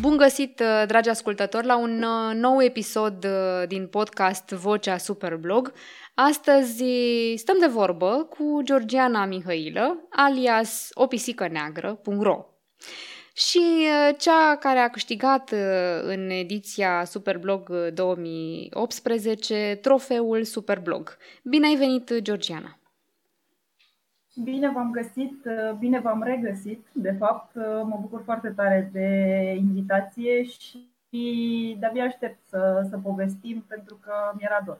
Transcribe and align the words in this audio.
Bun 0.00 0.16
găsit, 0.16 0.60
uh, 0.60 0.86
dragi 0.86 1.08
ascultători, 1.08 1.66
la 1.66 1.76
un 1.76 2.02
uh, 2.02 2.34
nou 2.34 2.62
episod 2.62 3.24
uh, 3.24 3.68
din 3.68 3.86
podcast 3.86 4.48
Vocea 4.48 4.96
Superblog. 4.96 5.72
Astăzi 6.14 6.84
stăm 7.36 7.56
de 7.60 7.66
vorbă 7.66 8.26
cu 8.30 8.60
Georgiana 8.62 9.24
Mihailă, 9.24 10.08
alias 10.10 10.88
o 10.92 11.06
pisică 11.06 11.48
neagră.ro 11.48 12.44
și 13.34 13.62
cea 14.18 14.56
care 14.56 14.78
a 14.78 14.88
câștigat 14.88 15.54
în 16.02 16.30
ediția 16.30 17.04
Superblog 17.04 17.70
2018 17.94 19.78
trofeul 19.82 20.44
Superblog. 20.44 21.16
Bine 21.42 21.66
ai 21.66 21.74
venit, 21.74 22.18
Georgiana! 22.18 22.78
Bine 24.42 24.70
v-am 24.70 24.90
găsit, 24.90 25.46
bine 25.78 26.00
v-am 26.00 26.22
regăsit. 26.22 26.86
De 26.92 27.14
fapt, 27.18 27.54
mă 27.84 27.98
bucur 28.00 28.22
foarte 28.24 28.48
tare 28.48 28.90
de 28.92 29.08
invitație 29.58 30.42
și 30.42 31.76
de-abia 31.78 32.04
aștept 32.04 32.38
să, 32.48 32.86
să 32.90 32.98
povestim 32.98 33.64
pentru 33.68 33.98
că 34.02 34.12
mi-era 34.36 34.62
dor. 34.66 34.78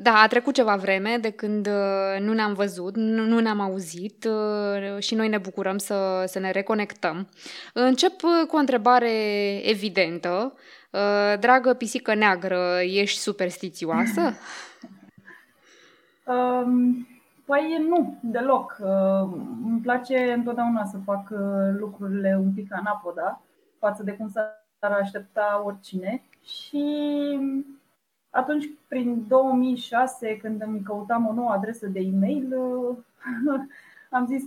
Da, 0.00 0.14
a 0.14 0.26
trecut 0.26 0.54
ceva 0.54 0.76
vreme 0.76 1.18
de 1.20 1.30
când 1.30 1.66
uh, 1.66 2.20
nu 2.20 2.32
ne-am 2.32 2.52
văzut, 2.52 2.96
nu, 2.96 3.24
nu 3.24 3.38
ne-am 3.38 3.60
auzit 3.60 4.24
uh, 4.24 4.98
și 4.98 5.14
noi 5.14 5.28
ne 5.28 5.38
bucurăm 5.38 5.78
să, 5.78 6.24
să 6.26 6.38
ne 6.38 6.50
reconectăm. 6.50 7.28
Încep 7.72 8.22
uh, 8.22 8.46
cu 8.48 8.56
o 8.56 8.58
întrebare 8.58 9.10
evidentă. 9.68 10.54
Dragă 11.40 11.74
pisică 11.74 12.14
neagră, 12.14 12.78
ești 12.82 13.18
superstițioasă? 13.18 14.20
um, 16.26 17.06
Păi 17.44 17.84
nu, 17.88 18.18
deloc. 18.22 18.76
Uh, 18.80 19.38
îmi 19.64 19.80
place 19.80 20.32
întotdeauna 20.32 20.84
să 20.84 20.98
fac 21.04 21.30
uh, 21.30 21.74
lucrurile 21.78 22.36
un 22.38 22.52
pic 22.52 22.72
anapoda 22.72 23.42
față 23.78 24.02
de 24.02 24.12
cum 24.12 24.28
s-ar 24.28 24.92
aștepta 24.92 25.62
oricine. 25.64 26.22
Și 26.42 26.84
atunci, 28.30 28.70
prin 28.88 29.24
2006, 29.28 30.36
când 30.36 30.62
îmi 30.62 30.82
căutam 30.82 31.26
o 31.26 31.32
nouă 31.32 31.50
adresă 31.50 31.86
de 31.86 32.00
e-mail, 32.00 32.58
uh, 32.58 32.96
am 34.10 34.26
zis 34.26 34.42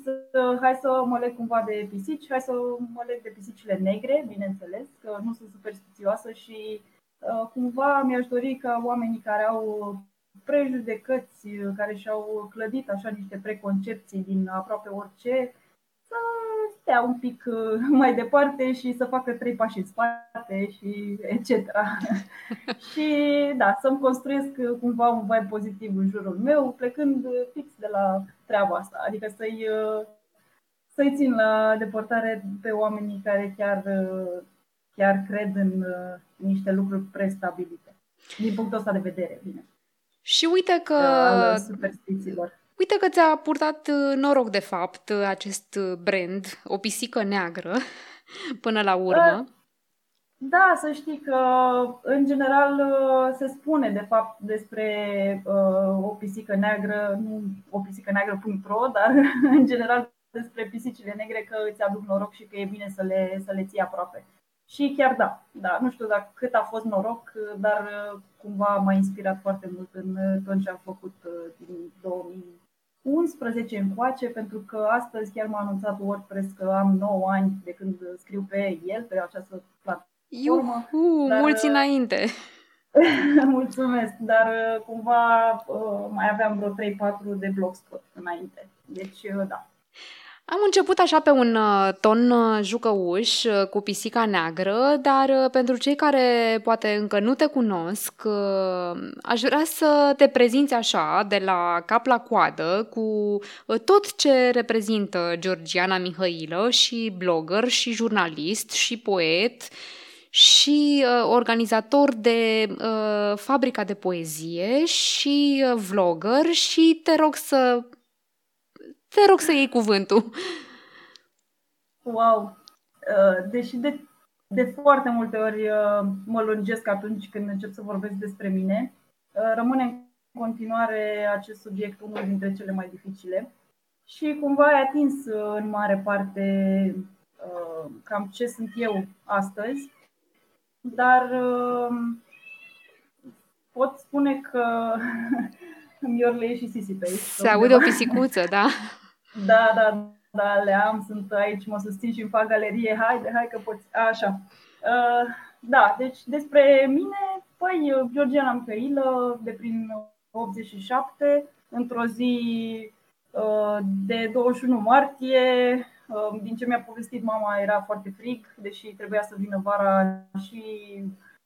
hai 0.61 0.77
să 0.81 1.03
mă 1.05 1.17
leg 1.17 1.35
cumva 1.35 1.63
de 1.65 1.87
pisici, 1.89 2.29
hai 2.29 2.41
să 2.41 2.51
mă 2.93 3.03
leg 3.07 3.21
de 3.21 3.33
pisicile 3.35 3.79
negre, 3.81 4.25
bineînțeles, 4.27 4.87
că 4.99 5.19
nu 5.23 5.33
sunt 5.33 5.49
superstițioasă 5.51 6.31
și 6.31 6.81
cumva 7.53 8.01
mi-aș 8.01 8.27
dori 8.27 8.55
ca 8.55 8.81
oamenii 8.85 9.19
care 9.19 9.43
au 9.43 9.97
prejudecăți 10.43 11.47
care 11.75 11.95
și-au 11.95 12.49
clădit 12.53 12.89
așa 12.89 13.09
niște 13.09 13.39
preconcepții 13.43 14.23
din 14.27 14.47
aproape 14.47 14.89
orice, 14.89 15.53
să 16.07 16.15
stea 16.81 17.01
un 17.01 17.19
pic 17.19 17.43
uh, 17.45 17.79
mai 17.89 18.15
departe 18.15 18.73
și 18.73 18.93
să 18.93 19.05
facă 19.05 19.31
trei 19.31 19.55
pași 19.55 19.77
în 19.77 19.85
spate 19.85 20.69
și 20.69 21.19
etc. 21.21 21.49
și 22.91 23.07
da, 23.57 23.77
să-mi 23.81 23.99
construiesc 23.99 24.51
cumva 24.79 25.09
un 25.09 25.21
vibe 25.21 25.47
pozitiv 25.49 25.97
în 25.97 26.07
jurul 26.09 26.37
meu, 26.37 26.71
plecând 26.71 27.25
fix 27.53 27.71
de 27.79 27.87
la 27.91 28.23
treaba 28.45 28.75
asta, 28.75 29.03
adică 29.07 29.27
să-i, 29.35 29.67
uh, 29.69 30.05
să-i 30.87 31.15
țin 31.15 31.35
la 31.35 31.75
deportare 31.77 32.45
pe 32.61 32.69
oamenii 32.69 33.21
care 33.23 33.53
chiar, 33.57 33.83
uh, 33.85 34.43
chiar 34.95 35.23
cred 35.27 35.55
în 35.55 35.85
niște 36.35 36.71
lucruri 36.71 37.01
prestabilite. 37.01 37.95
Din 38.37 38.53
punctul 38.53 38.77
ăsta 38.77 38.91
de 38.91 38.99
vedere, 38.99 39.41
bine. 39.43 39.65
Și 40.27 40.47
uite 40.53 40.81
că... 40.83 40.99
Uite 42.77 42.97
că 42.99 43.09
ți-a 43.09 43.35
purtat 43.43 43.87
uh, 43.87 44.15
noroc, 44.15 44.49
de 44.49 44.59
fapt, 44.59 45.09
uh, 45.09 45.25
acest 45.27 45.75
uh, 45.75 45.97
brand, 46.03 46.45
o 46.63 46.77
pisică 46.77 47.23
neagră, 47.23 47.73
până 48.65 48.81
la 48.81 48.95
urmă. 48.95 49.45
Da, 50.37 50.73
să 50.75 50.91
știi 50.91 51.19
că, 51.19 51.39
în 52.01 52.25
general, 52.25 52.81
se 53.37 53.47
spune, 53.47 53.89
de 53.89 54.05
fapt, 54.07 54.39
despre 54.39 54.87
uh, 55.45 56.03
o 56.03 56.07
pisică 56.07 56.55
neagră, 56.55 57.19
nu 57.23 57.41
o 57.69 57.79
pisică 57.79 58.11
neagră.ro, 58.11 58.87
dar, 58.97 59.11
în 59.41 59.65
general, 59.65 60.11
despre 60.31 60.65
pisicile 60.65 61.13
negre 61.17 61.47
că 61.49 61.57
îți 61.71 61.81
aduc 61.81 62.07
noroc 62.07 62.33
și 62.33 62.45
că 62.45 62.55
e 62.55 62.65
bine 62.65 62.89
să 62.95 63.03
le, 63.03 63.41
să 63.45 63.51
le 63.51 63.65
ții 63.65 63.79
aproape. 63.79 64.25
Și 64.69 64.93
chiar 64.97 65.15
da, 65.17 65.43
da, 65.51 65.77
nu 65.81 65.89
știu 65.89 66.07
dacă 66.07 66.31
cât 66.33 66.53
a 66.53 66.67
fost 66.69 66.85
noroc, 66.85 67.31
dar 67.57 67.81
uh, 67.81 68.19
cumva 68.37 68.75
m-a 68.75 68.93
inspirat 68.93 69.39
foarte 69.41 69.69
mult 69.75 69.89
în 69.91 70.15
uh, 70.15 70.41
tot 70.45 70.61
ce 70.63 70.69
am 70.69 70.79
făcut 70.83 71.13
uh, 71.25 71.31
din 71.57 71.91
2011 72.01 73.77
încoace, 73.77 74.27
pentru 74.27 74.59
că 74.59 74.87
astăzi 74.89 75.33
chiar 75.33 75.47
m-a 75.47 75.59
anunțat 75.59 75.97
WordPress 75.99 76.51
că 76.51 76.75
am 76.79 76.97
9 76.97 77.29
ani 77.31 77.51
de 77.63 77.71
când 77.71 77.95
scriu 78.17 78.45
pe 78.49 78.79
el, 78.85 79.03
pe 79.03 79.19
această 79.19 79.63
platformă. 79.81 80.11
Iuhu, 80.27 81.27
dar, 81.27 81.39
mulți 81.39 81.65
înainte! 81.65 82.25
Mulțumesc, 83.57 84.13
dar 84.17 84.47
cumva 84.85 85.51
mai 86.09 86.29
aveam 86.31 86.57
vreo 86.57 86.73
3-4 87.35 87.37
de 87.39 87.51
blogspot 87.55 88.03
înainte. 88.13 88.67
Deci, 88.85 89.21
da, 89.47 89.67
am 90.49 90.59
început 90.65 90.99
așa 90.99 91.19
pe 91.19 91.29
un 91.29 91.55
uh, 91.55 91.89
ton 91.99 92.29
uh, 92.29 92.59
jucăuș 92.61 93.43
uh, 93.43 93.67
cu 93.69 93.81
pisica 93.81 94.25
neagră, 94.25 94.97
dar 95.01 95.49
pentru 95.51 95.77
cei 95.77 95.95
care 95.95 96.59
poate 96.63 96.97
încă 96.99 97.19
nu 97.19 97.35
te 97.35 97.45
cunosc, 97.45 98.13
aș 99.21 99.41
vrea 99.41 99.63
să 99.65 100.13
te 100.17 100.27
prezinți 100.27 100.73
așa, 100.73 101.25
de 101.29 101.41
la 101.45 101.83
cap 101.85 102.05
la 102.05 102.19
coadă, 102.19 102.87
cu 102.89 103.37
tot 103.85 104.15
ce 104.15 104.49
reprezintă 104.49 105.35
Georgiana 105.39 105.97
Mihailă 105.97 106.69
și 106.69 107.13
blogger 107.17 107.67
și 107.67 107.91
jurnalist 107.91 108.71
și 108.71 108.97
poet 108.97 109.61
și 110.29 111.05
organizator 111.23 112.13
de 112.15 112.67
fabrica 113.35 113.83
de 113.83 113.93
poezie 113.93 114.85
și 114.85 115.65
vlogger 115.75 116.45
și 116.51 116.99
te 117.03 117.15
rog 117.15 117.35
să 117.35 117.83
te 119.07 119.21
rog 119.29 119.39
să 119.39 119.51
iei 119.51 119.69
cuvântul. 119.69 120.31
Wow! 122.01 122.57
Uh, 123.07 123.49
deși 123.49 123.77
de, 123.77 123.99
de 124.47 124.63
foarte 124.63 125.09
multe 125.09 125.37
ori 125.37 125.69
uh, 125.69 126.07
mă 126.25 126.41
lungesc 126.41 126.87
atunci 126.87 127.29
când 127.29 127.49
încep 127.49 127.71
să 127.71 127.81
vorbesc 127.81 128.13
despre 128.13 128.47
mine, 128.47 128.93
uh, 129.31 129.53
rămâne 129.55 129.83
în 129.83 130.41
continuare 130.41 131.27
acest 131.35 131.61
subiect 131.61 132.01
unul 132.01 132.23
dintre 132.25 132.53
cele 132.53 132.71
mai 132.71 132.89
dificile. 132.89 133.51
Și 134.05 134.37
cumva 134.41 134.63
ai 134.63 134.81
atins 134.81 135.25
în 135.55 135.69
mare 135.69 136.01
parte 136.03 136.95
cam 138.03 138.27
ce 138.31 138.47
sunt 138.47 138.69
eu 138.75 139.05
astăzi, 139.23 139.91
dar 140.81 141.29
pot 143.71 143.97
spune 143.97 144.41
că 144.41 144.95
Miorle 146.01 146.55
și 146.55 146.69
Sisi 146.69 146.93
pe 146.93 147.07
aici. 147.09 147.19
Se 147.19 147.47
aude 147.47 147.75
o 147.75 147.77
pisicuță, 147.77 148.43
da? 148.49 148.65
Da, 149.45 149.71
da, 149.75 150.11
da, 150.31 150.61
le 150.63 150.73
am, 150.73 151.03
sunt 151.07 151.31
aici, 151.31 151.65
mă 151.65 151.77
susțin 151.77 152.13
și 152.13 152.21
îmi 152.21 152.29
fac 152.29 152.47
galerie, 152.47 152.97
haide, 152.99 153.31
hai 153.33 153.47
că 153.51 153.59
poți, 153.63 153.85
așa. 154.09 154.39
Uh, 154.81 155.29
da, 155.59 155.95
deci 155.97 156.23
despre 156.25 156.85
mine, 156.89 157.45
păi, 157.57 158.09
Georgiana 158.13 158.51
Mihailă, 158.51 159.39
de 159.43 159.51
prin 159.51 159.87
87, 160.31 161.49
într-o 161.69 162.05
zi 162.05 162.39
uh, 163.31 163.77
de 164.05 164.29
21 164.33 164.79
martie, 164.79 165.85
uh, 166.07 166.39
din 166.41 166.55
ce 166.55 166.65
mi-a 166.65 166.81
povestit 166.81 167.23
mama, 167.23 167.57
era 167.61 167.81
foarte 167.81 168.13
frig, 168.17 168.45
deși 168.55 168.93
trebuia 168.93 169.21
să 169.21 169.35
vină 169.37 169.59
vara 169.63 170.23
și 170.45 170.63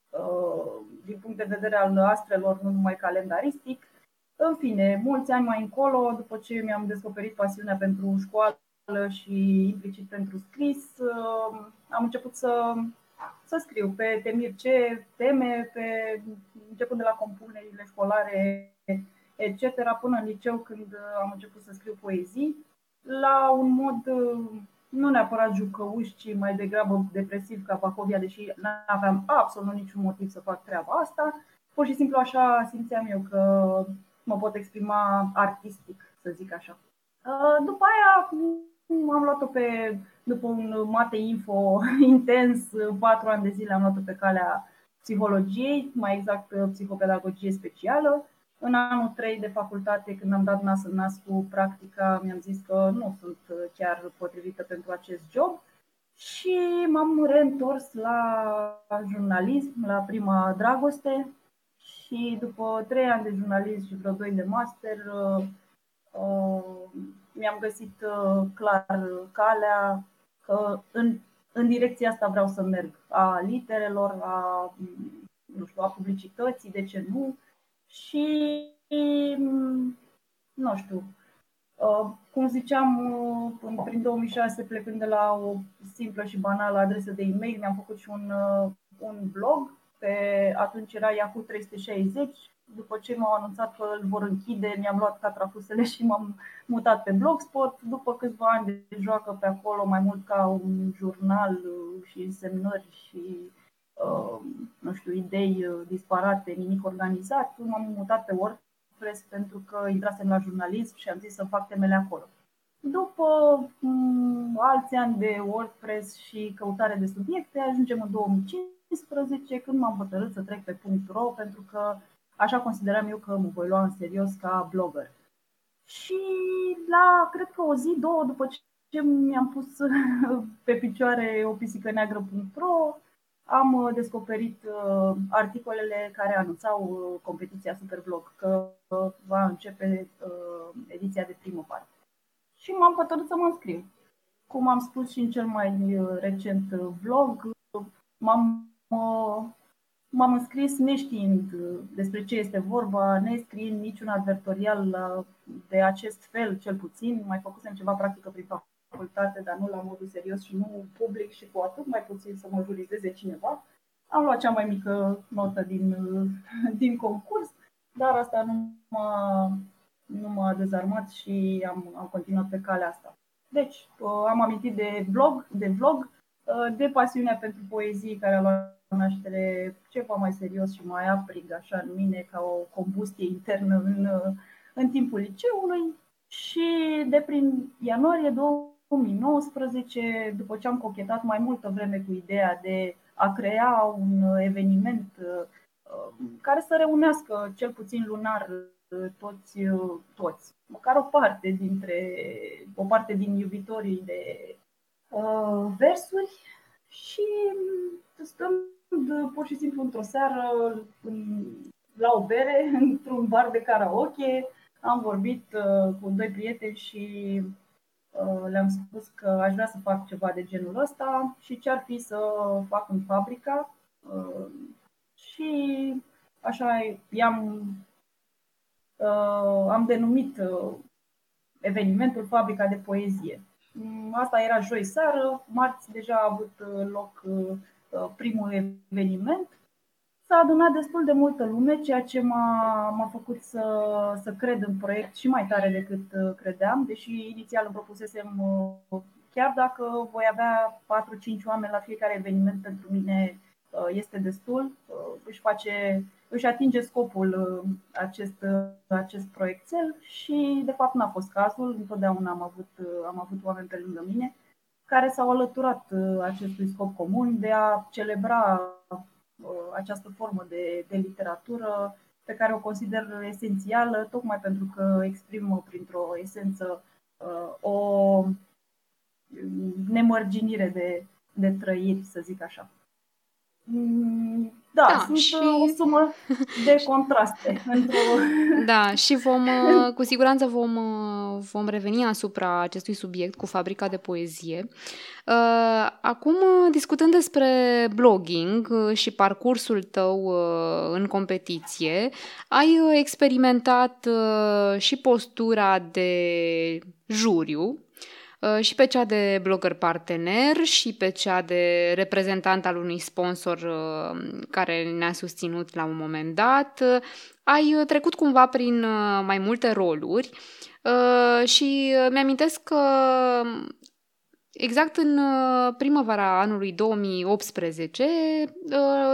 uh, 0.10 0.72
din 1.06 1.18
punct 1.22 1.38
de 1.38 1.46
vedere 1.50 1.76
al 1.76 1.98
astrelor, 1.98 2.60
nu 2.62 2.70
numai 2.70 2.96
calendaristic. 2.96 3.88
În 4.44 4.56
fine, 4.56 5.02
mulți 5.04 5.32
ani 5.32 5.46
mai 5.46 5.62
încolo, 5.62 6.14
după 6.16 6.38
ce 6.38 6.54
mi-am 6.54 6.86
descoperit 6.86 7.36
pasiunea 7.36 7.76
pentru 7.76 8.16
școală 8.20 9.08
și 9.10 9.68
implicit 9.68 10.10
pentru 10.10 10.38
scris, 10.38 10.98
uh, 10.98 11.66
am 11.90 12.04
început 12.04 12.36
să, 12.36 12.74
să 13.46 13.58
scriu 13.60 13.94
pe 13.96 14.20
temir 14.24 14.56
ce 14.56 15.06
teme, 15.16 15.70
pe, 15.74 16.22
începând 16.70 17.00
de 17.00 17.06
la 17.06 17.16
compunerile 17.16 17.84
școlare, 17.88 18.74
etc., 19.36 19.64
până 20.02 20.18
în 20.20 20.26
liceu 20.26 20.58
când 20.58 20.98
am 21.22 21.32
început 21.34 21.62
să 21.62 21.72
scriu 21.74 21.98
poezii, 22.02 22.56
la 23.02 23.52
un 23.52 23.70
mod 23.70 24.02
nu 24.90 25.10
neapărat 25.10 25.56
jucăuș, 25.56 26.10
ci 26.10 26.36
mai 26.36 26.56
degrabă 26.56 27.06
depresiv 27.12 27.66
ca 27.66 27.76
Bacovia, 27.82 28.20
deși 28.20 28.54
nu 28.56 28.70
aveam 28.88 29.24
absolut 29.26 29.74
niciun 29.74 30.02
motiv 30.02 30.30
să 30.30 30.40
fac 30.40 30.64
treaba 30.64 30.94
asta. 30.94 31.46
Pur 31.74 31.86
și 31.86 31.96
simplu 31.96 32.18
așa 32.18 32.68
simțeam 32.72 33.08
eu 33.10 33.20
că 33.30 33.86
mă 34.32 34.38
pot 34.38 34.56
exprima 34.56 35.32
artistic, 35.34 36.04
să 36.22 36.30
zic 36.30 36.54
așa. 36.54 36.78
Uh, 37.26 37.66
după 37.66 37.86
aia 37.92 38.30
am 39.16 39.24
luat-o 39.24 39.46
pe, 39.46 39.98
după 40.24 40.48
un 40.48 40.84
mate 40.90 41.18
info 41.18 41.80
intens, 42.14 42.70
patru 43.00 43.30
ani 43.30 43.44
de 43.44 43.50
zile 43.50 43.74
am 43.74 43.82
luat-o 43.82 44.00
pe 44.06 44.16
calea 44.20 44.68
psihologiei, 45.02 45.92
mai 45.94 46.18
exact 46.18 46.52
uh, 46.52 46.70
psihopedagogie 46.72 47.52
specială. 47.52 48.26
În 48.58 48.74
anul 48.74 49.08
3 49.16 49.40
de 49.40 49.48
facultate, 49.48 50.16
când 50.16 50.34
am 50.34 50.44
dat 50.44 50.62
nas 50.62 50.84
în 50.84 50.96
nas 50.96 51.22
cu 51.26 51.46
practica, 51.50 52.22
mi-am 52.24 52.40
zis 52.40 52.60
că 52.68 52.92
nu 52.94 53.16
sunt 53.20 53.38
uh, 53.50 53.58
chiar 53.78 54.12
potrivită 54.18 54.64
pentru 54.64 54.92
acest 54.92 55.22
job 55.30 55.62
și 56.16 56.58
m-am 56.92 57.26
reîntors 57.26 57.94
la 57.94 58.18
jurnalism, 59.12 59.86
la 59.86 59.98
prima 59.98 60.56
dragoste 60.58 61.28
și 61.82 62.38
după 62.40 62.86
trei 62.88 63.10
ani 63.10 63.24
de 63.24 63.36
jurnalism 63.36 63.88
și 63.88 63.96
vreo 63.96 64.12
doi 64.12 64.32
de 64.32 64.44
master, 64.44 64.98
uh, 64.98 65.46
uh, 66.12 66.64
mi-am 67.32 67.58
găsit 67.60 68.02
uh, 68.02 68.46
clar 68.54 69.10
calea 69.32 70.04
că 70.46 70.82
în, 70.92 71.18
în 71.52 71.68
direcția 71.68 72.10
asta 72.10 72.28
vreau 72.28 72.48
să 72.48 72.62
merg, 72.62 72.92
a 73.08 73.40
literelor, 73.40 74.20
a, 74.22 74.74
nu 75.46 75.66
știu, 75.66 75.82
a 75.82 75.90
publicității, 75.90 76.72
de 76.72 76.84
ce 76.84 77.06
nu, 77.10 77.38
și 77.88 78.28
nu 80.54 80.76
știu, 80.76 81.04
cum 82.32 82.48
ziceam, 82.48 83.82
prin 83.84 84.02
2006, 84.02 84.64
plecând 84.64 85.00
de 85.00 85.06
la 85.06 85.32
o 85.34 85.56
simplă 85.94 86.24
și 86.24 86.38
banală 86.38 86.78
adresă 86.78 87.12
de 87.12 87.24
e-mail, 87.24 87.60
mi-am 87.60 87.76
făcut 87.76 87.98
și 87.98 88.10
un, 88.10 88.32
un 88.98 89.30
blog 89.32 89.81
pe 90.02 90.54
atunci 90.58 90.94
era 90.94 91.12
Yahoo 91.12 91.42
360. 91.42 92.52
După 92.76 92.98
ce 93.02 93.16
m-au 93.16 93.34
anunțat 93.34 93.76
că 93.76 93.84
îl 93.84 94.08
vor 94.08 94.22
închide, 94.22 94.76
mi-am 94.80 94.98
luat 94.98 95.20
catrafusele 95.20 95.84
și 95.84 96.06
m-am 96.06 96.36
mutat 96.66 97.04
pe 97.04 97.12
Blogspot. 97.12 97.82
După 97.82 98.16
câțiva 98.16 98.46
ani 98.48 98.66
de 98.66 98.98
joacă 99.00 99.38
pe 99.40 99.48
acolo, 99.48 99.86
mai 99.86 100.00
mult 100.00 100.26
ca 100.26 100.48
un 100.48 100.92
jurnal 100.96 101.60
și 102.04 102.22
însemnări 102.22 102.88
și 102.90 103.52
uh, 103.94 104.40
nu 104.80 104.94
știu, 104.94 105.14
idei 105.14 105.68
disparate, 105.88 106.52
nimic 106.52 106.86
organizat, 106.86 107.58
m-am 107.58 107.94
mutat 107.96 108.26
pe 108.26 108.36
WordPress 108.38 109.22
pentru 109.30 109.64
că 109.66 109.88
intrasem 109.90 110.30
la 110.30 110.38
jurnalism 110.38 110.96
și 110.98 111.10
am 111.10 111.20
zis 111.20 111.34
să 111.34 111.46
fac 111.50 111.68
temele 111.68 111.94
acolo. 111.94 112.28
După 112.80 113.24
um, 113.82 114.60
alți 114.60 114.96
ani 114.96 115.18
de 115.18 115.42
WordPress 115.46 116.16
și 116.16 116.54
căutare 116.56 116.96
de 116.96 117.06
subiecte, 117.06 117.60
ajungem 117.60 118.02
în 118.02 118.12
2005 118.12 118.62
2015 118.92 119.60
când 119.60 119.80
m-am 119.80 119.98
hotărât 119.98 120.34
să 120.34 120.42
trec 120.42 120.64
pe 120.64 120.78
.ro 121.08 121.22
pentru 121.22 121.62
că 121.72 121.98
așa 122.36 122.60
consideram 122.60 123.08
eu 123.08 123.18
că 123.18 123.38
mă 123.38 123.50
voi 123.54 123.68
lua 123.68 123.84
în 123.84 123.92
serios 123.92 124.34
ca 124.34 124.68
blogger. 124.72 125.12
Și 125.86 126.20
la, 126.88 127.30
cred 127.32 127.52
că 127.52 127.62
o 127.62 127.76
zi, 127.76 127.96
două 128.00 128.24
după 128.24 128.48
ce 128.90 129.02
mi-am 129.02 129.50
pus 129.50 129.68
pe 130.66 130.74
picioare 130.76 131.44
o 131.46 131.54
pisică 131.54 131.92
neagră.ro, 131.92 132.98
am 133.44 133.92
descoperit 133.94 134.64
uh, 134.64 135.16
articolele 135.30 136.12
care 136.14 136.38
anunțau 136.38 136.84
uh, 136.90 137.20
competiția 137.22 137.76
Superblog, 137.76 138.34
că 138.36 138.70
va 139.28 139.46
începe 139.46 140.08
uh, 140.26 140.82
ediția 140.88 141.24
de 141.24 141.38
primăvară. 141.40 141.88
Și 142.60 142.72
m-am 142.72 142.94
hotărât 142.94 143.28
să 143.28 143.36
mă 143.36 143.46
înscriu. 143.46 143.86
Cum 144.48 144.68
am 144.68 144.80
spus 144.80 145.10
și 145.12 145.20
în 145.20 145.32
cel 145.32 145.46
mai 145.46 146.00
recent 146.20 146.72
vlog, 146.72 147.52
m-am 148.18 148.71
m-am 150.10 150.34
înscris 150.34 150.78
neștiind 150.78 151.52
despre 151.96 152.24
ce 152.24 152.36
este 152.36 152.60
vorba, 152.60 153.20
nescriind 153.20 153.82
niciun 153.82 154.08
advertorial 154.08 154.96
de 155.70 155.82
acest 155.82 156.26
fel, 156.26 156.58
cel 156.58 156.76
puțin. 156.76 157.24
Mai 157.28 157.40
făcusem 157.40 157.74
ceva 157.74 157.94
practică 157.94 158.30
prin 158.30 158.48
facultate, 158.90 159.42
dar 159.42 159.58
nu 159.58 159.68
la 159.68 159.82
modul 159.82 160.08
serios 160.08 160.44
și 160.44 160.56
nu 160.56 160.86
public 160.98 161.32
și 161.32 161.50
cu 161.52 161.60
atât 161.60 161.86
mai 161.86 162.04
puțin 162.08 162.36
să 162.36 162.48
mă 162.52 162.64
jurizeze 162.64 163.12
cineva. 163.12 163.64
Am 164.08 164.24
luat 164.24 164.40
cea 164.40 164.50
mai 164.50 164.66
mică 164.66 165.24
notă 165.28 165.62
din, 165.62 165.96
din 166.82 166.98
concurs, 166.98 167.50
dar 167.98 168.16
asta 168.16 168.44
nu 168.44 168.70
m-a, 168.88 169.52
nu 170.06 170.30
m-a 170.30 170.54
dezarmat 170.54 171.10
și 171.10 171.66
am, 171.70 171.94
am 171.96 172.08
continuat 172.12 172.50
pe 172.50 172.60
calea 172.60 172.88
asta. 172.88 173.18
Deci, 173.48 173.90
am 174.28 174.42
amintit 174.42 174.76
de 174.76 175.06
blog, 175.10 175.48
de 175.52 175.68
vlog, 175.68 176.10
de 176.78 176.90
pasiunea 176.94 177.36
pentru 177.36 177.62
poezii 177.70 178.18
care 178.18 178.36
a 178.36 178.42
luat 178.42 178.81
naștere 178.96 179.76
ceva 179.90 180.16
mai 180.16 180.32
serios 180.32 180.74
și 180.74 180.86
mai 180.86 181.08
aprig 181.08 181.52
așa 181.52 181.82
în 181.84 181.90
mine 181.96 182.28
ca 182.32 182.40
o 182.40 182.82
combustie 182.82 183.28
internă 183.28 183.82
în, 183.86 184.10
în 184.74 184.90
timpul 184.90 185.20
liceului 185.20 185.94
și 186.28 186.62
de 187.10 187.24
prin 187.26 187.74
ianuarie 187.80 188.30
2019, 188.30 190.34
după 190.38 190.58
ce 190.58 190.68
am 190.68 190.78
cochetat 190.78 191.24
mai 191.24 191.40
multă 191.40 191.72
vreme 191.74 192.04
cu 192.08 192.14
ideea 192.14 192.60
de 192.62 192.96
a 193.14 193.34
crea 193.34 193.96
un 193.98 194.38
eveniment 194.40 195.18
uh, 195.20 195.46
care 196.42 196.62
să 196.62 196.76
reunească 196.78 197.54
cel 197.56 197.72
puțin 197.72 198.04
lunar 198.08 198.50
uh, 198.50 199.10
toți, 199.18 199.62
uh, 199.62 200.00
toți, 200.16 200.54
măcar 200.66 200.96
o 200.96 201.02
parte 201.02 201.50
dintre 201.50 202.16
o 202.76 202.84
parte 202.84 203.14
din 203.14 203.36
iubitorii 203.36 204.02
de 204.06 204.56
uh, 205.10 205.72
versuri 205.78 206.32
și 206.88 207.22
stăm 208.22 208.52
pur 209.34 209.46
și 209.46 209.56
simplu 209.56 209.82
într-o 209.82 210.02
seară 210.02 210.44
la 211.94 212.12
o 212.14 212.26
bere, 212.26 212.72
într-un 212.82 213.28
bar 213.28 213.50
de 213.52 213.62
karaoke. 213.62 214.48
Am 214.80 215.02
vorbit 215.02 215.54
uh, 215.54 215.96
cu 216.02 216.10
doi 216.10 216.30
prieteni 216.30 216.76
și 216.76 217.42
uh, 218.12 218.50
le-am 218.50 218.68
spus 218.68 219.08
că 219.08 219.30
aș 219.30 219.54
vrea 219.54 219.68
să 219.68 219.78
fac 219.84 220.06
ceva 220.06 220.32
de 220.32 220.44
genul 220.44 220.80
ăsta 220.80 221.36
și 221.40 221.60
ce 221.60 221.70
ar 221.70 221.84
fi 221.86 221.98
să 221.98 222.20
fac 222.68 222.90
în 222.90 223.00
fabrica. 223.00 223.76
Uh, 224.00 224.46
și 225.16 225.94
așa 226.40 226.98
i-am 227.10 227.66
am 229.70 229.86
denumit 229.86 230.38
evenimentul 231.60 232.26
Fabrica 232.26 232.68
de 232.68 232.76
Poezie. 232.76 233.42
Mm, 233.72 234.14
asta 234.16 234.42
era 234.42 234.60
joi 234.60 234.84
seară, 234.84 235.44
marți 235.46 235.92
deja 235.92 236.16
a 236.16 236.28
avut 236.32 236.52
loc 236.92 237.24
Uh, 237.24 237.58
primul 238.16 238.54
eveniment. 238.90 239.48
S-a 240.28 240.42
adunat 240.44 240.72
destul 240.72 241.06
de 241.06 241.12
multă 241.12 241.46
lume, 241.46 241.82
ceea 241.82 242.02
ce 242.02 242.22
m-a, 242.22 242.90
m-a 242.90 243.08
făcut 243.08 243.42
să, 243.42 243.64
să 244.24 244.34
cred 244.34 244.64
în 244.68 244.76
proiect 244.78 245.16
și 245.16 245.28
mai 245.28 245.46
tare 245.50 245.70
decât 245.70 246.12
uh, 246.14 246.36
credeam, 246.36 246.86
deși 246.88 247.30
inițial 247.30 247.64
îmi 247.66 247.74
propusesem, 247.74 248.34
uh, 248.90 249.02
chiar 249.34 249.54
dacă 249.56 250.10
voi 250.12 250.24
avea 250.32 250.82
4-5 250.86 251.46
oameni 251.46 251.72
la 251.72 251.80
fiecare 251.80 252.16
eveniment, 252.18 252.62
pentru 252.62 252.88
mine 252.92 253.40
este 253.90 254.18
destul, 254.18 254.72
își, 255.24 255.40
face, 255.40 256.06
își 256.28 256.46
atinge 256.46 256.82
scopul 256.82 257.64
acest, 257.94 258.46
acest 258.88 259.28
proiectel 259.28 259.96
și 260.00 260.62
de 260.66 260.72
fapt 260.72 260.94
n-a 260.96 261.08
fost 261.08 261.32
cazul, 261.32 261.76
întotdeauna 261.80 262.32
am 262.32 262.42
avut, 262.42 262.70
am 263.08 263.20
avut 263.20 263.40
oameni 263.44 263.68
pe 263.68 263.82
lângă 263.86 264.04
mine 264.08 264.34
care 264.92 265.10
s-au 265.10 265.30
alăturat 265.30 265.86
uh, 265.92 266.22
acestui 266.22 266.68
scop 266.68 266.96
comun 266.96 267.40
de 267.40 267.52
a 267.52 267.88
celebra 267.92 268.62
uh, 268.88 269.00
această 269.74 270.10
formă 270.16 270.46
de, 270.50 270.86
de 270.88 270.98
literatură 270.98 271.98
pe 272.24 272.34
care 272.34 272.54
o 272.54 272.60
consider 272.60 273.24
esențială, 273.28 274.08
tocmai 274.10 274.40
pentru 274.40 274.66
că 274.76 275.02
exprimă 275.04 275.64
printr-o 275.70 276.18
esență 276.22 276.84
uh, 277.18 277.56
o 277.62 278.26
nemărginire 279.88 280.70
de, 280.70 281.06
de 281.34 281.52
trăiri, 281.52 282.04
să 282.04 282.20
zic 282.24 282.42
așa. 282.42 282.70
Mm, 284.72 284.84
da, 284.84 284.86
da 284.94 285.04
sunt 285.06 285.18
și... 285.18 285.36
o 285.36 285.68
sumă 285.78 286.14
de 286.66 286.76
contraste. 286.90 287.62
într-o... 287.74 287.98
Da, 288.66 288.96
și 288.96 289.16
vom, 289.16 289.48
uh, 289.48 289.94
cu 289.96 290.04
siguranță 290.04 290.46
vom, 290.46 290.76
uh, 290.76 291.44
vom 291.52 291.68
reveni 291.68 292.06
asupra 292.06 292.62
acestui 292.62 292.94
subiect 292.94 293.36
cu 293.36 293.46
fabrica 293.46 293.88
de 293.88 293.98
poezie. 293.98 294.68
Uh, 295.26 295.90
acum, 296.02 296.36
discutând 296.72 297.12
despre 297.12 297.88
blogging 297.96 298.92
și 298.94 299.12
parcursul 299.12 299.84
tău 299.84 300.34
în 300.92 301.06
competiție, 301.06 302.10
ai 302.48 302.78
experimentat 302.94 304.08
și 304.78 304.98
postura 304.98 305.80
de 305.80 306.80
juriu 307.08 307.80
Uh, 307.91 307.91
și 308.60 308.76
pe 308.76 308.86
cea 308.86 309.06
de 309.06 309.40
blogger 309.42 309.74
partener 309.74 310.64
și 310.64 310.94
pe 310.94 311.10
cea 311.10 311.42
de 311.42 311.94
reprezentant 311.96 312.66
al 312.66 312.76
unui 312.76 313.00
sponsor 313.00 313.58
uh, 313.58 314.40
care 314.50 314.84
ne-a 314.84 315.14
susținut 315.14 315.76
la 315.76 315.84
un 315.84 315.96
moment 315.96 316.36
dat. 316.36 316.84
Ai 317.44 317.84
trecut 317.88 318.14
cumva 318.14 318.48
prin 318.48 318.84
uh, 318.84 319.24
mai 319.26 319.38
multe 319.38 319.72
roluri 319.72 320.30
și 321.44 321.94
mi-amintesc 322.10 322.64
că 322.64 322.82
exact 324.52 324.98
în 324.98 325.20
primăvara 325.78 326.42
anului 326.42 326.72
2018 326.72 328.06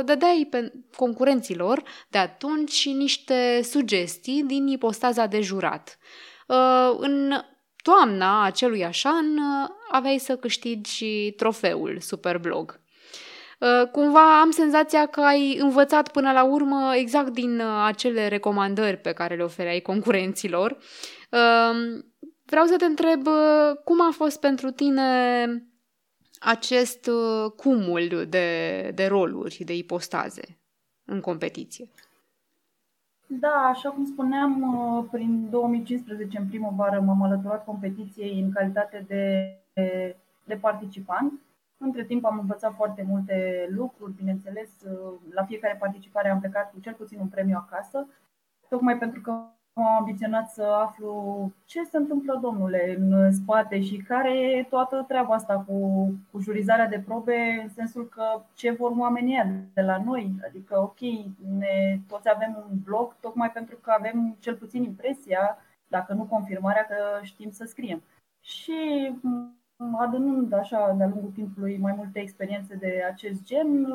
dădeai 0.05 0.47
pe 0.49 0.73
concurenților 0.95 1.83
de 2.09 2.17
atunci 2.17 2.85
niște 2.85 3.61
sugestii 3.63 4.43
din 4.43 4.67
ipostaza 4.67 5.25
de 5.25 5.41
jurat. 5.41 5.97
În 6.97 7.33
toamna 7.87 8.43
acelui 8.43 8.83
an 8.83 9.37
uh, 9.37 9.69
aveai 9.91 10.17
să 10.17 10.37
câștigi 10.37 11.31
trofeul 11.31 11.97
Superblog. 11.99 12.79
Uh, 13.59 13.89
cumva 13.91 14.41
am 14.41 14.51
senzația 14.51 15.05
că 15.05 15.21
ai 15.21 15.57
învățat 15.57 16.11
până 16.11 16.31
la 16.31 16.43
urmă 16.43 16.95
exact 16.95 17.29
din 17.29 17.59
uh, 17.59 17.83
acele 17.85 18.27
recomandări 18.27 18.97
pe 18.97 19.13
care 19.13 19.35
le 19.35 19.43
ofereai 19.43 19.79
concurenților. 19.79 20.77
Vreau 22.45 22.65
să 22.65 22.75
te 22.77 22.85
întreb 22.85 23.27
cum 23.83 24.01
a 24.01 24.11
fost 24.11 24.39
pentru 24.39 24.71
tine 24.71 25.47
acest 26.39 27.07
uh, 27.07 27.51
cumul 27.55 28.25
de, 28.29 28.91
de 28.95 29.05
roluri, 29.05 29.63
de 29.65 29.75
ipostaze 29.75 30.59
în 31.05 31.19
competiție? 31.19 31.89
Da, 33.29 33.71
așa 33.73 33.89
cum 33.89 34.05
spuneam, 34.05 34.61
uh, 34.61 35.05
prin 35.11 35.49
2015, 35.49 36.37
în 36.37 36.47
primăvară, 36.47 36.99
m-am 37.01 37.21
alăturat 37.21 37.63
competiției 37.63 38.39
în 38.39 38.51
calitate 38.51 39.05
de, 39.07 39.55
de 40.43 40.55
participant. 40.55 41.33
Între 41.77 42.03
timp 42.03 42.25
am 42.25 42.39
învățat 42.39 42.73
foarte 42.73 43.05
multe 43.07 43.67
lucruri, 43.69 44.13
bineînțeles, 44.13 44.69
uh, 44.81 45.13
la 45.33 45.45
fiecare 45.45 45.77
participare 45.79 46.29
am 46.29 46.39
plecat 46.39 46.71
cu 46.71 46.79
cel 46.79 46.93
puțin 46.93 47.19
un 47.19 47.27
premiu 47.27 47.57
acasă, 47.57 48.07
tocmai 48.69 48.97
pentru 48.97 49.21
că 49.21 49.43
am 49.81 49.95
ambiționat 49.97 50.49
să 50.49 50.63
aflu 50.63 51.51
ce 51.65 51.83
se 51.83 51.97
întâmplă, 51.97 52.39
domnule, 52.41 52.95
în 52.99 53.31
spate 53.31 53.81
și 53.81 53.97
care 53.97 54.39
e 54.39 54.63
toată 54.63 55.05
treaba 55.07 55.33
asta 55.33 55.65
cu, 55.67 56.09
cu 56.31 56.39
jurizarea 56.39 56.87
de 56.87 56.99
probe, 56.99 57.59
în 57.63 57.69
sensul 57.69 58.07
că 58.07 58.41
ce 58.53 58.71
vor 58.71 58.91
oamenii 58.97 59.69
de 59.73 59.81
la 59.81 60.03
noi. 60.03 60.35
Adică, 60.47 60.79
ok, 60.79 60.99
ne, 61.57 61.99
toți 62.07 62.29
avem 62.29 62.65
un 62.69 62.77
blog, 62.83 63.15
tocmai 63.19 63.51
pentru 63.51 63.75
că 63.75 63.91
avem 63.97 64.35
cel 64.39 64.55
puțin 64.55 64.83
impresia, 64.83 65.57
dacă 65.87 66.13
nu 66.13 66.23
confirmarea, 66.23 66.85
că 66.85 66.95
știm 67.21 67.51
să 67.51 67.65
scriem. 67.65 68.03
Și 68.41 68.73
adunând 69.97 70.53
așa 70.53 70.93
de-a 70.97 71.07
lungul 71.07 71.31
timpului 71.33 71.77
mai 71.77 71.93
multe 71.97 72.19
experiențe 72.19 72.75
de 72.75 73.03
acest 73.11 73.43
gen, 73.43 73.85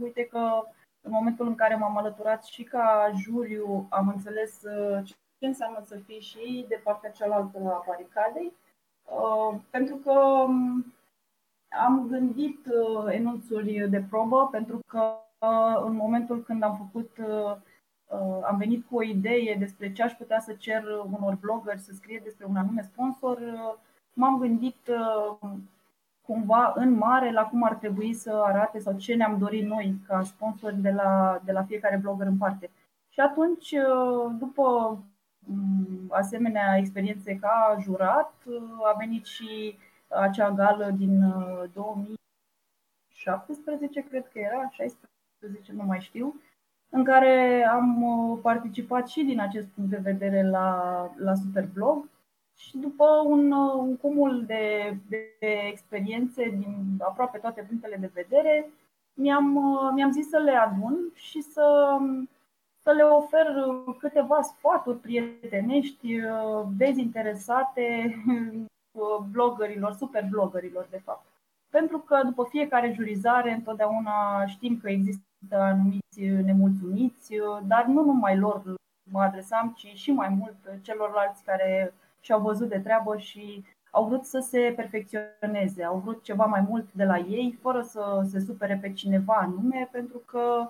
uite 0.00 0.24
că 0.24 0.66
în 1.00 1.10
momentul 1.12 1.46
în 1.46 1.54
care 1.54 1.74
m-am 1.74 1.96
alăturat 1.96 2.44
și 2.44 2.62
ca 2.62 3.10
juriu, 3.16 3.86
am 3.90 4.08
înțeles 4.08 4.62
ce 5.42 5.48
înseamnă 5.48 5.82
să 5.84 5.96
fii 6.06 6.20
și 6.20 6.64
de 6.68 6.80
partea 6.84 7.10
cealaltă 7.10 7.58
a 7.58 7.84
baricadei, 7.86 8.52
uh, 9.04 9.60
pentru 9.70 9.96
că 9.96 10.12
um, 10.12 10.94
am 11.86 12.06
gândit 12.08 12.66
uh, 12.66 13.04
enunțuri 13.08 13.86
de 13.90 14.04
probă, 14.10 14.48
pentru 14.50 14.80
că 14.86 15.14
uh, 15.38 15.82
în 15.84 15.94
momentul 15.94 16.42
când 16.42 16.62
am 16.62 16.76
făcut 16.76 17.10
am 18.42 18.56
venit 18.58 18.86
cu 18.86 18.96
o 18.96 19.02
idee 19.02 19.56
despre 19.58 19.92
ce 19.92 20.02
aș 20.02 20.12
putea 20.12 20.40
să 20.40 20.52
cer 20.52 20.84
unor 21.18 21.38
blogger 21.40 21.78
să 21.78 21.92
scrie 21.92 22.20
despre 22.24 22.46
un 22.48 22.56
anume 22.56 22.82
sponsor, 22.82 23.38
m-am 24.12 24.38
gândit 24.38 24.90
cumva 26.26 26.72
în 26.76 26.92
mare 26.94 27.32
la 27.32 27.42
cum 27.42 27.62
ar 27.62 27.74
trebui 27.74 28.14
să 28.14 28.42
arate 28.44 28.78
sau 28.78 28.96
ce 28.96 29.14
ne-am 29.14 29.38
dorit 29.38 29.66
noi 29.66 29.94
ca 30.06 30.22
sponsori 30.22 30.76
de 30.76 30.90
la, 30.90 31.40
de 31.44 31.52
la 31.52 31.62
fiecare 31.62 31.96
blogger 31.96 32.26
în 32.26 32.36
parte. 32.36 32.70
Și 33.08 33.20
atunci, 33.20 33.74
după 34.38 34.98
Mm, 35.02 35.11
asemenea 36.08 36.76
experiențe 36.76 37.36
ca 37.36 37.76
jurat. 37.80 38.34
A 38.92 38.96
venit 38.98 39.24
și 39.24 39.78
acea 40.08 40.50
gală 40.50 40.90
din 40.96 41.20
2017, 41.72 43.98
uh, 43.98 44.04
cred 44.08 44.28
că 44.28 44.38
era, 44.38 44.68
16, 44.70 45.72
nu 45.72 45.84
mai 45.84 46.00
știu, 46.00 46.40
în 46.88 47.04
care 47.04 47.64
am 47.64 48.02
uh, 48.02 48.38
participat 48.42 49.08
și 49.08 49.22
din 49.22 49.40
acest 49.40 49.68
punct 49.68 49.90
de 49.90 50.00
vedere 50.02 50.48
la, 50.48 51.10
la 51.16 51.34
Superblog 51.34 52.08
și 52.56 52.78
după 52.78 53.22
un, 53.26 53.52
uh, 53.52 53.72
un 53.72 53.96
cumul 53.96 54.44
de, 54.46 54.96
de 55.08 55.36
experiențe 55.70 56.48
din 56.48 56.96
aproape 56.98 57.38
toate 57.38 57.64
punctele 57.68 57.96
de 57.96 58.10
vedere, 58.14 58.70
mi-am, 59.14 59.60
mi-am 59.94 60.12
zis 60.12 60.28
să 60.28 60.38
le 60.38 60.50
adun 60.50 61.10
și 61.14 61.40
să 61.40 61.96
să 62.82 62.92
le 62.92 63.02
ofer 63.02 63.46
uh, 63.46 63.96
câteva 63.98 64.42
sfaturi 64.42 64.98
prietenești, 64.98 66.20
uh, 66.20 66.66
dezinteresate 66.76 68.14
uh, 68.90 69.24
blogărilor, 69.30 69.92
super 69.92 70.26
blogărilor, 70.30 70.86
de 70.90 71.00
fapt. 71.04 71.26
Pentru 71.70 71.98
că 71.98 72.20
după 72.24 72.46
fiecare 72.50 72.92
jurizare 72.92 73.52
întotdeauna 73.52 74.46
știm 74.46 74.78
că 74.78 74.90
există 74.90 75.56
anumiți 75.56 76.20
nemulțumiți, 76.20 77.34
dar 77.66 77.84
nu 77.84 78.04
numai 78.04 78.38
lor 78.38 78.62
mă 79.10 79.20
adresam, 79.20 79.72
ci 79.76 79.86
și 79.86 80.12
mai 80.12 80.28
mult 80.28 80.56
celorlalți 80.82 81.44
care 81.44 81.94
și-au 82.20 82.40
văzut 82.40 82.68
de 82.68 82.78
treabă 82.78 83.16
și 83.16 83.64
au 83.90 84.06
vrut 84.06 84.24
să 84.24 84.38
se 84.38 84.72
perfecționeze, 84.76 85.84
au 85.84 85.98
vrut 85.98 86.22
ceva 86.22 86.44
mai 86.44 86.60
mult 86.68 86.92
de 86.92 87.04
la 87.04 87.18
ei, 87.18 87.58
fără 87.60 87.82
să 87.82 88.26
se 88.30 88.40
supere 88.40 88.78
pe 88.80 88.92
cineva 88.92 89.34
anume, 89.34 89.88
pentru 89.92 90.18
că 90.18 90.68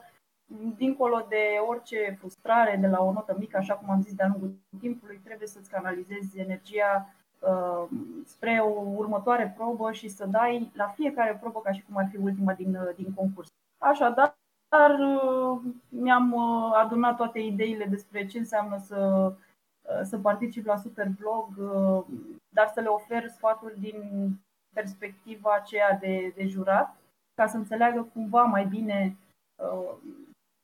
dincolo 0.77 1.27
de 1.29 1.43
orice 1.67 2.17
frustrare 2.19 2.77
de 2.81 2.87
la 2.87 3.03
o 3.03 3.13
notă 3.13 3.37
mică, 3.39 3.57
așa 3.57 3.75
cum 3.75 3.91
am 3.91 4.03
zis 4.03 4.15
de-a 4.15 4.27
lungul 4.27 4.55
timpului, 4.81 5.21
trebuie 5.25 5.49
să-ți 5.49 5.71
canalizezi 5.71 6.39
energia 6.39 7.09
uh, 7.39 7.89
spre 8.25 8.59
o 8.59 8.83
următoare 8.97 9.55
probă 9.57 9.93
și 9.93 10.09
să 10.09 10.27
dai 10.27 10.71
la 10.75 10.87
fiecare 10.89 11.39
probă 11.41 11.61
ca 11.61 11.73
și 11.73 11.83
cum 11.83 11.97
ar 11.97 12.09
fi 12.11 12.17
ultima 12.17 12.53
din, 12.53 12.75
uh, 12.75 12.95
din 12.97 13.15
concurs. 13.15 13.49
Așadar, 13.79 14.35
uh, 14.99 15.61
mi-am 15.89 16.33
uh, 16.33 16.73
adunat 16.75 17.17
toate 17.17 17.39
ideile 17.39 17.85
despre 17.85 18.27
ce 18.27 18.39
înseamnă 18.39 18.79
să, 18.79 19.33
uh, 19.83 20.01
să 20.03 20.19
particip 20.19 20.67
la 20.67 20.77
Superblog, 20.77 21.49
uh, 21.57 22.05
dar 22.49 22.71
să 22.75 22.81
le 22.81 22.89
ofer 22.89 23.29
sfaturi 23.29 23.81
din 23.81 23.97
perspectiva 24.75 25.55
aceea 25.55 25.99
de, 26.01 26.33
de 26.37 26.47
jurat, 26.47 26.97
ca 27.35 27.47
să 27.47 27.57
înțeleagă 27.57 28.09
cumva 28.13 28.43
mai 28.43 28.67
bine 28.67 29.17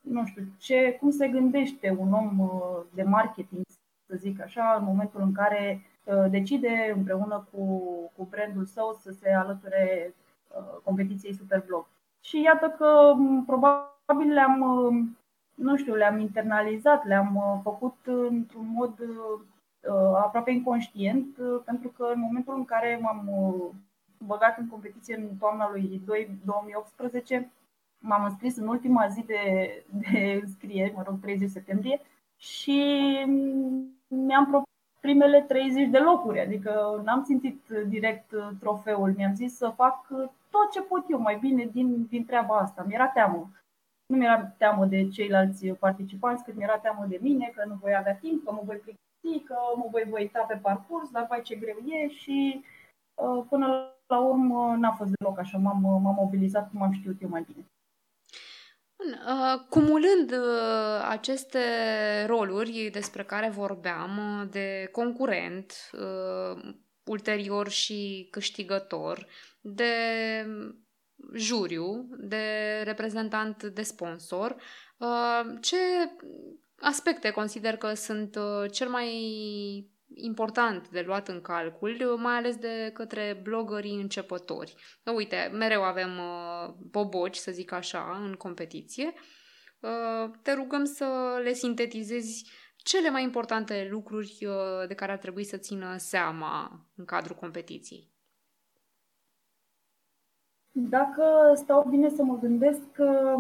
nu 0.08 0.26
știu, 0.26 0.42
ce, 0.58 0.96
cum 1.00 1.10
se 1.10 1.28
gândește 1.28 1.96
un 1.98 2.12
om 2.12 2.38
uh, 2.38 2.84
de 2.94 3.02
marketing, 3.02 3.62
să 4.06 4.16
zic 4.16 4.40
așa, 4.40 4.76
în 4.78 4.84
momentul 4.84 5.20
în 5.20 5.32
care 5.32 5.82
uh, 6.04 6.30
decide 6.30 6.92
împreună 6.96 7.46
cu, 7.52 7.82
cu 8.16 8.26
brandul 8.30 8.64
său 8.64 8.92
să 9.00 9.10
se 9.10 9.32
alăture 9.32 10.14
uh, 10.48 10.80
competiției 10.84 11.34
Superblog. 11.34 11.86
Și 12.20 12.40
iată 12.40 12.74
că 12.78 13.14
probabil 13.46 14.32
le-am, 14.32 14.58
nu 15.54 15.76
știu, 15.76 15.94
le-am 15.94 16.18
internalizat, 16.18 17.06
le-am 17.06 17.60
făcut 17.62 17.96
într-un 18.04 18.68
mod 18.74 18.94
aproape 20.24 20.50
inconștient, 20.50 21.36
pentru 21.64 21.88
că 21.88 22.10
în 22.14 22.20
momentul 22.20 22.54
în 22.54 22.64
care 22.64 22.98
m-am 23.02 23.30
băgat 24.18 24.58
în 24.58 24.68
competiție 24.68 25.16
în 25.16 25.36
toamna 25.38 25.70
lui 25.70 26.02
2018, 26.44 27.50
m-am 28.08 28.24
înscris 28.24 28.56
în 28.56 28.68
ultima 28.68 29.06
zi 29.06 29.24
de, 29.26 29.42
de 29.88 30.40
înscriere, 30.42 30.92
mă 30.96 31.02
rog, 31.06 31.20
30 31.20 31.50
septembrie, 31.50 32.00
și 32.36 32.78
mi-am 34.08 34.46
propus 34.46 34.68
primele 35.00 35.42
30 35.42 35.88
de 35.88 35.98
locuri, 35.98 36.40
adică 36.40 37.02
n-am 37.04 37.22
simțit 37.24 37.68
direct 37.86 38.34
trofeul, 38.60 39.14
mi-am 39.16 39.34
zis 39.34 39.56
să 39.56 39.72
fac 39.76 40.06
tot 40.50 40.70
ce 40.72 40.82
pot 40.82 41.04
eu 41.08 41.20
mai 41.20 41.38
bine 41.38 41.64
din, 41.64 42.06
din 42.06 42.24
treaba 42.24 42.56
asta. 42.56 42.84
Mi-era 42.86 43.08
teamă. 43.08 43.50
Nu 44.06 44.16
mi-era 44.16 44.46
teamă 44.46 44.86
de 44.86 45.08
ceilalți 45.08 45.66
participanți, 45.66 46.44
cât 46.44 46.56
mi-era 46.56 46.78
teamă 46.78 47.04
de 47.08 47.18
mine, 47.20 47.52
că 47.54 47.64
nu 47.66 47.74
voi 47.74 47.96
avea 47.96 48.14
timp, 48.16 48.44
că 48.44 48.52
mă 48.52 48.62
voi 48.64 48.76
plictisi, 48.76 49.44
că 49.44 49.56
mă 49.76 49.86
voi 49.90 50.04
voi 50.08 50.20
uita 50.22 50.42
pe 50.48 50.56
parcurs, 50.62 51.10
dar 51.10 51.26
vai 51.28 51.42
ce 51.42 51.54
greu 51.54 51.76
e 51.76 52.08
și 52.08 52.64
uh, 53.14 53.44
până 53.48 53.66
la 54.06 54.18
urmă 54.18 54.76
n-a 54.78 54.92
fost 54.92 55.10
deloc 55.18 55.38
așa, 55.38 55.58
m-am, 55.58 55.80
m-am 55.80 56.14
mobilizat 56.14 56.70
cum 56.70 56.82
am 56.82 56.92
știut 56.92 57.22
eu 57.22 57.28
mai 57.28 57.44
bine. 57.46 57.64
Uh, 58.98 59.60
cumulând 59.68 60.32
uh, 60.32 61.06
aceste 61.08 61.58
roluri 62.26 62.88
despre 62.92 63.24
care 63.24 63.48
vorbeam, 63.48 64.40
uh, 64.40 64.48
de 64.50 64.88
concurent, 64.92 65.90
ulterior 67.04 67.68
și 67.68 68.28
câștigător, 68.30 69.26
de 69.60 69.92
juriu, 71.34 72.08
de 72.18 72.80
reprezentant 72.84 73.62
de 73.62 73.82
sponsor, 73.82 74.56
ce 75.60 75.76
aspecte 76.80 77.30
consider 77.30 77.76
că 77.76 77.94
sunt 77.94 78.38
cel 78.70 78.88
mai 78.88 79.10
important 80.14 80.88
de 80.88 81.02
luat 81.06 81.28
în 81.28 81.40
calcul, 81.40 82.16
mai 82.18 82.34
ales 82.34 82.56
de 82.56 82.90
către 82.94 83.40
blogării 83.42 84.00
începători. 84.00 84.74
Uite, 85.16 85.50
mereu 85.52 85.82
avem 85.82 86.18
uh, 86.18 86.74
boboci, 86.90 87.36
să 87.36 87.50
zic 87.50 87.72
așa, 87.72 88.20
în 88.24 88.32
competiție. 88.32 89.12
Uh, 89.80 90.30
te 90.42 90.52
rugăm 90.52 90.84
să 90.84 91.40
le 91.42 91.52
sintetizezi 91.52 92.50
cele 92.76 93.10
mai 93.10 93.22
importante 93.22 93.88
lucruri 93.90 94.38
uh, 94.46 94.86
de 94.88 94.94
care 94.94 95.12
ar 95.12 95.18
trebui 95.18 95.44
să 95.44 95.56
țină 95.56 95.96
seama 95.96 96.86
în 96.96 97.04
cadrul 97.04 97.36
competiției. 97.36 98.10
Dacă 100.72 101.52
stau 101.54 101.86
bine 101.88 102.08
să 102.08 102.22
mă 102.22 102.38
gândesc 102.38 102.92
că 102.92 103.36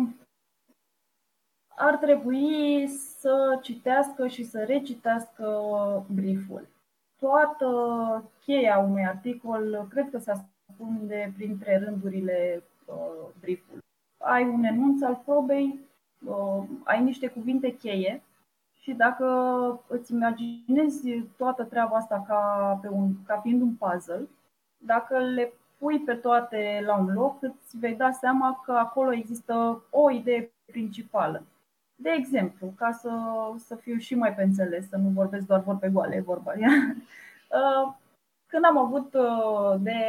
ar 1.78 1.96
trebui 1.96 2.86
să 2.88 3.58
citească 3.62 4.26
și 4.26 4.44
să 4.44 4.64
recitească 4.64 5.46
brieful. 6.14 6.68
Toată 7.18 7.68
cheia 8.40 8.78
unui 8.78 9.06
articol 9.06 9.86
cred 9.90 10.10
că 10.10 10.18
se 10.18 10.30
ascunde 10.30 11.32
printre 11.36 11.78
rândurile 11.84 12.62
uh, 12.84 13.28
briefului. 13.40 13.82
Ai 14.18 14.44
un 14.44 14.64
enunț 14.64 15.02
al 15.02 15.22
probei, 15.24 15.78
uh, 16.26 16.62
ai 16.84 17.02
niște 17.02 17.26
cuvinte 17.26 17.76
cheie 17.76 18.22
și 18.80 18.92
dacă 18.92 19.26
îți 19.86 20.12
imaginezi 20.12 21.22
toată 21.36 21.64
treaba 21.64 21.96
asta 21.96 22.24
ca, 22.26 22.78
pe 22.82 22.88
un, 22.88 23.10
ca 23.26 23.40
fiind 23.40 23.60
un 23.60 23.74
puzzle, 23.74 24.28
dacă 24.78 25.18
le 25.18 25.52
pui 25.78 25.98
pe 25.98 26.14
toate 26.14 26.82
la 26.86 26.96
un 26.96 27.12
loc, 27.12 27.42
îți 27.42 27.78
vei 27.78 27.94
da 27.94 28.10
seama 28.10 28.60
că 28.64 28.72
acolo 28.72 29.12
există 29.12 29.82
o 29.90 30.10
idee 30.10 30.50
principală. 30.66 31.42
De 32.00 32.10
exemplu, 32.10 32.72
ca 32.76 32.92
să, 32.92 33.10
să 33.56 33.74
fiu 33.74 33.96
și 33.96 34.14
mai 34.14 34.34
pe 34.34 34.42
înțeles, 34.42 34.88
să 34.88 34.96
nu 34.96 35.08
vorbesc 35.08 35.46
doar 35.46 35.60
vorbe 35.60 35.88
goale, 35.88 36.14
e 36.14 36.20
vorba. 36.20 36.52
Uh, 37.50 37.94
când 38.46 38.64
am 38.64 38.78
avut 38.78 39.14
uh, 39.14 39.74
de 39.80 40.00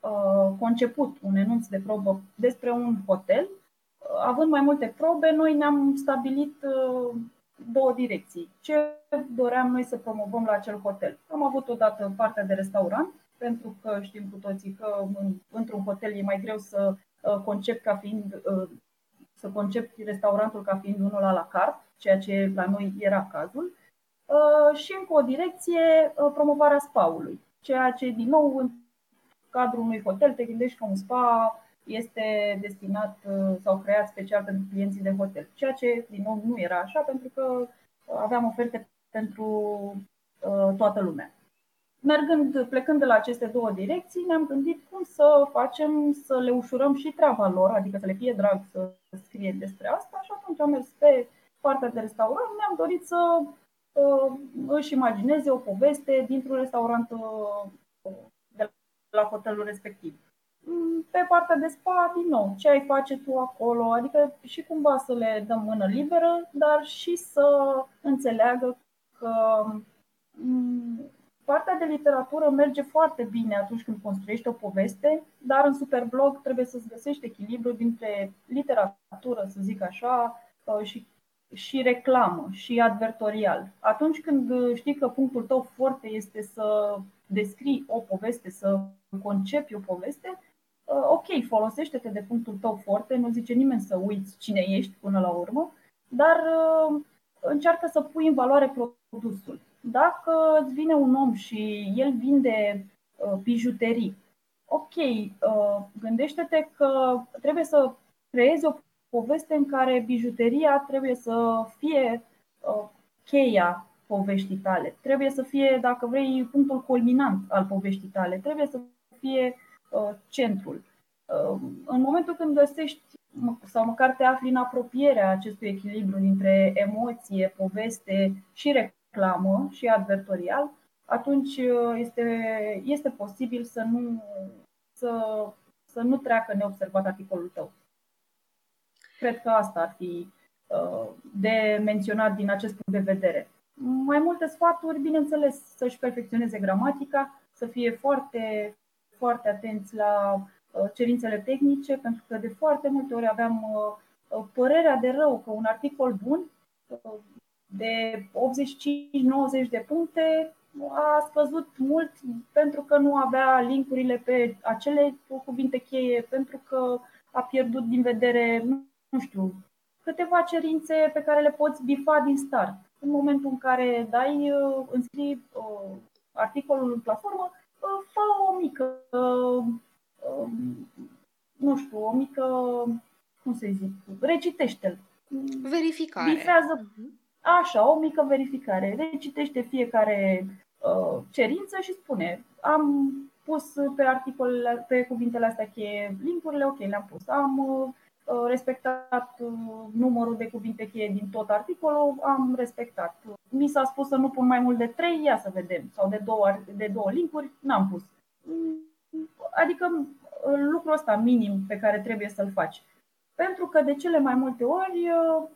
uh, 0.00 0.52
conceput 0.58 1.16
un 1.20 1.36
enunț 1.36 1.66
de 1.66 1.80
probă 1.84 2.20
despre 2.34 2.70
un 2.70 2.96
hotel, 3.06 3.48
având 4.24 4.50
mai 4.50 4.60
multe 4.60 4.94
probe, 4.96 5.30
noi 5.30 5.54
ne-am 5.54 5.96
stabilit 5.96 6.54
două 7.72 7.92
direcții. 7.92 8.48
Ce 8.60 8.74
doream 9.34 9.70
noi 9.70 9.82
să 9.82 9.96
promovăm 9.96 10.44
la 10.44 10.52
acel 10.52 10.78
hotel? 10.78 11.18
Am 11.26 11.42
avut 11.42 11.68
odată 11.68 12.12
partea 12.16 12.44
de 12.44 12.54
restaurant, 12.54 13.14
pentru 13.38 13.76
că 13.82 13.98
știm 14.02 14.28
cu 14.30 14.36
toții 14.36 14.72
că 14.72 15.06
într-un 15.50 15.82
hotel 15.84 16.12
e 16.12 16.22
mai 16.22 16.40
greu 16.40 16.58
să 16.58 16.94
concep 17.44 17.82
ca 17.82 17.96
fiind 17.96 18.42
să 19.42 19.48
concepi 19.48 20.02
restaurantul 20.02 20.62
ca 20.62 20.78
fiind 20.82 20.98
unul 20.98 21.20
la 21.20 21.32
la 21.32 21.48
carte, 21.50 21.84
ceea 21.96 22.18
ce 22.18 22.52
la 22.54 22.66
noi 22.66 22.92
era 22.98 23.28
cazul, 23.32 23.76
uh, 24.24 24.78
și 24.78 24.96
încă 24.98 25.12
o 25.12 25.22
direcție, 25.22 26.12
uh, 26.16 26.30
promovarea 26.34 26.78
spa-ului, 26.78 27.40
ceea 27.60 27.90
ce 27.90 28.08
din 28.08 28.28
nou 28.28 28.56
în 28.56 28.70
cadrul 29.50 29.82
unui 29.82 30.02
hotel 30.02 30.32
te 30.32 30.44
gândești 30.44 30.78
că 30.78 30.84
un 30.84 30.94
spa 30.94 31.56
este 31.84 32.58
destinat 32.60 33.18
uh, 33.26 33.56
sau 33.60 33.78
creat 33.78 34.08
special 34.08 34.42
pentru 34.44 34.64
clienții 34.70 35.02
de 35.02 35.14
hotel, 35.18 35.48
ceea 35.54 35.72
ce 35.72 36.06
din 36.10 36.22
nou 36.22 36.42
nu 36.44 36.54
era 36.56 36.78
așa 36.78 37.00
pentru 37.00 37.28
că 37.34 37.68
aveam 38.22 38.44
oferte 38.44 38.88
pentru 39.10 39.56
toată 40.76 41.00
lumea 41.00 41.32
mergând, 42.02 42.64
plecând 42.68 42.98
de 42.98 43.04
la 43.04 43.14
aceste 43.14 43.46
două 43.46 43.70
direcții, 43.70 44.24
ne-am 44.26 44.46
gândit 44.46 44.82
cum 44.90 45.02
să 45.02 45.48
facem 45.50 46.12
să 46.12 46.38
le 46.38 46.50
ușurăm 46.50 46.94
și 46.94 47.12
treaba 47.12 47.48
lor, 47.48 47.70
adică 47.70 47.98
să 47.98 48.06
le 48.06 48.12
fie 48.12 48.32
drag 48.32 48.60
să 48.70 48.90
scrie 49.24 49.56
despre 49.58 49.88
asta 49.88 50.20
și 50.22 50.30
atunci 50.36 50.60
am 50.60 50.70
mers 50.70 50.88
pe 50.98 51.28
partea 51.60 51.88
de 51.88 52.00
restaurant, 52.00 52.48
ne-am 52.56 52.74
dorit 52.76 53.06
să 53.06 53.42
uh, 53.92 54.32
își 54.66 54.92
imagineze 54.92 55.50
o 55.50 55.56
poveste 55.56 56.24
dintr-un 56.28 56.56
restaurant 56.56 57.10
uh, 57.10 57.70
de 58.56 58.70
la 59.10 59.22
hotelul 59.22 59.64
respectiv. 59.64 60.14
Mm, 60.64 61.06
pe 61.10 61.26
partea 61.28 61.56
de 61.56 61.66
spa, 61.66 62.12
din 62.14 62.28
nou, 62.28 62.54
ce 62.58 62.68
ai 62.68 62.84
face 62.86 63.18
tu 63.18 63.38
acolo, 63.38 63.92
adică 63.92 64.36
și 64.42 64.64
cumva 64.64 64.96
să 64.96 65.12
le 65.12 65.44
dăm 65.46 65.62
mână 65.62 65.86
liberă, 65.86 66.48
dar 66.52 66.84
și 66.84 67.16
să 67.16 67.74
înțeleagă 68.00 68.76
că 69.18 69.64
mm, 70.30 71.10
Partea 71.44 71.76
de 71.78 71.84
literatură 71.84 72.50
merge 72.50 72.82
foarte 72.82 73.22
bine 73.22 73.56
atunci 73.56 73.84
când 73.84 73.96
construiești 74.02 74.48
o 74.48 74.52
poveste, 74.52 75.22
dar 75.38 75.66
în 75.66 75.74
Superblog 75.74 76.42
trebuie 76.42 76.64
să-ți 76.64 76.88
găsești 76.88 77.24
echilibru 77.24 77.72
dintre 77.72 78.32
literatură, 78.46 79.44
să 79.48 79.58
zic 79.60 79.82
așa, 79.82 80.40
uh, 80.64 80.84
și, 80.84 81.06
și 81.52 81.82
reclamă 81.82 82.48
și 82.50 82.80
advertorial. 82.80 83.68
Atunci 83.78 84.20
când 84.20 84.74
știi 84.74 84.94
că 84.94 85.08
punctul 85.08 85.42
tău 85.42 85.60
foarte 85.60 86.08
este 86.08 86.42
să 86.42 86.96
descrii 87.26 87.84
o 87.86 87.98
poveste, 87.98 88.50
să 88.50 88.80
concepi 89.22 89.74
o 89.74 89.78
poveste, 89.78 90.38
uh, 90.84 91.04
ok, 91.08 91.26
folosește-te 91.48 92.08
de 92.08 92.24
punctul 92.28 92.56
tău 92.60 92.74
foarte, 92.74 93.16
nu 93.16 93.30
zice 93.30 93.52
nimeni 93.52 93.80
să 93.80 93.96
uiți 93.96 94.38
cine 94.38 94.60
ești 94.60 94.96
până 95.00 95.20
la 95.20 95.28
urmă, 95.28 95.72
dar 96.08 96.36
uh, 96.36 97.00
încearcă 97.40 97.86
să 97.86 98.00
pui 98.00 98.26
în 98.26 98.34
valoare 98.34 98.74
produsul. 99.08 99.60
Dacă 99.84 100.60
îți 100.62 100.72
vine 100.72 100.94
un 100.94 101.14
om 101.14 101.32
și 101.32 101.92
el 101.96 102.12
vinde 102.12 102.86
uh, 103.16 103.32
bijuterii, 103.42 104.16
ok, 104.64 104.94
uh, 104.96 105.84
gândește-te 106.00 106.68
că 106.76 107.20
trebuie 107.40 107.64
să 107.64 107.92
creezi 108.30 108.64
o 108.64 108.74
poveste 109.10 109.54
în 109.54 109.66
care 109.66 110.02
bijuteria 110.06 110.84
trebuie 110.86 111.14
să 111.14 111.66
fie 111.76 112.22
uh, 112.60 112.88
cheia 113.24 113.86
poveștii 114.06 114.56
tale, 114.56 114.96
trebuie 115.00 115.30
să 115.30 115.42
fie, 115.42 115.78
dacă 115.80 116.06
vrei, 116.06 116.48
punctul 116.50 116.82
culminant 116.82 117.50
al 117.50 117.64
poveștii 117.64 118.08
tale, 118.08 118.38
trebuie 118.38 118.66
să 118.66 118.80
fie 119.18 119.56
centrul. 120.28 120.82
În 121.86 122.00
momentul 122.00 122.34
când 122.34 122.54
găsești 122.54 123.02
sau 123.64 123.84
măcar 123.84 124.10
te 124.10 124.24
afli 124.24 124.48
în 124.48 124.56
apropierea 124.56 125.30
acestui 125.30 125.68
echilibru 125.68 126.18
dintre 126.18 126.72
emoție, 126.74 127.54
poveste 127.56 128.32
și 128.52 128.72
reclamă 129.12 129.68
și 129.70 129.86
advertorial, 129.86 130.70
atunci 131.04 131.56
uh, 131.56 131.94
este, 131.96 132.22
este 132.84 133.10
posibil 133.10 133.64
să 133.64 133.82
nu, 133.82 134.22
să, 134.92 135.46
să 135.84 136.00
nu 136.00 136.16
treacă 136.16 136.54
neobservat 136.54 137.06
articolul 137.06 137.50
tău. 137.54 137.72
Cred 139.18 139.40
că 139.40 139.48
asta 139.48 139.80
ar 139.80 139.94
fi 139.96 140.32
uh, 140.66 141.08
de 141.34 141.80
menționat 141.84 142.34
din 142.34 142.50
acest 142.50 142.74
punct 142.74 143.04
de 143.04 143.12
vedere. 143.12 143.48
Mai 144.04 144.18
multe 144.18 144.46
sfaturi, 144.46 145.00
bineînțeles, 145.00 145.76
să-și 145.76 145.98
perfecționeze 145.98 146.58
gramatica, 146.58 147.40
să 147.52 147.66
fie 147.66 147.90
foarte, 147.90 148.76
foarte 149.16 149.48
atenți 149.48 149.94
la 149.94 150.34
uh, 150.70 150.90
cerințele 150.94 151.38
tehnice, 151.38 151.96
pentru 151.96 152.24
că 152.28 152.36
de 152.36 152.48
foarte 152.48 152.88
multe 152.88 153.14
ori 153.14 153.28
aveam 153.28 153.66
părerea 154.52 154.96
de 154.96 155.10
rău 155.10 155.42
că 155.44 155.50
un 155.50 155.64
articol 155.64 156.12
bun 156.12 156.40
de 157.76 158.24
85-90 159.66 159.68
de 159.70 159.84
puncte 159.88 160.54
a 160.80 161.26
scăzut 161.28 161.68
mult 161.76 162.12
pentru 162.52 162.82
că 162.82 162.96
nu 162.96 163.16
avea 163.16 163.60
linkurile 163.60 164.22
pe 164.24 164.56
acele 164.62 165.14
cuvinte 165.44 165.78
cheie, 165.78 166.26
pentru 166.28 166.60
că 166.68 167.00
a 167.30 167.40
pierdut 167.40 167.84
din 167.84 168.02
vedere, 168.02 168.64
nu 169.08 169.20
știu, 169.20 169.54
câteva 170.02 170.40
cerințe 170.40 171.10
pe 171.12 171.22
care 171.22 171.40
le 171.40 171.50
poți 171.50 171.84
bifa 171.84 172.22
din 172.26 172.36
start. 172.36 172.74
În 172.98 173.10
momentul 173.10 173.50
în 173.50 173.58
care 173.58 174.06
dai, 174.10 174.50
uh, 174.50 174.86
înscrii 174.90 175.44
uh, 175.52 175.96
articolul 176.32 176.92
în 176.92 177.00
platformă, 177.00 177.50
uh, 177.52 178.06
fă 178.12 178.20
o 178.50 178.56
mică, 178.56 178.98
nu 181.56 181.76
știu, 181.76 182.04
o 182.04 182.12
mică, 182.12 182.44
cum 183.42 183.54
să 183.54 183.66
zic, 183.70 183.90
recitește-l. 184.20 184.98
Verificare. 185.62 186.30
Bifează, 186.30 186.80
uh-huh. 186.80 187.21
Așa, 187.42 187.90
o 187.90 187.98
mică 187.98 188.24
verificare. 188.28 188.94
Recitește 189.10 189.60
fiecare 189.60 190.46
uh, 190.78 191.22
cerință 191.30 191.76
și 191.80 191.92
spune 191.92 192.44
am 192.60 193.12
pus 193.44 193.72
pe 193.96 194.02
articolele, 194.02 194.84
pe 194.88 195.04
cuvintele 195.04 195.46
astea 195.46 195.68
cheie 195.68 196.16
linkurile, 196.22 196.66
ok, 196.66 196.78
le-am 196.78 197.06
pus. 197.10 197.28
Am 197.28 197.58
uh, 197.58 198.44
respectat 198.46 199.40
uh, 199.40 199.52
numărul 199.92 200.36
de 200.36 200.48
cuvinte 200.48 200.90
cheie 200.90 201.08
din 201.08 201.28
tot 201.30 201.50
articolul, 201.50 202.14
am 202.22 202.54
respectat. 202.56 203.22
Mi 203.48 203.68
s-a 203.68 203.84
spus 203.84 204.08
să 204.08 204.16
nu 204.16 204.28
pun 204.28 204.46
mai 204.46 204.60
mult 204.60 204.78
de 204.78 204.86
trei, 204.86 205.22
ia 205.22 205.38
să 205.38 205.50
vedem, 205.52 205.82
sau 205.92 206.08
de 206.08 206.20
două, 206.24 206.58
de 206.76 206.90
două 206.92 207.10
linkuri, 207.10 207.50
n-am 207.58 207.88
pus. 207.90 208.02
Adică 209.50 210.06
uh, 210.46 210.58
lucrul 210.70 210.92
ăsta 210.92 211.16
minim 211.16 211.60
pe 211.68 211.78
care 211.78 212.00
trebuie 212.00 212.28
să-l 212.28 212.50
faci. 212.50 212.82
Pentru 213.34 213.66
că 213.66 213.82
de 213.82 213.94
cele 213.94 214.18
mai 214.18 214.34
multe 214.34 214.64
ori 214.64 215.08
uh, 215.08 215.48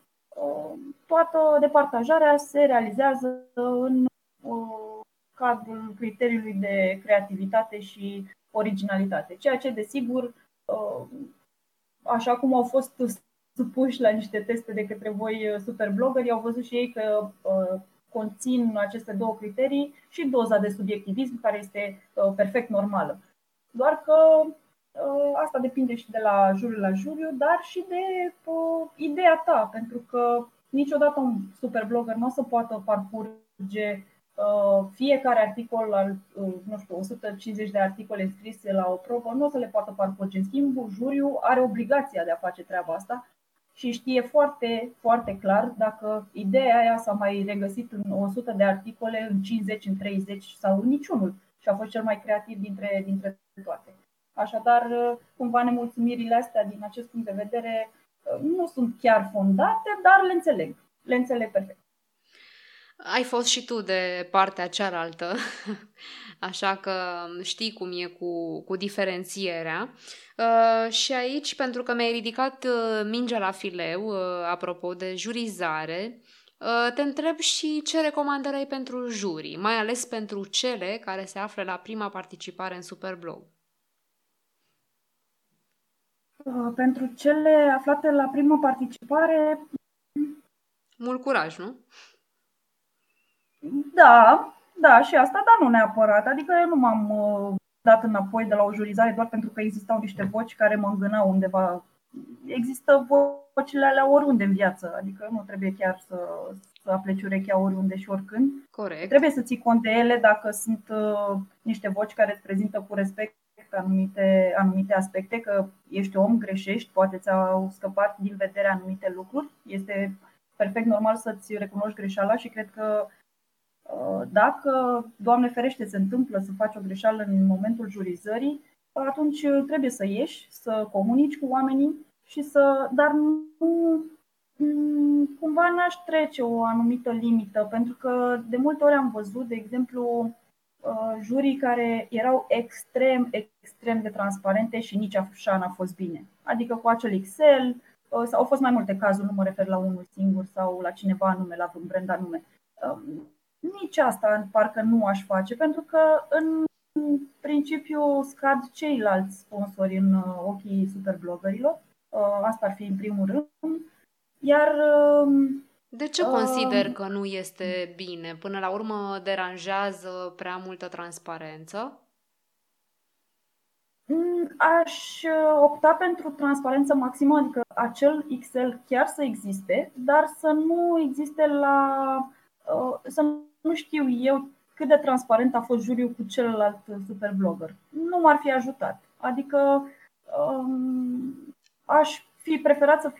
toată 1.07 1.57
departajarea 1.61 2.37
se 2.37 2.65
realizează 2.65 3.43
în 3.55 4.07
cadrul 5.35 5.95
criteriului 5.97 6.55
de 6.55 7.01
creativitate 7.05 7.81
și 7.81 8.27
originalitate, 8.51 9.37
ceea 9.37 9.59
ce, 9.59 9.71
desigur, 9.71 10.35
așa 12.03 12.37
cum 12.37 12.55
au 12.55 12.63
fost 12.63 13.03
supuși 13.57 14.01
la 14.01 14.11
niște 14.11 14.41
teste 14.41 14.73
de 14.73 14.87
către 14.87 15.11
voi 15.11 15.57
superblogări, 15.65 16.31
au 16.31 16.41
văzut 16.41 16.65
și 16.65 16.75
ei 16.75 16.93
că 16.93 17.31
conțin 18.09 18.77
aceste 18.77 19.13
două 19.13 19.37
criterii 19.37 19.95
și 20.09 20.29
doza 20.29 20.59
de 20.59 20.69
subiectivism, 20.69 21.41
care 21.41 21.59
este 21.59 22.11
perfect 22.37 22.69
normală. 22.69 23.19
Doar 23.71 24.03
că 24.05 24.47
Uh, 24.47 24.66
asta 25.45 25.59
depinde 25.59 25.95
și 25.95 26.11
de 26.11 26.19
la 26.23 26.53
juriu 26.55 26.79
la 26.79 26.93
juriu, 26.93 27.31
dar 27.33 27.59
și 27.63 27.85
de 27.89 28.35
uh, 28.45 28.91
ideea 28.97 29.43
ta, 29.45 29.69
pentru 29.73 29.99
că 29.99 30.47
niciodată 30.69 31.21
un 31.21 31.37
superblogger 31.59 32.15
nu 32.15 32.27
o 32.27 32.31
să 32.31 32.43
poată 32.43 32.83
parcurge 32.85 34.05
uh, 34.35 34.87
fiecare 34.91 35.41
articol 35.41 35.93
al, 35.93 36.17
uh, 36.35 36.55
nu 36.69 36.79
știu, 36.79 36.97
150 36.99 37.71
de 37.71 37.79
articole 37.79 38.33
scrise 38.37 38.73
la 38.73 38.87
o 38.91 38.95
probă, 38.95 39.33
nu 39.35 39.45
o 39.45 39.49
să 39.49 39.59
le 39.59 39.67
poată 39.67 39.93
parcurge. 39.97 40.39
În 40.39 40.45
schimb, 40.45 40.89
juriu 40.91 41.39
are 41.41 41.61
obligația 41.61 42.25
de 42.25 42.31
a 42.31 42.37
face 42.37 42.63
treaba 42.65 42.95
asta 42.95 43.27
și 43.75 43.91
știe 43.91 44.21
foarte, 44.21 44.93
foarte 44.99 45.39
clar 45.39 45.75
dacă 45.77 46.29
ideea 46.33 46.79
aia 46.79 46.97
s-a 46.97 47.13
mai 47.13 47.43
regăsit 47.47 47.93
în 47.93 48.11
100 48.11 48.53
de 48.53 48.65
articole, 48.65 49.29
în 49.31 49.43
50, 49.43 49.87
în 49.87 49.97
30 49.97 50.45
sau 50.59 50.81
în 50.81 50.89
niciunul 50.89 51.35
și 51.59 51.69
a 51.69 51.77
fost 51.77 51.91
cel 51.91 52.03
mai 52.03 52.21
creativ 52.21 52.59
dintre, 52.59 53.03
dintre 53.05 53.39
toate. 53.65 53.95
Așadar, 54.37 54.87
cumva 55.37 55.63
nemulțumirile 55.63 56.35
astea, 56.35 56.65
din 56.65 56.79
acest 56.83 57.09
punct 57.09 57.27
de 57.27 57.43
vedere, 57.43 57.91
nu 58.43 58.67
sunt 58.67 58.95
chiar 59.01 59.31
fondate, 59.33 60.01
dar 60.03 60.27
le 60.27 60.33
înțeleg. 60.33 60.75
Le 61.03 61.15
înțeleg 61.15 61.51
perfect. 61.51 61.79
Ai 62.97 63.23
fost 63.23 63.47
și 63.47 63.65
tu 63.65 63.81
de 63.81 64.29
partea 64.31 64.69
cealaltă. 64.69 65.35
așa 66.39 66.77
că 66.77 67.27
știi 67.43 67.73
cum 67.73 67.91
e 67.93 68.07
cu, 68.07 68.63
cu 68.63 68.77
diferențierea. 68.77 69.95
Uh, 70.37 70.93
și 70.93 71.13
aici, 71.13 71.55
pentru 71.55 71.83
că 71.83 71.95
mi-ai 71.95 72.13
ridicat 72.13 72.65
uh, 72.65 73.01
mingea 73.05 73.39
la 73.39 73.51
fileu, 73.51 74.07
uh, 74.07 74.17
apropo 74.51 74.95
de 74.95 75.15
jurizare, 75.15 76.21
uh, 76.59 76.93
te 76.95 77.03
întreb 77.03 77.39
și 77.39 77.83
ce 77.83 78.01
recomandări 78.01 78.57
ai 78.57 78.67
pentru 78.67 79.09
jurii, 79.09 79.57
mai 79.57 79.75
ales 79.75 80.05
pentru 80.05 80.47
cele 80.47 81.01
care 81.05 81.25
se 81.25 81.39
află 81.39 81.63
la 81.63 81.77
prima 81.77 82.09
participare 82.09 82.75
în 82.75 82.83
Superblog. 82.83 83.43
Uh, 86.47 86.73
pentru 86.75 87.07
cele 87.07 87.75
aflate 87.77 88.11
la 88.11 88.29
prima 88.29 88.59
participare... 88.59 89.61
Mult 90.99 91.23
curaj, 91.23 91.59
nu? 91.59 91.75
Da, 93.95 94.55
da, 94.81 95.01
și 95.01 95.15
asta, 95.15 95.43
dar 95.45 95.57
nu 95.61 95.69
neapărat. 95.69 96.27
Adică 96.27 96.55
eu 96.61 96.69
nu 96.69 96.77
m-am 96.77 97.11
uh, 97.11 97.55
dat 97.81 98.03
înapoi 98.05 98.45
de 98.45 98.55
la 98.55 98.63
o 98.63 98.75
jurizare 98.75 99.13
doar 99.13 99.29
pentru 99.29 99.51
că 99.51 99.61
existau 99.61 99.99
niște 99.99 100.23
voci 100.23 100.55
care 100.55 100.77
mă 100.77 100.89
îngânau 100.89 101.31
undeva. 101.31 101.85
Există 102.45 103.07
vocile 103.55 103.87
alea 103.87 104.11
oriunde 104.11 104.45
în 104.45 104.53
viață, 104.53 104.95
adică 105.01 105.29
nu 105.31 105.43
trebuie 105.47 105.75
chiar 105.79 106.03
să, 106.07 106.19
să 106.83 106.91
apleci 106.91 107.23
urechea 107.23 107.59
oriunde 107.59 107.97
și 107.97 108.11
oricând. 108.11 108.53
Corect. 108.71 109.09
Trebuie 109.09 109.31
să 109.31 109.43
ții 109.43 109.59
cont 109.59 109.83
de 109.83 109.91
ele 109.91 110.17
dacă 110.17 110.51
sunt 110.51 110.89
uh, 110.89 111.37
niște 111.63 111.89
voci 111.89 112.15
care 112.15 112.33
îți 112.33 112.43
prezintă 112.43 112.85
cu 112.89 112.95
respect 112.95 113.35
anumite, 113.75 114.55
anumite 114.57 114.95
aspecte, 114.95 115.41
că 115.41 115.67
ești 115.89 116.17
om, 116.17 116.39
greșești, 116.39 116.93
poate 116.93 117.19
ți-au 117.19 117.69
scăpat 117.71 118.19
din 118.19 118.35
vedere 118.37 118.69
anumite 118.69 119.13
lucruri. 119.15 119.49
Este 119.67 120.17
perfect 120.57 120.87
normal 120.87 121.17
să-ți 121.17 121.57
recunoști 121.57 121.97
greșeala 121.97 122.37
și 122.37 122.49
cred 122.49 122.71
că 122.71 123.07
uh, 123.83 124.23
dacă, 124.33 125.05
Doamne 125.17 125.49
ferește, 125.49 125.85
se 125.85 125.97
întâmplă 125.97 126.39
să 126.39 126.51
faci 126.57 126.77
o 126.77 126.81
greșeală 126.81 127.25
în 127.29 127.47
momentul 127.47 127.89
jurizării, 127.89 128.61
atunci 128.93 129.47
trebuie 129.67 129.91
să 129.91 130.07
ieși, 130.07 130.47
să 130.51 130.89
comunici 130.93 131.39
cu 131.39 131.47
oamenii 131.47 132.07
și 132.25 132.43
să. 132.43 132.91
dar 132.93 133.13
nu 133.13 133.45
cumva 135.41 135.71
n-aș 135.71 135.95
trece 136.07 136.43
o 136.43 136.65
anumită 136.65 137.11
limită, 137.11 137.67
pentru 137.71 137.95
că 137.95 138.41
de 138.49 138.57
multe 138.57 138.85
ori 138.85 138.95
am 138.95 139.11
văzut, 139.11 139.49
de 139.49 139.55
exemplu, 139.55 140.31
Uh, 140.31 140.46
jurii 141.23 141.57
care 141.57 142.07
erau 142.11 142.45
extrem, 142.49 143.29
extrem 143.31 144.03
de 144.03 144.09
transparente 144.09 144.81
și 144.81 144.97
nici 144.97 145.17
așa 145.17 145.59
n-a 145.59 145.69
fost 145.69 145.95
bine. 145.95 146.25
Adică 146.43 146.77
cu 146.77 146.89
acel 146.89 147.13
Excel, 147.13 147.77
uh, 148.09 148.23
sau 148.25 148.41
au 148.41 148.45
fost 148.45 148.61
mai 148.61 148.71
multe 148.71 148.97
cazuri, 148.97 149.27
nu 149.27 149.33
mă 149.35 149.45
refer 149.45 149.67
la 149.67 149.77
unul 149.77 150.07
singur 150.11 150.45
sau 150.45 150.81
la 150.81 150.91
cineva 150.91 151.29
anume, 151.29 151.57
la 151.57 151.73
un 151.75 151.87
brand 151.87 152.11
anume. 152.11 152.43
Um, 152.83 153.29
nici 153.81 153.99
asta 153.99 154.49
parcă 154.51 154.81
nu 154.81 155.05
aș 155.05 155.25
face, 155.25 155.57
pentru 155.57 155.81
că 155.81 155.99
în 156.29 156.65
principiu 157.41 158.23
scad 158.23 158.71
ceilalți 158.71 159.39
sponsori 159.39 159.97
în 159.97 160.15
uh, 160.15 160.43
ochii 160.47 160.89
superblogărilor. 160.93 161.85
Asta 162.43 162.67
ar 162.67 162.75
fi 162.75 162.85
în 162.85 162.97
primul 162.97 163.27
rând. 163.27 163.81
Iar 164.39 164.75
um, 165.25 165.66
de 165.89 166.09
ce 166.09 166.23
consider 166.23 166.93
că 166.93 167.07
nu 167.07 167.25
este 167.25 167.93
bine? 167.97 168.35
Până 168.35 168.59
la 168.59 168.71
urmă 168.71 169.21
deranjează 169.23 170.33
prea 170.37 170.57
multă 170.57 170.89
transparență? 170.89 172.01
Mm, 174.09 174.55
aș 174.57 175.23
uh, 175.23 175.63
opta 175.63 175.95
pentru 175.95 176.31
transparență 176.31 176.95
maximă, 176.95 177.39
adică 177.39 177.63
acel 177.75 178.27
Excel 178.29 178.81
chiar 178.87 179.07
să 179.07 179.23
existe, 179.23 179.93
dar 179.95 180.25
să 180.39 180.47
nu 180.47 181.01
existe 181.01 181.47
la. 181.47 182.31
Uh, 182.75 182.99
să 183.07 183.23
nu 183.61 183.75
știu 183.75 184.11
eu 184.11 184.49
cât 184.75 184.89
de 184.89 184.97
transparent 184.97 185.55
a 185.55 185.61
fost 185.61 185.83
juriul 185.85 186.11
cu 186.11 186.23
celălalt 186.23 186.79
superblogger. 187.07 187.75
Nu 187.89 188.19
m-ar 188.21 188.39
fi 188.43 188.51
ajutat. 188.51 189.03
Adică 189.17 189.89
um, 190.39 191.55
aș 191.85 192.23
fi 192.37 192.59
preferat 192.59 193.01
să 193.01 193.13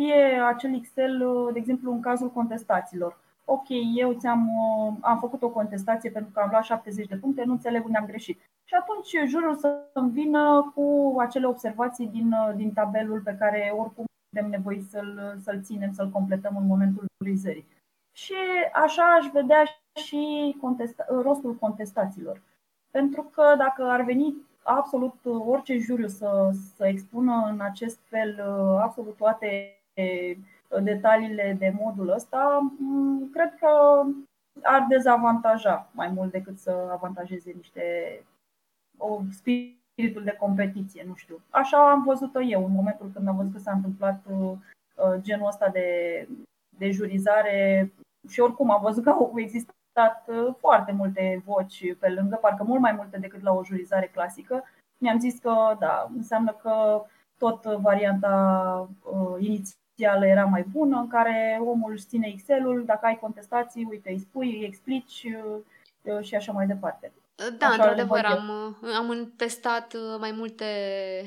fie 0.00 0.40
acel 0.46 0.74
Excel, 0.74 1.24
de 1.52 1.58
exemplu, 1.58 1.92
în 1.92 2.00
cazul 2.00 2.30
contestațiilor. 2.30 3.18
Ok, 3.44 3.66
eu 3.94 4.12
ți-am 4.12 4.48
uh, 4.48 4.96
am 5.00 5.18
făcut 5.18 5.42
o 5.42 5.48
contestație 5.48 6.10
pentru 6.10 6.30
că 6.32 6.40
am 6.40 6.48
luat 6.50 6.64
70 6.64 7.06
de 7.06 7.16
puncte, 7.16 7.44
nu 7.44 7.52
înțeleg 7.52 7.84
unde 7.84 7.98
am 7.98 8.06
greșit. 8.06 8.40
Și 8.64 8.74
atunci 8.74 9.30
jurul 9.30 9.56
să 9.56 9.78
îmi 9.92 10.10
vină 10.10 10.72
cu 10.74 11.14
acele 11.18 11.46
observații 11.46 12.06
din, 12.06 12.32
uh, 12.32 12.54
din 12.56 12.72
tabelul 12.72 13.20
pe 13.20 13.36
care 13.38 13.72
oricum 13.76 14.04
avem 14.36 14.50
nevoie 14.50 14.80
să-l, 14.80 15.36
să-l 15.42 15.60
ținem, 15.62 15.92
să-l 15.92 16.10
completăm 16.10 16.56
în 16.56 16.66
momentul 16.66 17.04
utilizării. 17.20 17.66
Și 18.16 18.34
așa 18.72 19.02
aș 19.02 19.26
vedea 19.32 19.62
și 19.94 20.56
contesta- 20.60 21.06
rostul 21.22 21.54
contestațiilor. 21.54 22.42
Pentru 22.90 23.22
că 23.22 23.54
dacă 23.58 23.82
ar 23.84 24.02
veni 24.02 24.36
absolut 24.62 25.14
orice 25.24 25.78
juriu 25.78 26.06
să, 26.06 26.50
să 26.76 26.86
expună 26.86 27.48
în 27.52 27.60
acest 27.60 27.98
fel 28.08 28.30
uh, 28.30 28.80
absolut 28.82 29.16
toate 29.16 29.79
detaliile 30.82 31.56
de 31.58 31.74
modul 31.80 32.08
ăsta, 32.08 32.72
cred 33.32 33.54
că 33.58 34.02
ar 34.62 34.86
dezavantaja 34.88 35.90
mai 35.92 36.08
mult 36.08 36.30
decât 36.30 36.58
să 36.58 36.88
avantajeze 36.92 37.52
niște 37.56 37.84
o 38.96 39.20
spiritul 39.30 40.24
de 40.24 40.36
competiție, 40.38 41.04
nu 41.06 41.14
știu. 41.14 41.40
Așa 41.50 41.90
am 41.90 42.02
văzut-o 42.02 42.42
eu 42.42 42.64
în 42.64 42.72
momentul 42.72 43.10
când 43.14 43.28
am 43.28 43.36
văzut 43.36 43.52
că 43.52 43.58
s-a 43.58 43.72
întâmplat 43.72 44.24
uh, 44.30 44.56
genul 45.16 45.46
ăsta 45.46 45.68
de, 45.68 46.28
de 46.76 46.90
jurizare 46.90 47.92
și 48.28 48.40
oricum 48.40 48.70
am 48.70 48.80
văzut 48.82 49.04
că 49.04 49.10
au 49.10 49.32
existat 49.36 50.24
uh, 50.26 50.54
foarte 50.58 50.92
multe 50.92 51.42
voci 51.44 51.96
pe 51.98 52.08
lângă, 52.08 52.36
parcă 52.36 52.64
mult 52.64 52.80
mai 52.80 52.92
multe 52.92 53.18
decât 53.18 53.42
la 53.42 53.52
o 53.52 53.64
jurizare 53.64 54.06
clasică. 54.06 54.64
Mi-am 54.98 55.18
zis 55.18 55.38
că 55.38 55.76
da, 55.78 56.10
înseamnă 56.16 56.52
că 56.52 57.04
tot 57.38 57.64
varianta 57.64 58.88
uh, 59.04 59.36
inițială 59.38 59.78
inițială 60.00 60.26
era 60.26 60.44
mai 60.44 60.64
bună, 60.72 60.96
în 60.96 61.08
care 61.08 61.60
omul 61.60 61.92
își 61.92 62.04
ține 62.06 62.30
Excel-ul, 62.32 62.82
dacă 62.86 63.06
ai 63.06 63.18
contestații, 63.20 63.86
uite, 63.90 64.10
îi 64.10 64.18
spui, 64.18 64.56
îi 64.58 64.64
explici 64.64 65.26
uh, 66.02 66.24
și 66.24 66.34
așa 66.34 66.52
mai 66.52 66.66
departe. 66.66 67.12
Da, 67.58 67.66
așa 67.66 67.74
într-adevăr, 67.74 68.24
am, 68.24 68.50
am 68.96 69.32
testat 69.36 69.94
uh, 69.94 70.16
mai 70.18 70.32
multe 70.32 70.64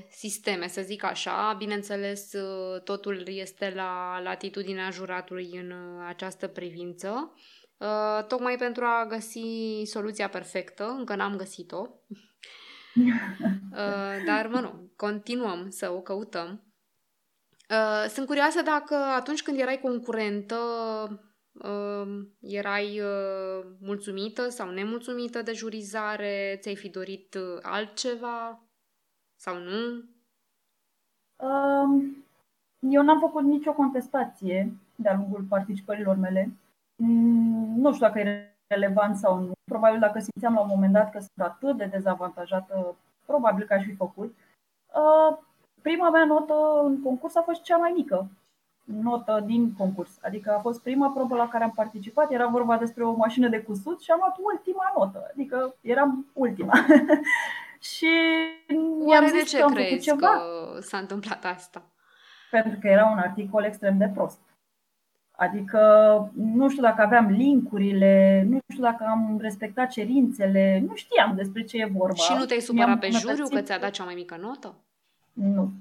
sisteme, 0.10 0.68
să 0.68 0.82
zic 0.82 1.04
așa. 1.04 1.56
Bineînțeles, 1.58 2.34
uh, 2.34 2.82
totul 2.82 3.24
este 3.28 3.74
la 3.76 4.20
latitudinea 4.24 4.90
juratului 4.90 5.50
în 5.54 5.74
această 6.08 6.48
privință. 6.48 7.34
Tocmai 8.28 8.56
pentru 8.56 8.84
a 8.86 9.06
găsi 9.10 9.42
soluția 9.84 10.28
perfectă, 10.28 10.96
încă 10.98 11.16
n-am 11.16 11.36
găsit-o. 11.36 11.88
Dar, 14.28 14.48
mă, 14.48 14.60
nu, 14.60 14.92
continuăm 14.96 15.70
să 15.70 15.92
o 15.92 16.00
căutăm. 16.00 16.73
Uh, 17.74 18.10
sunt 18.10 18.28
curioasă 18.28 18.62
dacă 18.62 18.96
atunci 18.96 19.44
când 19.44 19.60
erai 19.60 19.80
concurentă 19.80 20.56
uh, 21.54 22.26
erai 22.40 23.00
uh, 23.00 23.66
mulțumită 23.82 24.50
sau 24.50 24.70
nemulțumită 24.70 25.42
de 25.42 25.52
jurizare, 25.52 26.58
ți-ai 26.62 26.76
fi 26.76 26.90
dorit 26.90 27.34
uh, 27.34 27.60
altceva 27.62 28.60
sau 29.36 29.58
nu? 29.58 30.04
Um, 31.48 32.16
eu 32.80 33.04
n-am 33.04 33.20
făcut 33.20 33.44
nicio 33.44 33.74
contestație 33.74 34.74
de-a 34.96 35.16
lungul 35.16 35.46
participărilor 35.50 36.16
mele. 36.16 36.52
Mm, 36.96 37.80
nu 37.80 37.94
știu 37.94 38.06
dacă 38.08 38.20
e 38.20 38.56
relevant 38.68 39.16
sau 39.16 39.40
nu. 39.40 39.52
Probabil 39.72 40.00
dacă 40.00 40.20
simțeam 40.20 40.54
la 40.54 40.60
un 40.60 40.68
moment 40.68 40.94
dat 40.94 41.12
că 41.12 41.20
sunt 41.20 41.48
atât 41.48 41.78
de 41.78 41.86
dezavantajată, 41.86 42.96
probabil 43.26 43.66
că 43.66 43.74
aș 43.74 43.84
fi 43.84 43.96
făcut. 43.96 44.36
Uh, 44.94 45.38
prima 45.84 46.10
mea 46.10 46.26
notă 46.26 46.54
în 46.84 47.02
concurs 47.02 47.36
a 47.36 47.42
fost 47.42 47.62
cea 47.62 47.78
mai 47.78 47.94
mică 47.96 48.28
notă 48.84 49.44
din 49.46 49.74
concurs. 49.78 50.10
Adică 50.22 50.52
a 50.52 50.60
fost 50.60 50.82
prima 50.82 51.10
probă 51.10 51.36
la 51.36 51.50
care 51.50 51.64
am 51.64 51.72
participat, 51.76 52.32
era 52.32 52.48
vorba 52.48 52.78
despre 52.78 53.04
o 53.04 53.16
mașină 53.16 53.48
de 53.48 53.60
cusut 53.60 54.02
și 54.02 54.12
am 54.12 54.18
luat 54.20 54.36
ultima 54.40 54.94
notă. 54.98 55.30
Adică 55.34 55.76
eram 55.82 56.26
ultima. 56.34 56.74
și 57.94 58.10
mi-am 59.06 59.26
zis 59.26 59.34
de 59.34 59.42
ce 59.42 59.58
că 59.58 59.64
am 59.64 59.74
crezi 59.74 60.04
ceva. 60.04 60.28
că 60.28 60.80
s-a 60.82 60.98
întâmplat 60.98 61.46
asta? 61.46 61.82
Pentru 62.52 62.78
că 62.82 62.88
era 62.88 63.06
un 63.06 63.18
articol 63.18 63.64
extrem 63.64 63.98
de 63.98 64.12
prost. 64.14 64.40
Adică 65.36 65.82
nu 66.36 66.70
știu 66.70 66.82
dacă 66.82 67.02
aveam 67.02 67.30
linkurile, 67.30 68.46
nu 68.50 68.60
știu 68.70 68.84
dacă 68.84 69.06
am 69.08 69.38
respectat 69.42 69.90
cerințele, 69.90 70.84
nu 70.88 70.96
știam 70.96 71.36
despre 71.36 71.64
ce 71.64 71.78
e 71.78 71.92
vorba. 71.98 72.16
Și 72.16 72.34
nu 72.38 72.46
te-ai 72.46 72.60
supărat 72.60 73.00
pe 73.00 73.10
juriu 73.10 73.48
că 73.48 73.62
ți-a 73.62 73.80
dat 73.80 73.92
cea 73.92 74.04
mai 74.04 74.14
mică 74.14 74.38
notă? 74.42 74.76
Nu. 75.34 75.72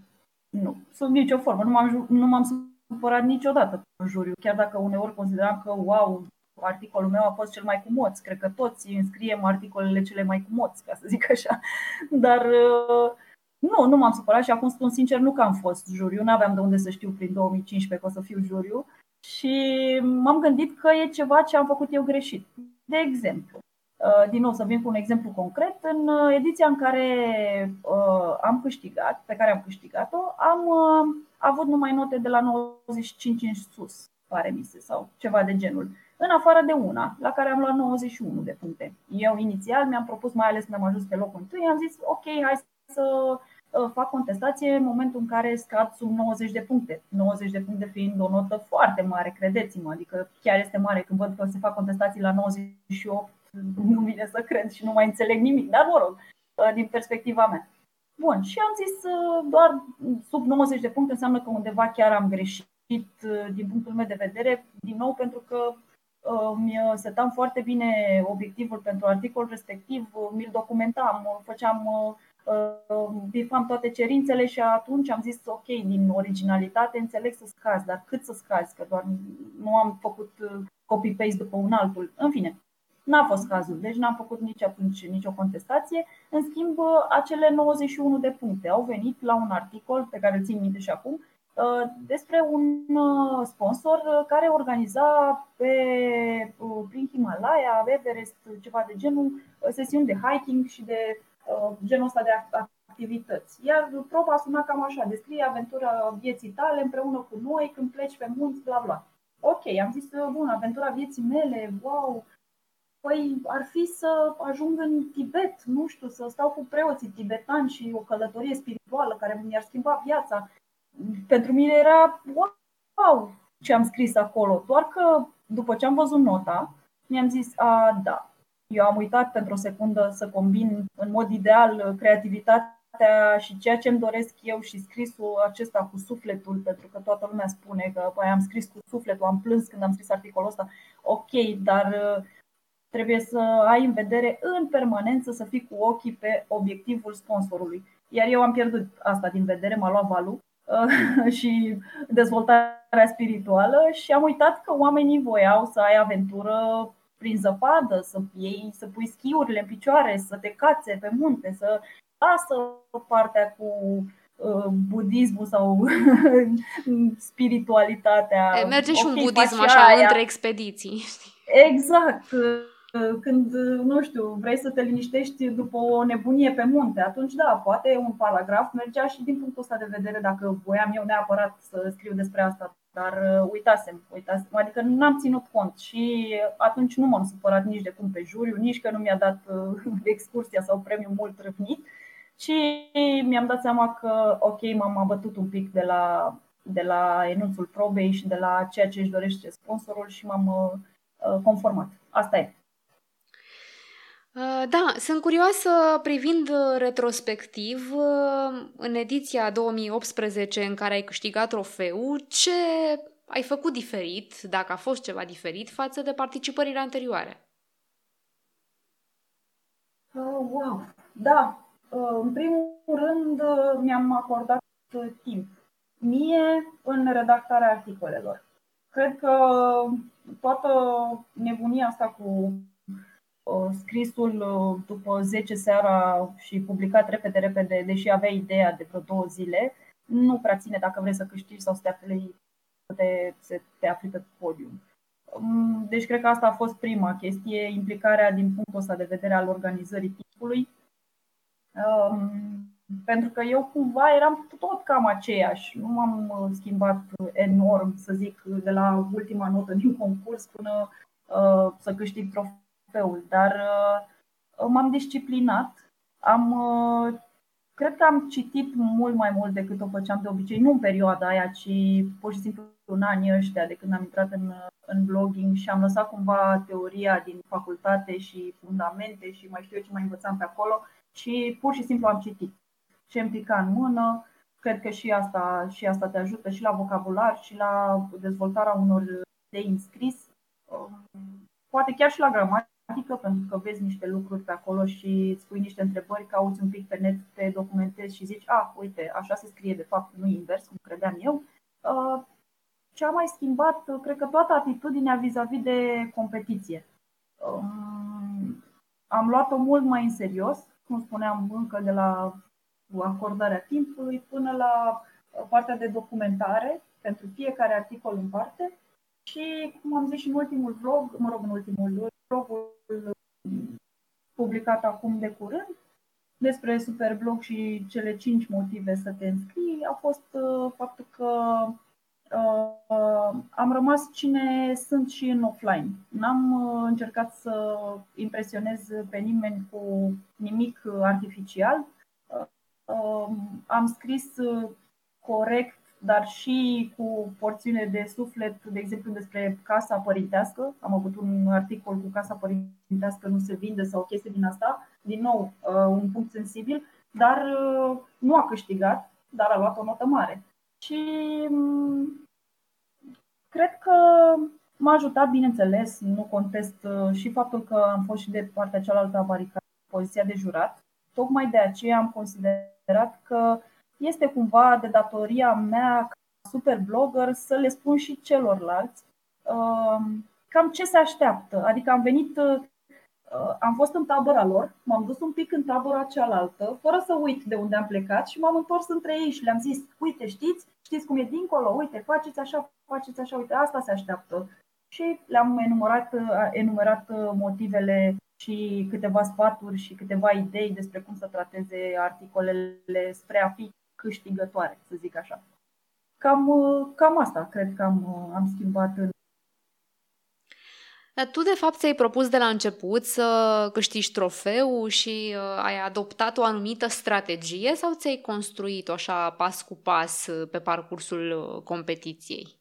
Nu. 0.51 0.77
Sub 0.93 1.11
nicio 1.11 1.39
formă. 1.39 1.63
Nu 1.63 1.71
m-am, 1.71 2.07
nu 2.09 2.27
m-am 2.27 2.73
supărat 2.89 3.25
niciodată 3.25 3.83
în 4.03 4.09
juriu, 4.09 4.33
chiar 4.41 4.55
dacă 4.55 4.79
uneori 4.79 5.15
consideram 5.15 5.61
că, 5.65 5.73
wow, 5.73 6.27
articolul 6.61 7.11
meu 7.11 7.25
a 7.25 7.31
fost 7.31 7.53
cel 7.53 7.65
mai 7.65 7.83
cumoț. 7.85 8.19
Cred 8.19 8.39
că 8.39 8.49
toți 8.49 8.93
înscriem 8.93 9.45
articolele 9.45 10.03
cele 10.03 10.23
mai 10.23 10.47
cumoți, 10.49 10.85
ca 10.85 10.95
să 10.95 11.05
zic 11.07 11.31
așa. 11.31 11.61
Dar 12.11 12.47
uh, 12.47 13.13
nu, 13.59 13.89
nu 13.89 13.97
m-am 13.97 14.13
supărat 14.13 14.45
și 14.45 14.51
acum 14.51 14.69
spun 14.69 14.91
sincer, 14.91 15.19
nu 15.19 15.33
că 15.33 15.43
am 15.43 15.55
fost 15.55 15.89
juriu, 15.95 16.23
nu 16.23 16.33
aveam 16.33 16.55
de 16.55 16.61
unde 16.61 16.77
să 16.77 16.91
știu 16.91 17.11
prin 17.11 17.33
2015 17.33 18.07
că 18.07 18.13
o 18.13 18.15
să 18.15 18.27
fiu 18.27 18.41
juriu 18.43 18.87
și 19.27 19.55
m-am 20.03 20.41
gândit 20.41 20.79
că 20.79 20.89
e 21.05 21.09
ceva 21.09 21.43
ce 21.43 21.57
am 21.57 21.67
făcut 21.67 21.89
eu 21.93 22.03
greșit. 22.03 22.47
De 22.85 22.97
exemplu, 22.97 23.59
Uh, 23.59 23.72
din 24.31 24.41
nou, 24.41 24.53
să 24.53 24.65
vin 24.65 24.83
cu 24.83 24.89
un 24.89 24.95
exemplu 24.95 25.31
concret. 25.31 25.77
În 25.81 26.09
uh, 26.09 26.35
ediția 26.35 26.67
în 26.67 26.77
care 26.77 27.07
uh, 27.81 28.37
am 28.41 28.61
câștigat, 28.63 29.23
pe 29.27 29.35
care 29.37 29.51
am 29.51 29.63
câștigat-o, 29.65 30.19
am 30.37 30.61
avut 31.39 31.67
numai 31.67 31.93
note 31.93 32.19
de 32.19 32.29
la 32.29 32.41
95 32.41 33.43
în 33.43 33.55
sus, 33.55 34.11
pare 34.27 34.51
mi 34.51 34.63
se, 34.63 34.81
sau 34.81 35.09
ceva 35.17 35.43
de 35.43 35.57
genul. 35.57 35.91
În 36.17 36.31
afară 36.31 36.63
de 36.67 36.73
una, 36.73 37.17
la 37.21 37.31
care 37.31 37.49
am 37.49 37.61
luat 37.61 37.75
91 37.75 38.41
de 38.41 38.57
puncte. 38.61 38.93
Eu 39.09 39.37
inițial 39.37 39.87
mi-am 39.87 40.05
propus, 40.05 40.33
mai 40.33 40.49
ales 40.49 40.65
când 40.65 40.77
am 40.77 40.87
ajuns 40.87 41.05
pe 41.05 41.17
locul 41.17 41.41
întâi, 41.41 41.69
am 41.71 41.79
zis, 41.79 41.99
ok, 42.05 42.25
hai 42.43 42.61
să 42.87 43.39
fac 43.93 44.11
contestație 44.11 44.75
în 44.75 44.85
momentul 44.85 45.21
în 45.21 45.27
care 45.27 45.57
scad 45.57 45.93
sub 45.93 46.17
90 46.17 46.51
de 46.51 46.61
puncte. 46.61 47.03
90 47.09 47.51
de 47.51 47.61
puncte 47.61 47.85
fiind 47.85 48.21
o 48.21 48.29
notă 48.29 48.57
foarte 48.57 49.03
mare, 49.03 49.35
credeți-mă, 49.39 49.91
adică 49.91 50.31
chiar 50.43 50.59
este 50.59 50.79
mare 50.79 51.01
când 51.01 51.19
văd 51.19 51.35
că 51.37 51.45
se 51.45 51.59
fac 51.59 51.75
contestații 51.75 52.21
la 52.21 52.33
98 52.33 53.31
nu 53.61 54.01
vine 54.01 54.27
să 54.27 54.43
cred 54.43 54.71
și 54.71 54.85
nu 54.85 54.93
mai 54.93 55.05
înțeleg 55.05 55.41
nimic, 55.41 55.71
dar 55.71 55.87
mă 55.91 55.99
rog, 55.99 56.17
uh, 56.55 56.75
din 56.75 56.87
perspectiva 56.87 57.47
mea. 57.47 57.69
Bun, 58.21 58.43
și 58.43 58.59
am 58.59 58.75
zis 58.85 59.05
uh, 59.05 59.47
doar 59.51 59.83
sub 60.29 60.47
90 60.47 60.81
de 60.81 60.91
puncte 60.91 61.13
înseamnă 61.13 61.41
că 61.41 61.51
undeva 61.51 61.89
chiar 61.89 62.13
am 62.13 62.29
greșit 62.29 62.67
uh, 63.25 63.47
din 63.55 63.69
punctul 63.69 63.93
meu 63.93 64.07
de 64.07 64.17
vedere, 64.19 64.65
din 64.81 64.97
nou 64.97 65.15
pentru 65.15 65.43
că 65.49 65.75
mi 66.57 66.75
setam 66.95 67.31
foarte 67.31 67.61
bine 67.61 68.23
obiectivul 68.27 68.79
pentru 68.79 69.07
articolul 69.07 69.49
respectiv, 69.49 70.09
mi-l 70.33 70.49
documentam, 70.53 71.41
făceam 71.43 71.89
bifam 73.31 73.67
toate 73.67 73.91
cerințele 73.91 74.47
și 74.47 74.61
atunci 74.61 75.11
am 75.11 75.21
zis 75.21 75.41
ok, 75.45 75.65
din 75.65 76.09
originalitate 76.09 76.99
înțeleg 76.99 77.35
să 77.35 77.45
scazi, 77.47 77.87
dar 77.87 78.05
cât 78.07 78.25
să 78.25 78.33
scazi, 78.33 78.75
că 78.75 78.87
doar 78.89 79.05
nu 79.63 79.77
am 79.77 79.99
făcut 80.01 80.33
copy-paste 80.85 81.43
după 81.43 81.57
un 81.57 81.73
altul. 81.73 82.13
În 82.17 82.31
fine, 82.31 82.57
N-a 83.03 83.25
fost 83.25 83.49
cazul, 83.49 83.79
deci 83.81 83.97
n-am 83.97 84.15
făcut 84.15 84.41
nici 84.41 84.63
atunci 84.63 85.09
nicio 85.09 85.33
contestație. 85.33 86.07
În 86.31 86.43
schimb, 86.43 86.79
acele 87.09 87.51
91 87.51 88.19
de 88.19 88.31
puncte 88.31 88.69
au 88.69 88.83
venit 88.83 89.23
la 89.23 89.35
un 89.35 89.51
articol 89.51 90.09
pe 90.11 90.19
care 90.19 90.37
îl 90.37 90.45
țin 90.45 90.61
minte 90.61 90.79
și 90.79 90.91
acum, 90.91 91.13
uh, 91.55 91.91
despre 92.07 92.41
un 92.51 92.97
uh, 92.97 93.47
sponsor 93.47 94.25
care 94.27 94.47
organiza 94.47 95.07
pe, 95.57 95.73
uh, 96.59 96.85
prin 96.89 97.09
Himalaya, 97.13 97.85
Everest, 97.87 98.37
ceva 98.61 98.85
de 98.87 98.95
genul, 98.97 99.33
sesiuni 99.71 100.07
de 100.07 100.19
hiking 100.23 100.67
și 100.67 100.85
de 100.85 101.21
genul 101.85 102.07
ăsta 102.07 102.23
de 102.23 102.31
activități. 102.89 103.59
Iar 103.67 103.91
proba 104.09 104.37
suna 104.37 104.65
cam 104.65 104.83
așa, 104.83 105.05
descrie 105.09 105.45
aventura 105.49 106.17
vieții 106.21 106.51
tale 106.51 106.83
împreună 106.83 107.19
cu 107.31 107.39
noi 107.43 107.73
când 107.75 107.91
pleci 107.91 108.17
pe 108.17 108.27
munți, 108.37 108.63
bla 108.63 108.81
bla. 108.85 109.07
Ok, 109.41 109.63
am 109.85 109.91
zis, 109.93 110.05
bun, 110.33 110.49
aventura 110.49 110.91
vieții 110.91 111.23
mele, 111.23 111.73
wow, 111.83 112.25
Păi 113.07 113.41
ar 113.47 113.65
fi 113.71 113.85
să 113.87 114.35
ajung 114.39 114.81
în 114.81 115.09
Tibet, 115.13 115.63
nu 115.65 115.87
știu, 115.87 116.09
să 116.09 116.27
stau 116.29 116.51
cu 116.51 116.67
preoții 116.71 117.09
tibetani 117.09 117.69
și 117.69 117.91
o 117.95 117.99
călătorie 117.99 118.55
spirituală 118.55 119.17
care 119.21 119.43
mi-ar 119.45 119.63
schimba 119.63 120.03
viața. 120.05 120.51
Pentru 121.27 121.53
mine 121.53 121.73
era 121.73 122.23
wow 122.95 123.35
ce 123.63 123.73
am 123.73 123.85
scris 123.85 124.17
acolo, 124.17 124.65
doar 124.67 124.89
că 124.89 125.27
după 125.47 125.75
ce 125.75 125.87
am 125.87 125.95
văzut 125.95 126.21
nota, 126.21 126.75
mi-am 127.07 127.29
zis, 127.29 127.53
a, 127.59 128.01
da, 128.05 128.31
eu 128.67 128.85
am 128.85 128.97
uitat 128.97 129.33
pentru 129.33 129.53
o 129.53 129.57
secundă 129.57 130.11
să 130.13 130.29
combin 130.29 130.85
în 130.97 131.11
mod 131.11 131.31
ideal 131.31 131.95
creativitatea 131.99 133.39
și 133.39 133.59
ceea 133.59 133.79
ce 133.79 133.89
îmi 133.89 133.99
doresc 133.99 134.35
eu 134.43 134.61
și 134.61 134.81
scrisul 134.81 135.35
acesta 135.47 135.89
cu 135.91 135.99
sufletul, 135.99 136.57
pentru 136.57 136.89
că 136.89 136.99
toată 136.99 137.27
lumea 137.31 137.47
spune 137.47 137.91
că 137.95 138.13
păi, 138.15 138.29
am 138.29 138.41
scris 138.41 138.67
cu 138.67 138.79
sufletul, 138.89 139.27
am 139.27 139.41
plâns 139.41 139.67
când 139.67 139.83
am 139.83 139.93
scris 139.93 140.11
articolul 140.11 140.49
ăsta. 140.49 140.69
Ok, 141.03 141.31
dar 141.63 141.95
Trebuie 142.93 143.21
să 143.21 143.39
ai 143.67 143.85
în 143.85 143.93
vedere 143.93 144.39
în 144.41 144.67
permanență 144.67 145.31
să 145.31 145.45
fii 145.45 145.69
cu 145.71 145.77
ochii 145.85 146.13
pe 146.13 146.45
obiectivul 146.49 147.13
sponsorului. 147.13 147.85
Iar 148.09 148.27
eu 148.29 148.43
am 148.43 148.53
pierdut 148.53 148.87
asta 149.03 149.29
din 149.29 149.45
vedere, 149.45 149.75
m-a 149.75 149.91
luat 149.91 150.07
valul 150.07 150.39
uh, 150.65 151.33
și 151.39 151.79
dezvoltarea 152.09 153.07
spirituală 153.07 153.79
și 153.93 154.13
am 154.13 154.23
uitat 154.23 154.63
că 154.63 154.75
oamenii 154.79 155.23
voiau 155.23 155.65
să 155.65 155.81
ai 155.81 155.97
aventură 155.97 156.89
prin 157.17 157.37
zăpadă, 157.37 158.01
să 158.03 158.19
iei, 158.37 158.71
să 158.73 158.87
pui 158.87 159.07
schiurile 159.07 159.61
în 159.61 159.67
picioare, 159.67 160.23
să 160.29 160.37
te 160.37 160.49
cațe 160.49 160.99
pe 161.01 161.11
munte, 161.19 161.55
să 161.59 161.81
lasă 162.19 162.55
partea 163.09 163.55
cu 163.59 163.67
uh, 164.37 164.67
budismul 164.89 165.47
sau 165.47 165.79
spiritualitatea. 167.31 168.65
Merge 168.69 168.93
și 168.93 169.05
okay, 169.07 169.17
un 169.17 169.25
budism 169.25 169.61
așa 169.61 169.85
aia. 169.85 170.01
între 170.01 170.21
expediții. 170.21 171.03
Exact 171.47 172.25
când, 173.21 173.53
nu 173.85 174.03
știu, 174.03 174.37
vrei 174.41 174.59
să 174.59 174.71
te 174.71 174.83
liniștești 174.83 175.51
după 175.51 175.77
o 175.77 176.05
nebunie 176.05 176.53
pe 176.53 176.65
munte, 176.65 177.01
atunci 177.01 177.33
da, 177.33 177.61
poate 177.65 177.97
un 177.97 178.13
paragraf 178.13 178.73
mergea 178.73 179.07
și 179.07 179.23
din 179.25 179.39
punctul 179.39 179.63
ăsta 179.63 179.77
de 179.77 179.95
vedere 179.97 180.19
dacă 180.21 180.61
voiam 180.65 180.93
eu 180.95 181.05
neapărat 181.05 181.57
să 181.61 181.89
scriu 181.91 182.13
despre 182.15 182.43
asta, 182.43 182.77
dar 182.93 183.13
uh, 183.13 183.49
uitasem, 183.53 184.03
uitasem 184.13 184.49
adică 184.51 184.81
n-am 184.81 185.19
ținut 185.19 185.45
cont 185.53 185.79
și 185.79 186.35
atunci 186.57 186.97
nu 186.97 187.07
m-am 187.07 187.25
supărat 187.25 187.65
nici 187.65 187.83
de 187.83 187.91
cum 187.91 188.11
pe 188.11 188.23
juriu, 188.23 188.57
nici 188.57 188.81
că 188.81 188.91
nu 188.91 188.99
mi-a 188.99 189.17
dat 189.17 189.39
uh, 189.47 189.83
excursia 190.15 190.63
sau 190.63 190.79
premiul 190.79 191.13
mult 191.17 191.41
răvnit 191.41 191.87
și 192.39 192.53
mi-am 193.25 193.47
dat 193.47 193.61
seama 193.61 193.95
că 194.01 194.37
ok, 194.41 194.61
m-am 194.75 194.99
abătut 194.99 195.37
un 195.37 195.49
pic 195.49 195.73
de 195.73 195.83
la, 195.87 196.35
de 196.63 196.83
la 196.83 197.23
enunțul 197.29 197.65
probei 197.65 198.13
și 198.13 198.29
de 198.29 198.37
la 198.37 198.69
ceea 198.71 198.89
ce 198.89 199.01
își 199.01 199.11
dorește 199.11 199.51
sponsorul 199.51 200.09
și 200.09 200.27
m-am 200.27 200.47
uh, 200.47 201.41
conformat. 201.43 201.89
Asta 202.11 202.39
e. 202.39 202.55
Uh, 204.35 204.65
da, 204.69 204.93
sunt 204.99 205.21
curioasă 205.21 205.71
privind 206.03 206.49
uh, 206.49 206.79
retrospectiv 206.79 207.93
uh, 207.95 208.71
în 208.77 208.95
ediția 208.95 209.51
2018 209.51 210.65
în 210.65 210.75
care 210.75 210.95
ai 210.95 211.03
câștigat 211.03 211.49
trofeul, 211.49 212.25
ce 212.29 212.51
ai 213.27 213.43
făcut 213.43 213.73
diferit, 213.73 214.41
dacă 214.41 214.73
a 214.73 214.77
fost 214.77 215.03
ceva 215.03 215.25
diferit, 215.25 215.71
față 215.71 216.03
de 216.03 216.13
participările 216.13 216.79
anterioare? 216.79 217.47
Oh, 220.15 220.47
wow! 220.51 220.85
Da, 221.13 221.67
în 222.23 222.33
primul 222.33 222.83
rând 222.87 223.43
mi-am 223.81 224.13
acordat 224.13 224.59
timp. 225.23 225.47
Mie 225.99 226.79
în 226.83 227.13
redactarea 227.13 227.71
articolelor. 227.71 228.45
Cred 228.91 229.19
că 229.19 229.39
toată 230.41 230.69
nebunia 231.33 231.87
asta 231.87 232.09
cu 232.09 232.53
scrisul 233.79 234.41
uh, 234.41 234.83
după 234.87 235.23
10 235.23 235.55
seara 235.55 236.29
și 236.37 236.61
publicat 236.61 237.09
repede, 237.09 237.39
repede, 237.39 237.83
deși 237.87 238.11
avea 238.11 238.31
ideea 238.31 238.73
de 238.73 238.87
vreo 238.89 239.01
două 239.01 239.25
zile, 239.29 239.73
nu 240.05 240.39
prea 240.39 240.57
ține 240.57 240.79
dacă 240.81 241.01
vrei 241.01 241.15
să 241.15 241.27
câștigi 241.27 241.63
sau 241.63 241.75
să 241.75 241.81
te 241.83 241.89
afli, 241.89 242.35
să 242.87 242.95
te, 242.95 243.35
să 243.39 243.61
te 243.79 243.87
afli 243.87 244.09
pe 244.09 244.23
podium. 244.39 244.81
Um, 245.25 245.87
deci 245.89 246.07
cred 246.07 246.21
că 246.21 246.29
asta 246.29 246.47
a 246.47 246.53
fost 246.53 246.77
prima 246.77 247.17
chestie, 247.17 247.63
implicarea 247.63 248.33
din 248.33 248.55
punctul 248.55 248.79
ăsta 248.79 248.97
de 248.97 249.05
vedere 249.05 249.35
al 249.35 249.49
organizării 249.49 250.17
timpului. 250.21 250.69
Um, 251.87 252.31
pentru 253.05 253.31
că 253.31 253.43
eu 253.43 253.71
cumva 253.73 254.15
eram 254.17 254.47
tot 254.59 254.83
cam 254.83 255.07
aceeași, 255.07 255.79
nu 255.79 255.87
m-am 255.87 256.29
uh, 256.29 256.51
schimbat 256.53 257.03
enorm, 257.33 257.97
să 257.97 258.13
zic, 258.13 258.43
de 258.43 258.71
la 258.71 259.09
ultima 259.13 259.49
notă 259.49 259.75
din 259.75 259.97
concurs 259.97 260.47
până 260.47 260.89
uh, 261.27 261.73
să 261.79 261.95
câștig 261.95 262.31
trofeul 262.31 262.62
trofeul, 262.93 263.25
dar 263.29 263.55
uh, 264.59 264.67
m-am 264.69 264.91
disciplinat. 264.91 265.93
Am, 266.19 266.53
uh, 266.53 267.21
cred 267.75 267.97
că 267.97 268.05
am 268.05 268.29
citit 268.29 268.75
mult 268.75 269.15
mai 269.15 269.31
mult 269.31 269.53
decât 269.53 269.81
o 269.81 269.89
făceam 269.89 270.21
de 270.23 270.29
obicei, 270.29 270.59
nu 270.59 270.71
în 270.71 270.79
perioada 270.79 271.27
aia, 271.27 271.47
ci 271.47 271.71
pur 272.21 272.33
și 272.33 272.41
simplu 272.41 272.63
în 272.85 273.03
anii 273.03 273.37
ăștia 273.37 273.67
de 273.67 273.75
când 273.75 273.93
am 273.93 274.03
intrat 274.03 274.33
în, 274.33 274.53
în 274.87 275.05
blogging 275.05 275.57
și 275.57 275.69
am 275.69 275.81
lăsat 275.81 276.09
cumva 276.09 276.65
teoria 276.67 277.23
din 277.25 277.41
facultate 277.47 278.19
și 278.19 278.55
fundamente 278.65 279.33
și 279.33 279.49
mai 279.51 279.63
știu 279.63 279.77
eu 279.77 279.83
ce 279.83 279.93
mai 279.93 280.03
învățam 280.03 280.37
pe 280.37 280.45
acolo 280.45 280.81
și 281.13 281.59
pur 281.61 281.75
și 281.75 281.83
simplu 281.83 282.07
am 282.07 282.21
citit 282.21 282.55
ce 283.07 283.21
îmi 283.21 283.31
pica 283.31 283.59
în 283.59 283.73
mână. 283.73 284.27
Cred 284.59 284.81
că 284.81 284.91
și 284.91 285.11
asta, 285.11 285.67
și 285.71 285.87
asta 285.87 286.09
te 286.09 286.19
ajută 286.19 286.51
și 286.51 286.63
la 286.63 286.71
vocabular 286.71 287.39
și 287.39 287.57
la 287.57 288.05
dezvoltarea 288.21 288.73
unor 288.73 289.03
de 289.49 289.61
inscris, 289.61 290.31
um, 290.65 291.07
poate 291.69 291.95
chiar 291.97 292.11
și 292.11 292.21
la 292.21 292.31
gramatică 292.31 292.72
practică, 292.93 293.17
pentru 293.17 293.47
că 293.49 293.59
vezi 293.59 293.83
niște 293.83 294.07
lucruri 294.07 294.43
pe 294.43 294.53
acolo 294.53 294.85
și 294.85 295.33
îți 295.35 295.47
pui 295.47 295.61
niște 295.61 295.83
întrebări, 295.83 296.27
cauți 296.27 296.63
un 296.63 296.69
pic 296.69 296.89
pe 296.89 296.97
net, 296.97 297.17
te 297.33 297.51
documentezi 297.55 298.17
și 298.17 298.25
zici, 298.25 298.49
ah, 298.49 298.73
uite, 298.77 299.13
așa 299.15 299.35
se 299.35 299.47
scrie 299.47 299.75
de 299.75 299.83
fapt, 299.83 300.15
nu 300.17 300.27
invers, 300.27 300.67
cum 300.67 300.77
credeam 300.83 301.17
eu. 301.19 301.43
Uh, 301.81 302.23
ce 302.93 303.05
a 303.05 303.11
mai 303.11 303.27
schimbat, 303.27 304.01
cred 304.03 304.17
că 304.17 304.27
toată 304.27 304.53
atitudinea 304.53 305.17
vis-a-vis 305.17 305.63
de 305.63 306.11
competiție. 306.15 306.87
Um, 307.37 308.65
am 309.07 309.29
luat-o 309.29 309.57
mult 309.57 309.85
mai 309.85 310.03
în 310.03 310.11
serios, 310.11 310.67
cum 310.85 311.01
spuneam, 311.01 311.51
încă 311.53 311.81
de 311.81 311.91
la 311.91 312.35
acordarea 312.99 313.61
timpului 313.61 314.25
până 314.29 314.53
la 314.53 315.03
partea 315.49 315.77
de 315.77 315.87
documentare 315.87 316.83
pentru 317.01 317.27
fiecare 317.35 317.75
articol 317.75 318.17
în 318.17 318.29
parte 318.29 318.79
și, 319.23 319.75
cum 319.83 319.97
am 319.97 320.07
zis 320.07 320.21
și 320.21 320.29
în 320.29 320.35
ultimul 320.35 320.73
vlog, 320.73 321.17
mă 321.17 321.29
rog, 321.29 321.43
în 321.43 321.51
ultimul 321.51 322.12
vlogul 322.33 323.17
publicat 324.35 324.85
acum 324.85 325.19
de 325.19 325.29
curând, 325.29 325.77
despre 326.37 326.79
Superblog 326.79 327.41
și 327.41 327.87
cele 327.89 328.17
cinci 328.17 328.47
motive 328.47 328.95
să 328.95 329.15
te 329.19 329.29
înscrii, 329.29 329.81
a 329.91 329.93
fost 329.93 330.25
uh, 330.31 330.73
faptul 330.77 331.07
că 331.11 331.67
uh, 332.37 333.43
am 333.51 333.73
rămas 333.73 334.09
cine 334.13 334.75
sunt 334.75 335.11
și 335.11 335.29
în 335.29 335.43
offline. 335.43 335.89
N-am 336.09 336.53
uh, 336.53 336.83
încercat 336.85 337.35
să 337.35 337.79
impresionez 338.15 338.89
pe 339.11 339.19
nimeni 339.19 339.67
cu 339.71 340.13
nimic 340.37 340.83
artificial. 341.03 341.85
Uh, 342.85 343.29
am 343.67 343.87
scris 343.87 344.37
uh, 344.37 344.71
corect 345.21 345.82
dar 346.05 346.27
și 346.27 346.93
cu 346.97 347.35
porțiune 347.39 347.89
de 347.93 348.05
suflet, 348.15 348.65
de 348.65 348.79
exemplu 348.79 349.13
despre 349.13 349.59
casa 349.63 349.97
părintească. 349.97 350.75
Am 350.81 350.95
avut 350.95 351.17
un 351.17 351.47
articol 351.49 351.95
cu 351.95 352.09
casa 352.13 352.35
părintească 352.35 353.29
nu 353.29 353.39
se 353.39 353.55
vinde 353.55 353.83
sau 353.83 354.01
o 354.01 354.05
chestie 354.05 354.31
din 354.35 354.45
asta. 354.45 354.87
Din 355.01 355.21
nou, 355.21 355.53
uh, 355.61 355.75
un 355.75 356.11
punct 356.13 356.31
sensibil, 356.31 356.85
dar 357.11 357.43
uh, 357.45 357.99
nu 358.19 358.37
a 358.37 358.47
câștigat, 358.49 359.11
dar 359.29 359.51
a 359.51 359.59
luat 359.59 359.79
o 359.79 359.85
notă 359.85 360.05
mare. 360.05 360.43
Și 360.79 360.99
mm, 361.51 362.29
cred 363.49 363.79
că 363.79 363.95
m-a 364.77 364.93
ajutat, 364.93 365.31
bineînțeles, 365.31 366.01
nu 366.01 366.23
contest 366.23 366.85
uh, 366.85 367.13
și 367.13 367.33
faptul 367.33 367.63
că 367.63 367.75
am 367.75 368.03
fost 368.03 368.23
și 368.23 368.31
de 368.31 368.51
partea 368.55 368.81
cealaltă 368.81 369.17
a 369.17 369.23
baricadei, 369.23 369.69
poziția 369.91 370.25
de 370.25 370.35
jurat. 370.37 370.85
Tocmai 371.15 371.47
de 371.47 371.59
aceea 371.59 371.99
am 371.99 372.11
considerat 372.11 373.21
că 373.23 373.61
este 374.07 374.27
cumva 374.27 374.79
de 374.81 374.87
datoria 374.87 375.55
mea 375.55 376.09
ca 376.09 376.49
super 376.51 376.79
blogger 376.79 377.33
să 377.33 377.55
le 377.55 377.69
spun 377.69 377.97
și 377.97 378.21
celorlalți 378.21 379.03
um, 379.43 380.25
cam 380.49 380.71
ce 380.71 380.85
se 380.85 380.99
așteaptă. 380.99 381.65
Adică 381.67 381.91
am 381.91 382.03
venit, 382.03 382.37
uh, 382.37 382.63
am 383.61 383.75
fost 383.75 383.95
în 383.95 384.05
tabăra 384.05 384.45
lor, 384.45 384.75
m-am 384.83 385.05
dus 385.05 385.21
un 385.21 385.33
pic 385.33 385.53
în 385.53 385.63
tabăra 385.65 386.05
cealaltă, 386.05 386.79
fără 386.81 387.03
să 387.07 387.15
uit 387.15 387.45
de 387.45 387.55
unde 387.55 387.77
am 387.77 387.87
plecat 387.87 388.29
și 388.29 388.39
m-am 388.39 388.57
întors 388.57 388.89
între 388.89 389.13
ei 389.13 389.31
și 389.31 389.45
le-am 389.45 389.59
zis, 389.59 389.79
uite, 389.99 390.27
știți, 390.27 390.67
știți 390.85 391.07
cum 391.07 391.19
e 391.19 391.23
dincolo, 391.23 391.71
uite, 391.71 391.99
faceți 391.99 392.39
așa, 392.39 392.71
faceți 392.87 393.21
așa, 393.21 393.37
uite, 393.37 393.55
asta 393.55 393.81
se 393.81 393.91
așteaptă. 393.91 394.49
Și 394.89 395.21
le-am 395.27 395.59
enumerat, 395.59 396.13
uh, 396.13 396.49
enumerat 396.51 397.09
uh, 397.09 397.31
motivele 397.35 398.17
și 398.43 398.87
câteva 398.91 399.23
sfaturi 399.23 399.77
și 399.77 399.95
câteva 399.95 400.31
idei 400.31 400.71
despre 400.71 401.01
cum 401.01 401.15
să 401.15 401.27
trateze 401.27 401.97
articolele 401.99 403.13
spre 403.13 403.43
a 403.43 403.49
fi 403.49 403.71
câștigătoare, 404.03 404.79
să 404.89 404.95
zic 405.01 405.17
așa. 405.17 405.43
Cam, 406.19 406.47
cam 406.95 407.19
asta 407.19 407.49
cred 407.51 407.73
că 407.77 407.83
am, 407.83 408.31
am 408.35 408.53
schimbat 408.55 408.97
în 408.97 409.11
dar 411.15 411.27
tu, 411.31 411.43
de 411.43 411.55
fapt, 411.55 411.79
ți-ai 411.79 411.95
propus 411.95 412.29
de 412.29 412.39
la 412.39 412.49
început 412.49 413.05
să 413.05 413.71
câștigi 413.73 414.13
trofeu 414.13 414.87
și 414.87 415.35
uh, 415.37 415.63
ai 415.63 415.81
adoptat 415.81 416.39
o 416.39 416.45
anumită 416.45 416.87
strategie 416.87 417.75
sau 417.75 417.95
ți-ai 417.95 418.17
construit-o 418.17 418.93
așa 418.93 419.31
pas 419.31 419.63
cu 419.63 419.75
pas 419.75 420.27
uh, 420.27 420.49
pe 420.51 420.61
parcursul 420.61 421.55
uh, 421.57 421.63
competiției? 421.63 422.61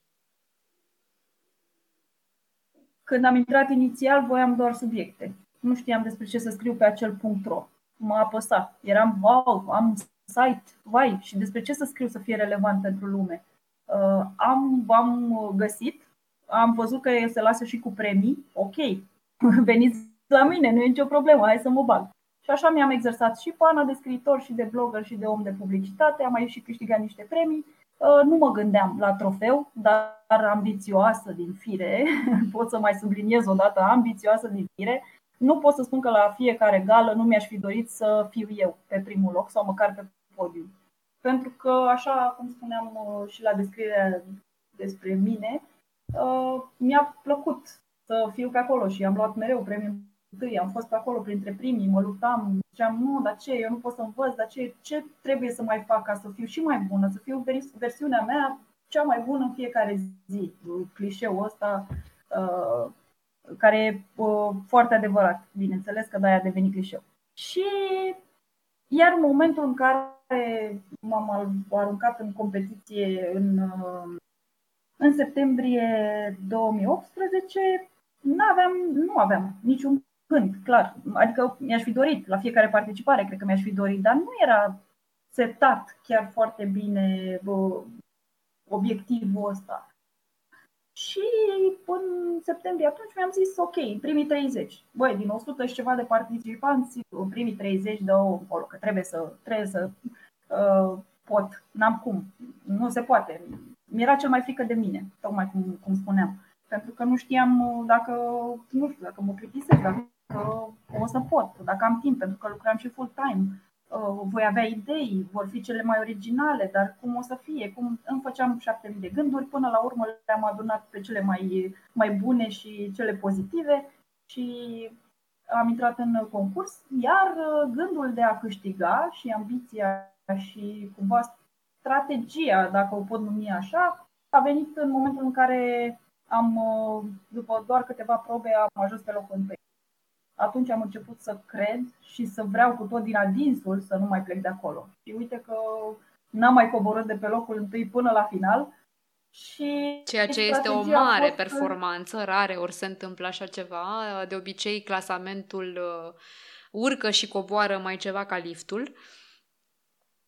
Când 3.04 3.26
am 3.26 3.36
intrat 3.36 3.70
inițial, 3.70 4.26
voiam 4.26 4.56
doar 4.56 4.74
subiecte. 4.74 5.34
Nu 5.60 5.76
știam 5.76 6.04
despre 6.04 6.26
ce 6.26 6.38
să 6.38 6.50
scriu 6.50 6.74
pe 6.74 6.86
acel 6.86 7.14
punct 7.14 7.46
ro. 7.46 7.70
M-a 7.96 8.20
apăsat. 8.20 8.80
Eram, 8.84 9.18
wow, 9.22 9.70
am 9.70 9.96
site, 10.32 10.64
vai, 10.84 11.18
și 11.22 11.38
despre 11.38 11.62
ce 11.62 11.74
să 11.74 11.86
scriu 11.86 12.08
să 12.08 12.20
fie 12.20 12.36
relevant 12.36 12.82
pentru 12.82 13.06
lume. 13.06 13.44
Uh, 13.86 14.26
am, 14.36 14.84
am 14.88 15.52
găsit, 15.56 16.02
am 16.46 16.74
văzut 16.74 17.02
că 17.02 17.10
se 17.32 17.42
lasă 17.42 17.64
și 17.64 17.80
cu 17.80 17.92
premii, 17.92 18.46
ok, 18.54 18.76
veniți 19.72 20.10
la 20.28 20.44
mine, 20.44 20.72
nu 20.72 20.82
e 20.82 20.88
nicio 20.88 21.06
problemă, 21.06 21.46
hai 21.46 21.60
să 21.62 21.70
mă 21.70 21.84
bag. 21.84 22.10
Și 22.44 22.50
așa 22.50 22.70
mi-am 22.70 22.90
exersat 22.90 23.40
și 23.40 23.52
pana 23.52 23.84
de 23.84 23.94
scriitor 23.94 24.42
și 24.42 24.54
de 24.54 24.68
blogger 24.72 25.04
și 25.06 25.16
de 25.16 25.26
om 25.26 25.42
de 25.42 25.56
publicitate, 25.60 26.24
am 26.24 26.32
mai 26.32 26.48
și 26.48 26.60
câștigat 26.60 27.00
niște 27.00 27.26
premii. 27.30 27.66
Uh, 27.98 28.24
nu 28.24 28.36
mă 28.36 28.52
gândeam 28.52 28.96
la 29.00 29.14
trofeu, 29.14 29.72
dar 29.74 30.44
ambițioasă 30.54 31.32
din 31.32 31.54
fire, 31.54 32.06
pot 32.52 32.70
să 32.70 32.80
mai 32.80 32.94
subliniez 32.94 33.46
o 33.46 33.54
dată, 33.54 33.80
ambițioasă 33.82 34.48
din 34.48 34.66
fire, 34.76 35.04
nu 35.38 35.58
pot 35.58 35.74
să 35.74 35.84
spun 35.84 36.00
că 36.00 36.10
la 36.10 36.34
fiecare 36.36 36.84
gală 36.86 37.14
nu 37.14 37.24
mi-aș 37.24 37.48
fi 37.48 37.60
dorit 37.60 37.90
să 37.90 38.28
fiu 38.30 38.48
eu 38.56 38.78
pe 38.88 39.02
primul 39.06 39.32
loc 39.34 39.50
sau 39.50 39.66
măcar 39.66 39.94
pe 39.96 40.06
podium. 40.36 40.70
Pentru 41.22 41.50
că, 41.50 41.72
așa 41.72 42.36
cum 42.38 42.50
spuneam 42.50 42.92
uh, 42.94 43.30
și 43.30 43.42
la 43.42 43.54
descrierea 43.54 44.22
despre 44.76 45.14
mine, 45.14 45.62
uh, 46.14 46.64
mi-a 46.78 47.18
plăcut 47.24 47.82
să 48.06 48.30
fiu 48.34 48.50
pe 48.50 48.58
acolo 48.58 48.88
și 48.88 49.06
am 49.06 49.16
luat 49.16 49.36
mereu 49.36 49.64
premiul 49.64 49.96
întâi, 50.30 50.60
am 50.60 50.70
fost 50.70 50.88
pe 50.88 50.96
acolo 50.96 51.20
printre 51.20 51.54
primii, 51.54 51.88
mă 51.88 52.02
luptam, 52.02 52.60
ziceam, 52.70 52.98
nu, 52.98 53.22
dar 53.22 53.38
ce, 53.38 53.54
eu 53.54 53.70
nu 53.70 53.78
pot 53.78 53.94
să 53.94 54.02
învăț, 54.02 54.36
dar 54.36 54.48
ce, 54.48 54.76
ce 54.82 55.06
trebuie 55.22 55.52
să 55.52 55.64
mai 55.64 55.84
fac 55.88 56.04
ca 56.04 56.14
să 56.14 56.30
fiu 56.30 56.46
și 56.46 56.60
mai 56.60 56.78
bună, 56.78 57.08
să 57.08 57.18
fiu 57.18 57.46
versiunea 57.78 58.22
mea 58.22 58.60
cea 58.88 59.04
mai 59.04 59.24
bună 59.26 59.44
în 59.44 59.54
fiecare 59.54 60.00
zi. 60.28 60.54
Clișeul 60.94 61.44
ăsta 61.44 61.88
uh, 62.38 62.92
care 63.58 63.78
e 63.78 64.02
foarte 64.68 64.96
adevărat, 64.96 65.48
bineînțeles 65.52 66.08
că 66.08 66.18
de-aia 66.18 66.38
a 66.38 66.42
devenit 66.42 66.72
clișeu. 66.72 67.04
Și 67.34 67.66
iar 68.94 69.14
în 69.16 69.22
momentul 69.22 69.64
în 69.64 69.74
care 69.74 70.82
m-am 71.00 71.56
aruncat 71.72 72.20
în 72.20 72.34
competiție 72.34 73.32
în, 73.34 73.72
în 74.98 75.14
septembrie 75.14 76.38
2018, 76.48 77.90
nu 78.20 78.44
aveam, 78.52 78.72
nu 78.94 79.18
aveam 79.18 79.56
niciun 79.62 80.06
gând, 80.28 80.56
clar. 80.64 80.96
Adică 81.14 81.58
mi-aș 81.60 81.82
fi 81.82 81.92
dorit 81.92 82.28
la 82.28 82.38
fiecare 82.38 82.70
participare, 82.70 83.26
cred 83.26 83.40
că 83.40 83.46
mi-aș 83.46 83.62
fi 83.62 83.74
dorit, 83.74 84.02
dar 84.02 84.14
nu 84.14 84.30
era 84.42 84.80
setat 85.34 86.00
chiar 86.04 86.30
foarte 86.32 86.66
bine 86.66 87.40
bă, 87.44 87.84
obiectivul 88.70 89.50
ăsta. 89.50 89.91
Și 91.06 91.20
în 91.86 92.40
septembrie 92.42 92.88
atunci 92.88 93.16
mi-am 93.16 93.32
zis, 93.32 93.58
ok, 93.58 94.00
primii 94.02 94.26
30. 94.26 94.84
Băi, 94.92 95.16
din 95.16 95.30
100 95.30 95.66
și 95.66 95.74
ceva 95.74 95.96
de 95.96 96.02
participanți, 96.02 97.00
în 97.10 97.30
primii 97.30 97.54
30 97.54 98.02
dă 98.02 98.14
acolo, 98.14 98.64
că 98.64 98.78
trebuie 98.78 99.04
să, 99.04 99.34
trebuie 99.44 99.68
să 99.68 99.90
uh, 100.48 100.98
pot, 101.24 101.64
n-am 101.72 102.00
cum, 102.04 102.24
nu 102.64 102.90
se 102.90 103.02
poate. 103.02 103.42
Mi-era 103.86 104.16
cel 104.16 104.30
mai 104.30 104.42
frică 104.42 104.64
de 104.64 104.74
mine, 104.74 105.06
tocmai 105.20 105.50
cum, 105.52 105.80
cum 105.84 105.96
spuneam. 105.96 106.36
Pentru 106.68 106.92
că 106.92 107.04
nu 107.04 107.16
știam 107.16 107.84
dacă, 107.86 108.12
nu 108.70 108.90
știu, 108.90 109.04
dacă 109.04 109.22
mă 109.22 109.34
plictisesc, 109.34 109.82
dacă 109.82 110.08
o 111.00 111.08
să 111.08 111.20
pot, 111.20 111.56
dacă 111.64 111.86
am 111.86 112.00
timp, 112.02 112.18
pentru 112.18 112.38
că 112.38 112.48
lucram 112.48 112.78
și 112.78 112.90
full-time. 112.90 113.62
Uh, 113.92 114.22
voi 114.30 114.46
avea 114.46 114.64
idei, 114.64 115.28
vor 115.32 115.48
fi 115.50 115.62
cele 115.62 115.84
mai 115.84 116.00
originale, 116.00 116.70
dar 116.74 116.98
cum 117.00 117.16
o 117.16 117.22
să 117.22 117.36
fie? 117.36 117.74
Cum 117.74 118.00
îmi 118.06 118.22
făceam 118.22 118.60
șapte 118.60 118.88
mii 118.88 119.00
de 119.00 119.10
gânduri, 119.10 119.46
până 119.46 119.70
la 119.70 119.80
urmă 119.80 120.06
le-am 120.26 120.44
adunat 120.44 120.86
pe 120.90 121.00
cele 121.00 121.22
mai, 121.22 121.76
mai 121.92 122.12
bune 122.12 122.50
și 122.50 122.92
cele 122.92 123.14
pozitive 123.14 123.92
și 124.26 124.46
am 125.60 125.68
intrat 125.68 125.98
în 126.00 126.28
concurs, 126.32 126.82
iar 127.02 127.36
uh, 127.36 127.72
gândul 127.76 128.14
de 128.14 128.24
a 128.24 128.40
câștiga 128.40 129.10
și 129.12 129.30
ambiția 129.30 130.14
și 130.38 130.92
cumva 130.96 131.20
strategia, 131.80 132.70
dacă 132.70 132.96
o 132.96 133.02
pot 133.02 133.22
numi 133.22 133.52
așa, 133.52 134.08
a 134.30 134.40
venit 134.40 134.78
în 134.78 134.90
momentul 134.90 135.24
în 135.24 135.32
care 135.32 136.00
am, 136.28 136.56
uh, 136.56 137.04
după 137.28 137.64
doar 137.68 137.84
câteva 137.84 138.16
probe, 138.16 138.50
am 138.54 138.84
ajuns 138.84 139.02
pe 139.02 139.12
locul 139.12 139.36
întâi 139.36 139.61
atunci 140.42 140.70
am 140.70 140.82
început 140.82 141.22
să 141.22 141.40
cred 141.46 141.80
și 142.02 142.26
să 142.26 142.44
vreau 142.44 142.76
cu 142.76 142.84
tot 142.84 143.04
din 143.04 143.16
adinsul 143.16 143.80
să 143.80 143.96
nu 143.96 144.06
mai 144.06 144.22
plec 144.22 144.42
de 144.42 144.48
acolo. 144.48 144.88
Și 145.04 145.16
uite 145.18 145.42
că 145.46 145.56
n-am 146.30 146.54
mai 146.54 146.70
coborât 146.70 147.06
de 147.06 147.14
pe 147.14 147.28
locul 147.28 147.58
întâi 147.58 147.86
până 147.86 148.12
la 148.12 148.24
final. 148.24 148.68
Și 149.30 150.02
Ceea 150.06 150.28
ce 150.28 150.42
este 150.42 150.70
o 150.70 150.84
mare 150.84 151.26
fost... 151.26 151.36
performanță, 151.36 152.24
rare 152.24 152.54
ori 152.54 152.74
se 152.74 152.86
întâmplă 152.86 153.28
așa 153.28 153.46
ceva. 153.46 153.86
De 154.28 154.36
obicei, 154.36 154.82
clasamentul 154.82 155.80
uh, 155.82 156.14
urcă 156.72 157.10
și 157.10 157.28
coboară 157.28 157.78
mai 157.78 157.98
ceva 157.98 158.26
ca 158.26 158.38
liftul. 158.38 158.94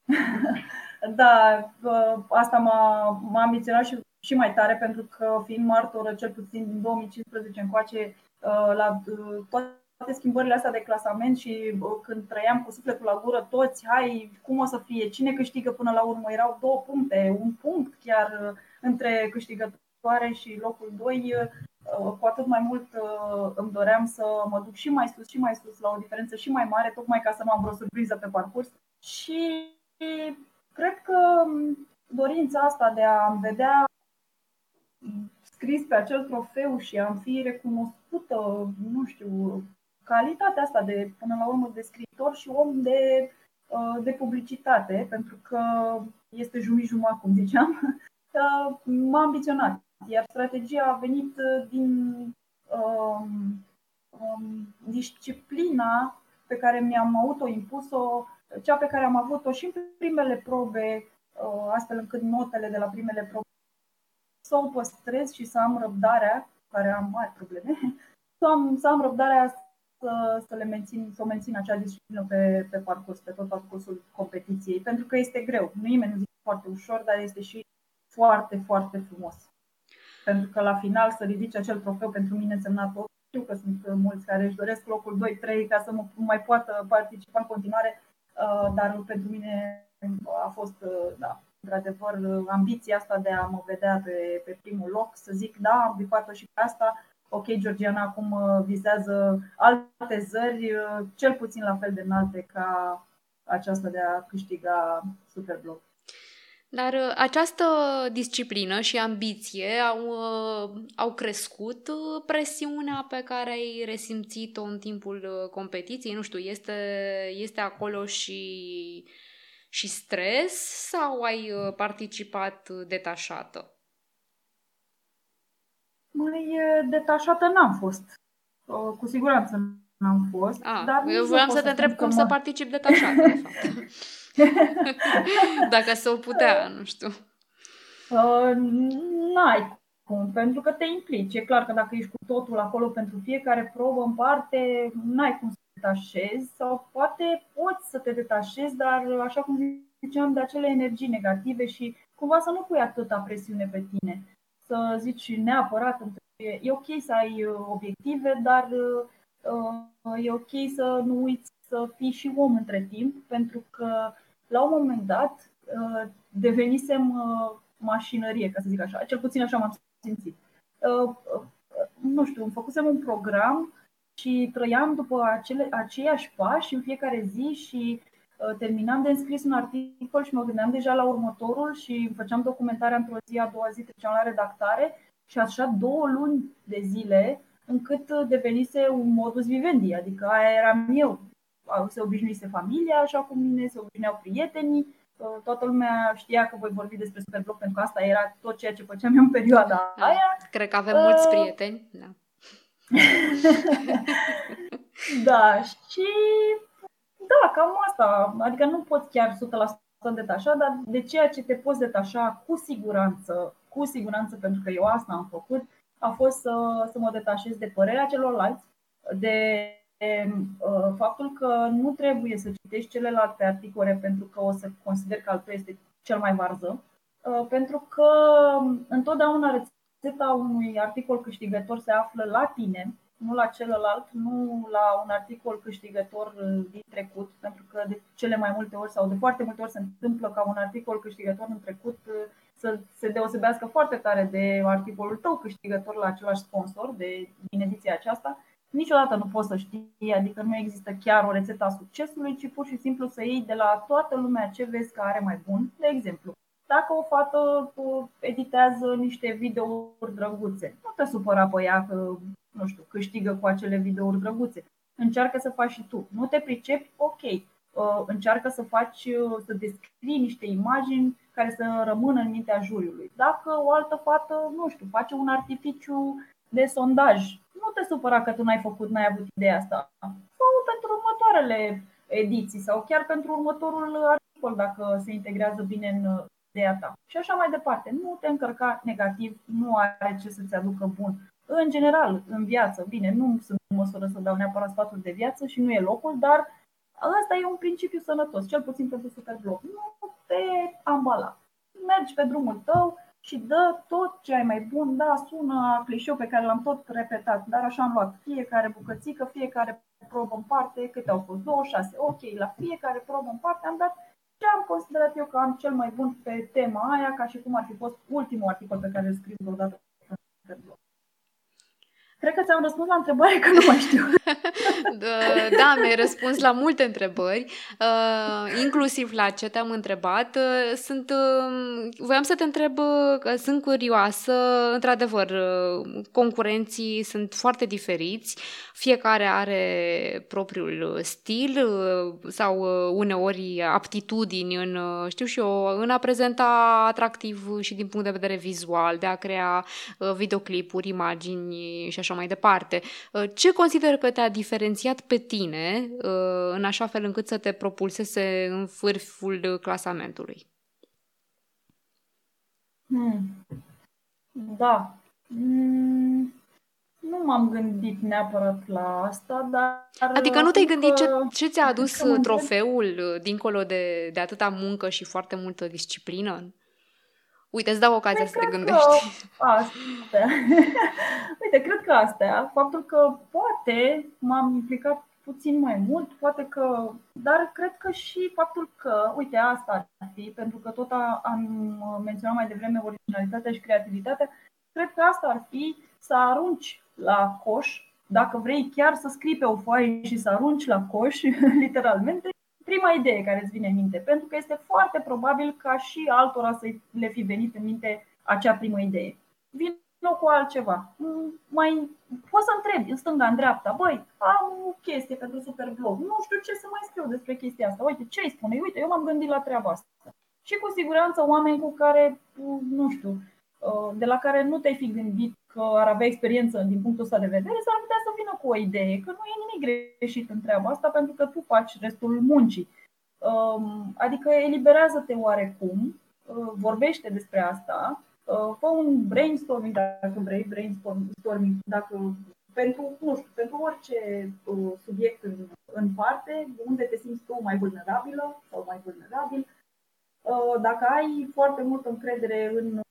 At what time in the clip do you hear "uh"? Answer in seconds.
1.81-2.23, 8.39-8.75, 18.41-18.59, 21.35-22.13, 22.93-23.51, 43.67-44.03, 61.33-61.71, 88.35-88.73, 90.81-91.13, 98.31-98.65, 106.93-107.13, 110.07-110.83, 111.87-112.23, 138.09-138.51, 157.45-157.55, 159.43-160.23, 165.63-166.09, 167.09-167.59, 170.77-171.15, 201.27-201.33, 220.03-220.93, 227.21-227.45, 242.07-242.13, 267.21-268.03, 269.05-269.41, 327.79-328.61, 330.35-330.77, 331.09-331.89, 353.11-353.29, 355.91-356.51, 372.97-373.21, 423.09-423.15, 436.25-436.51, 438.23-438.55, 444.43-444.71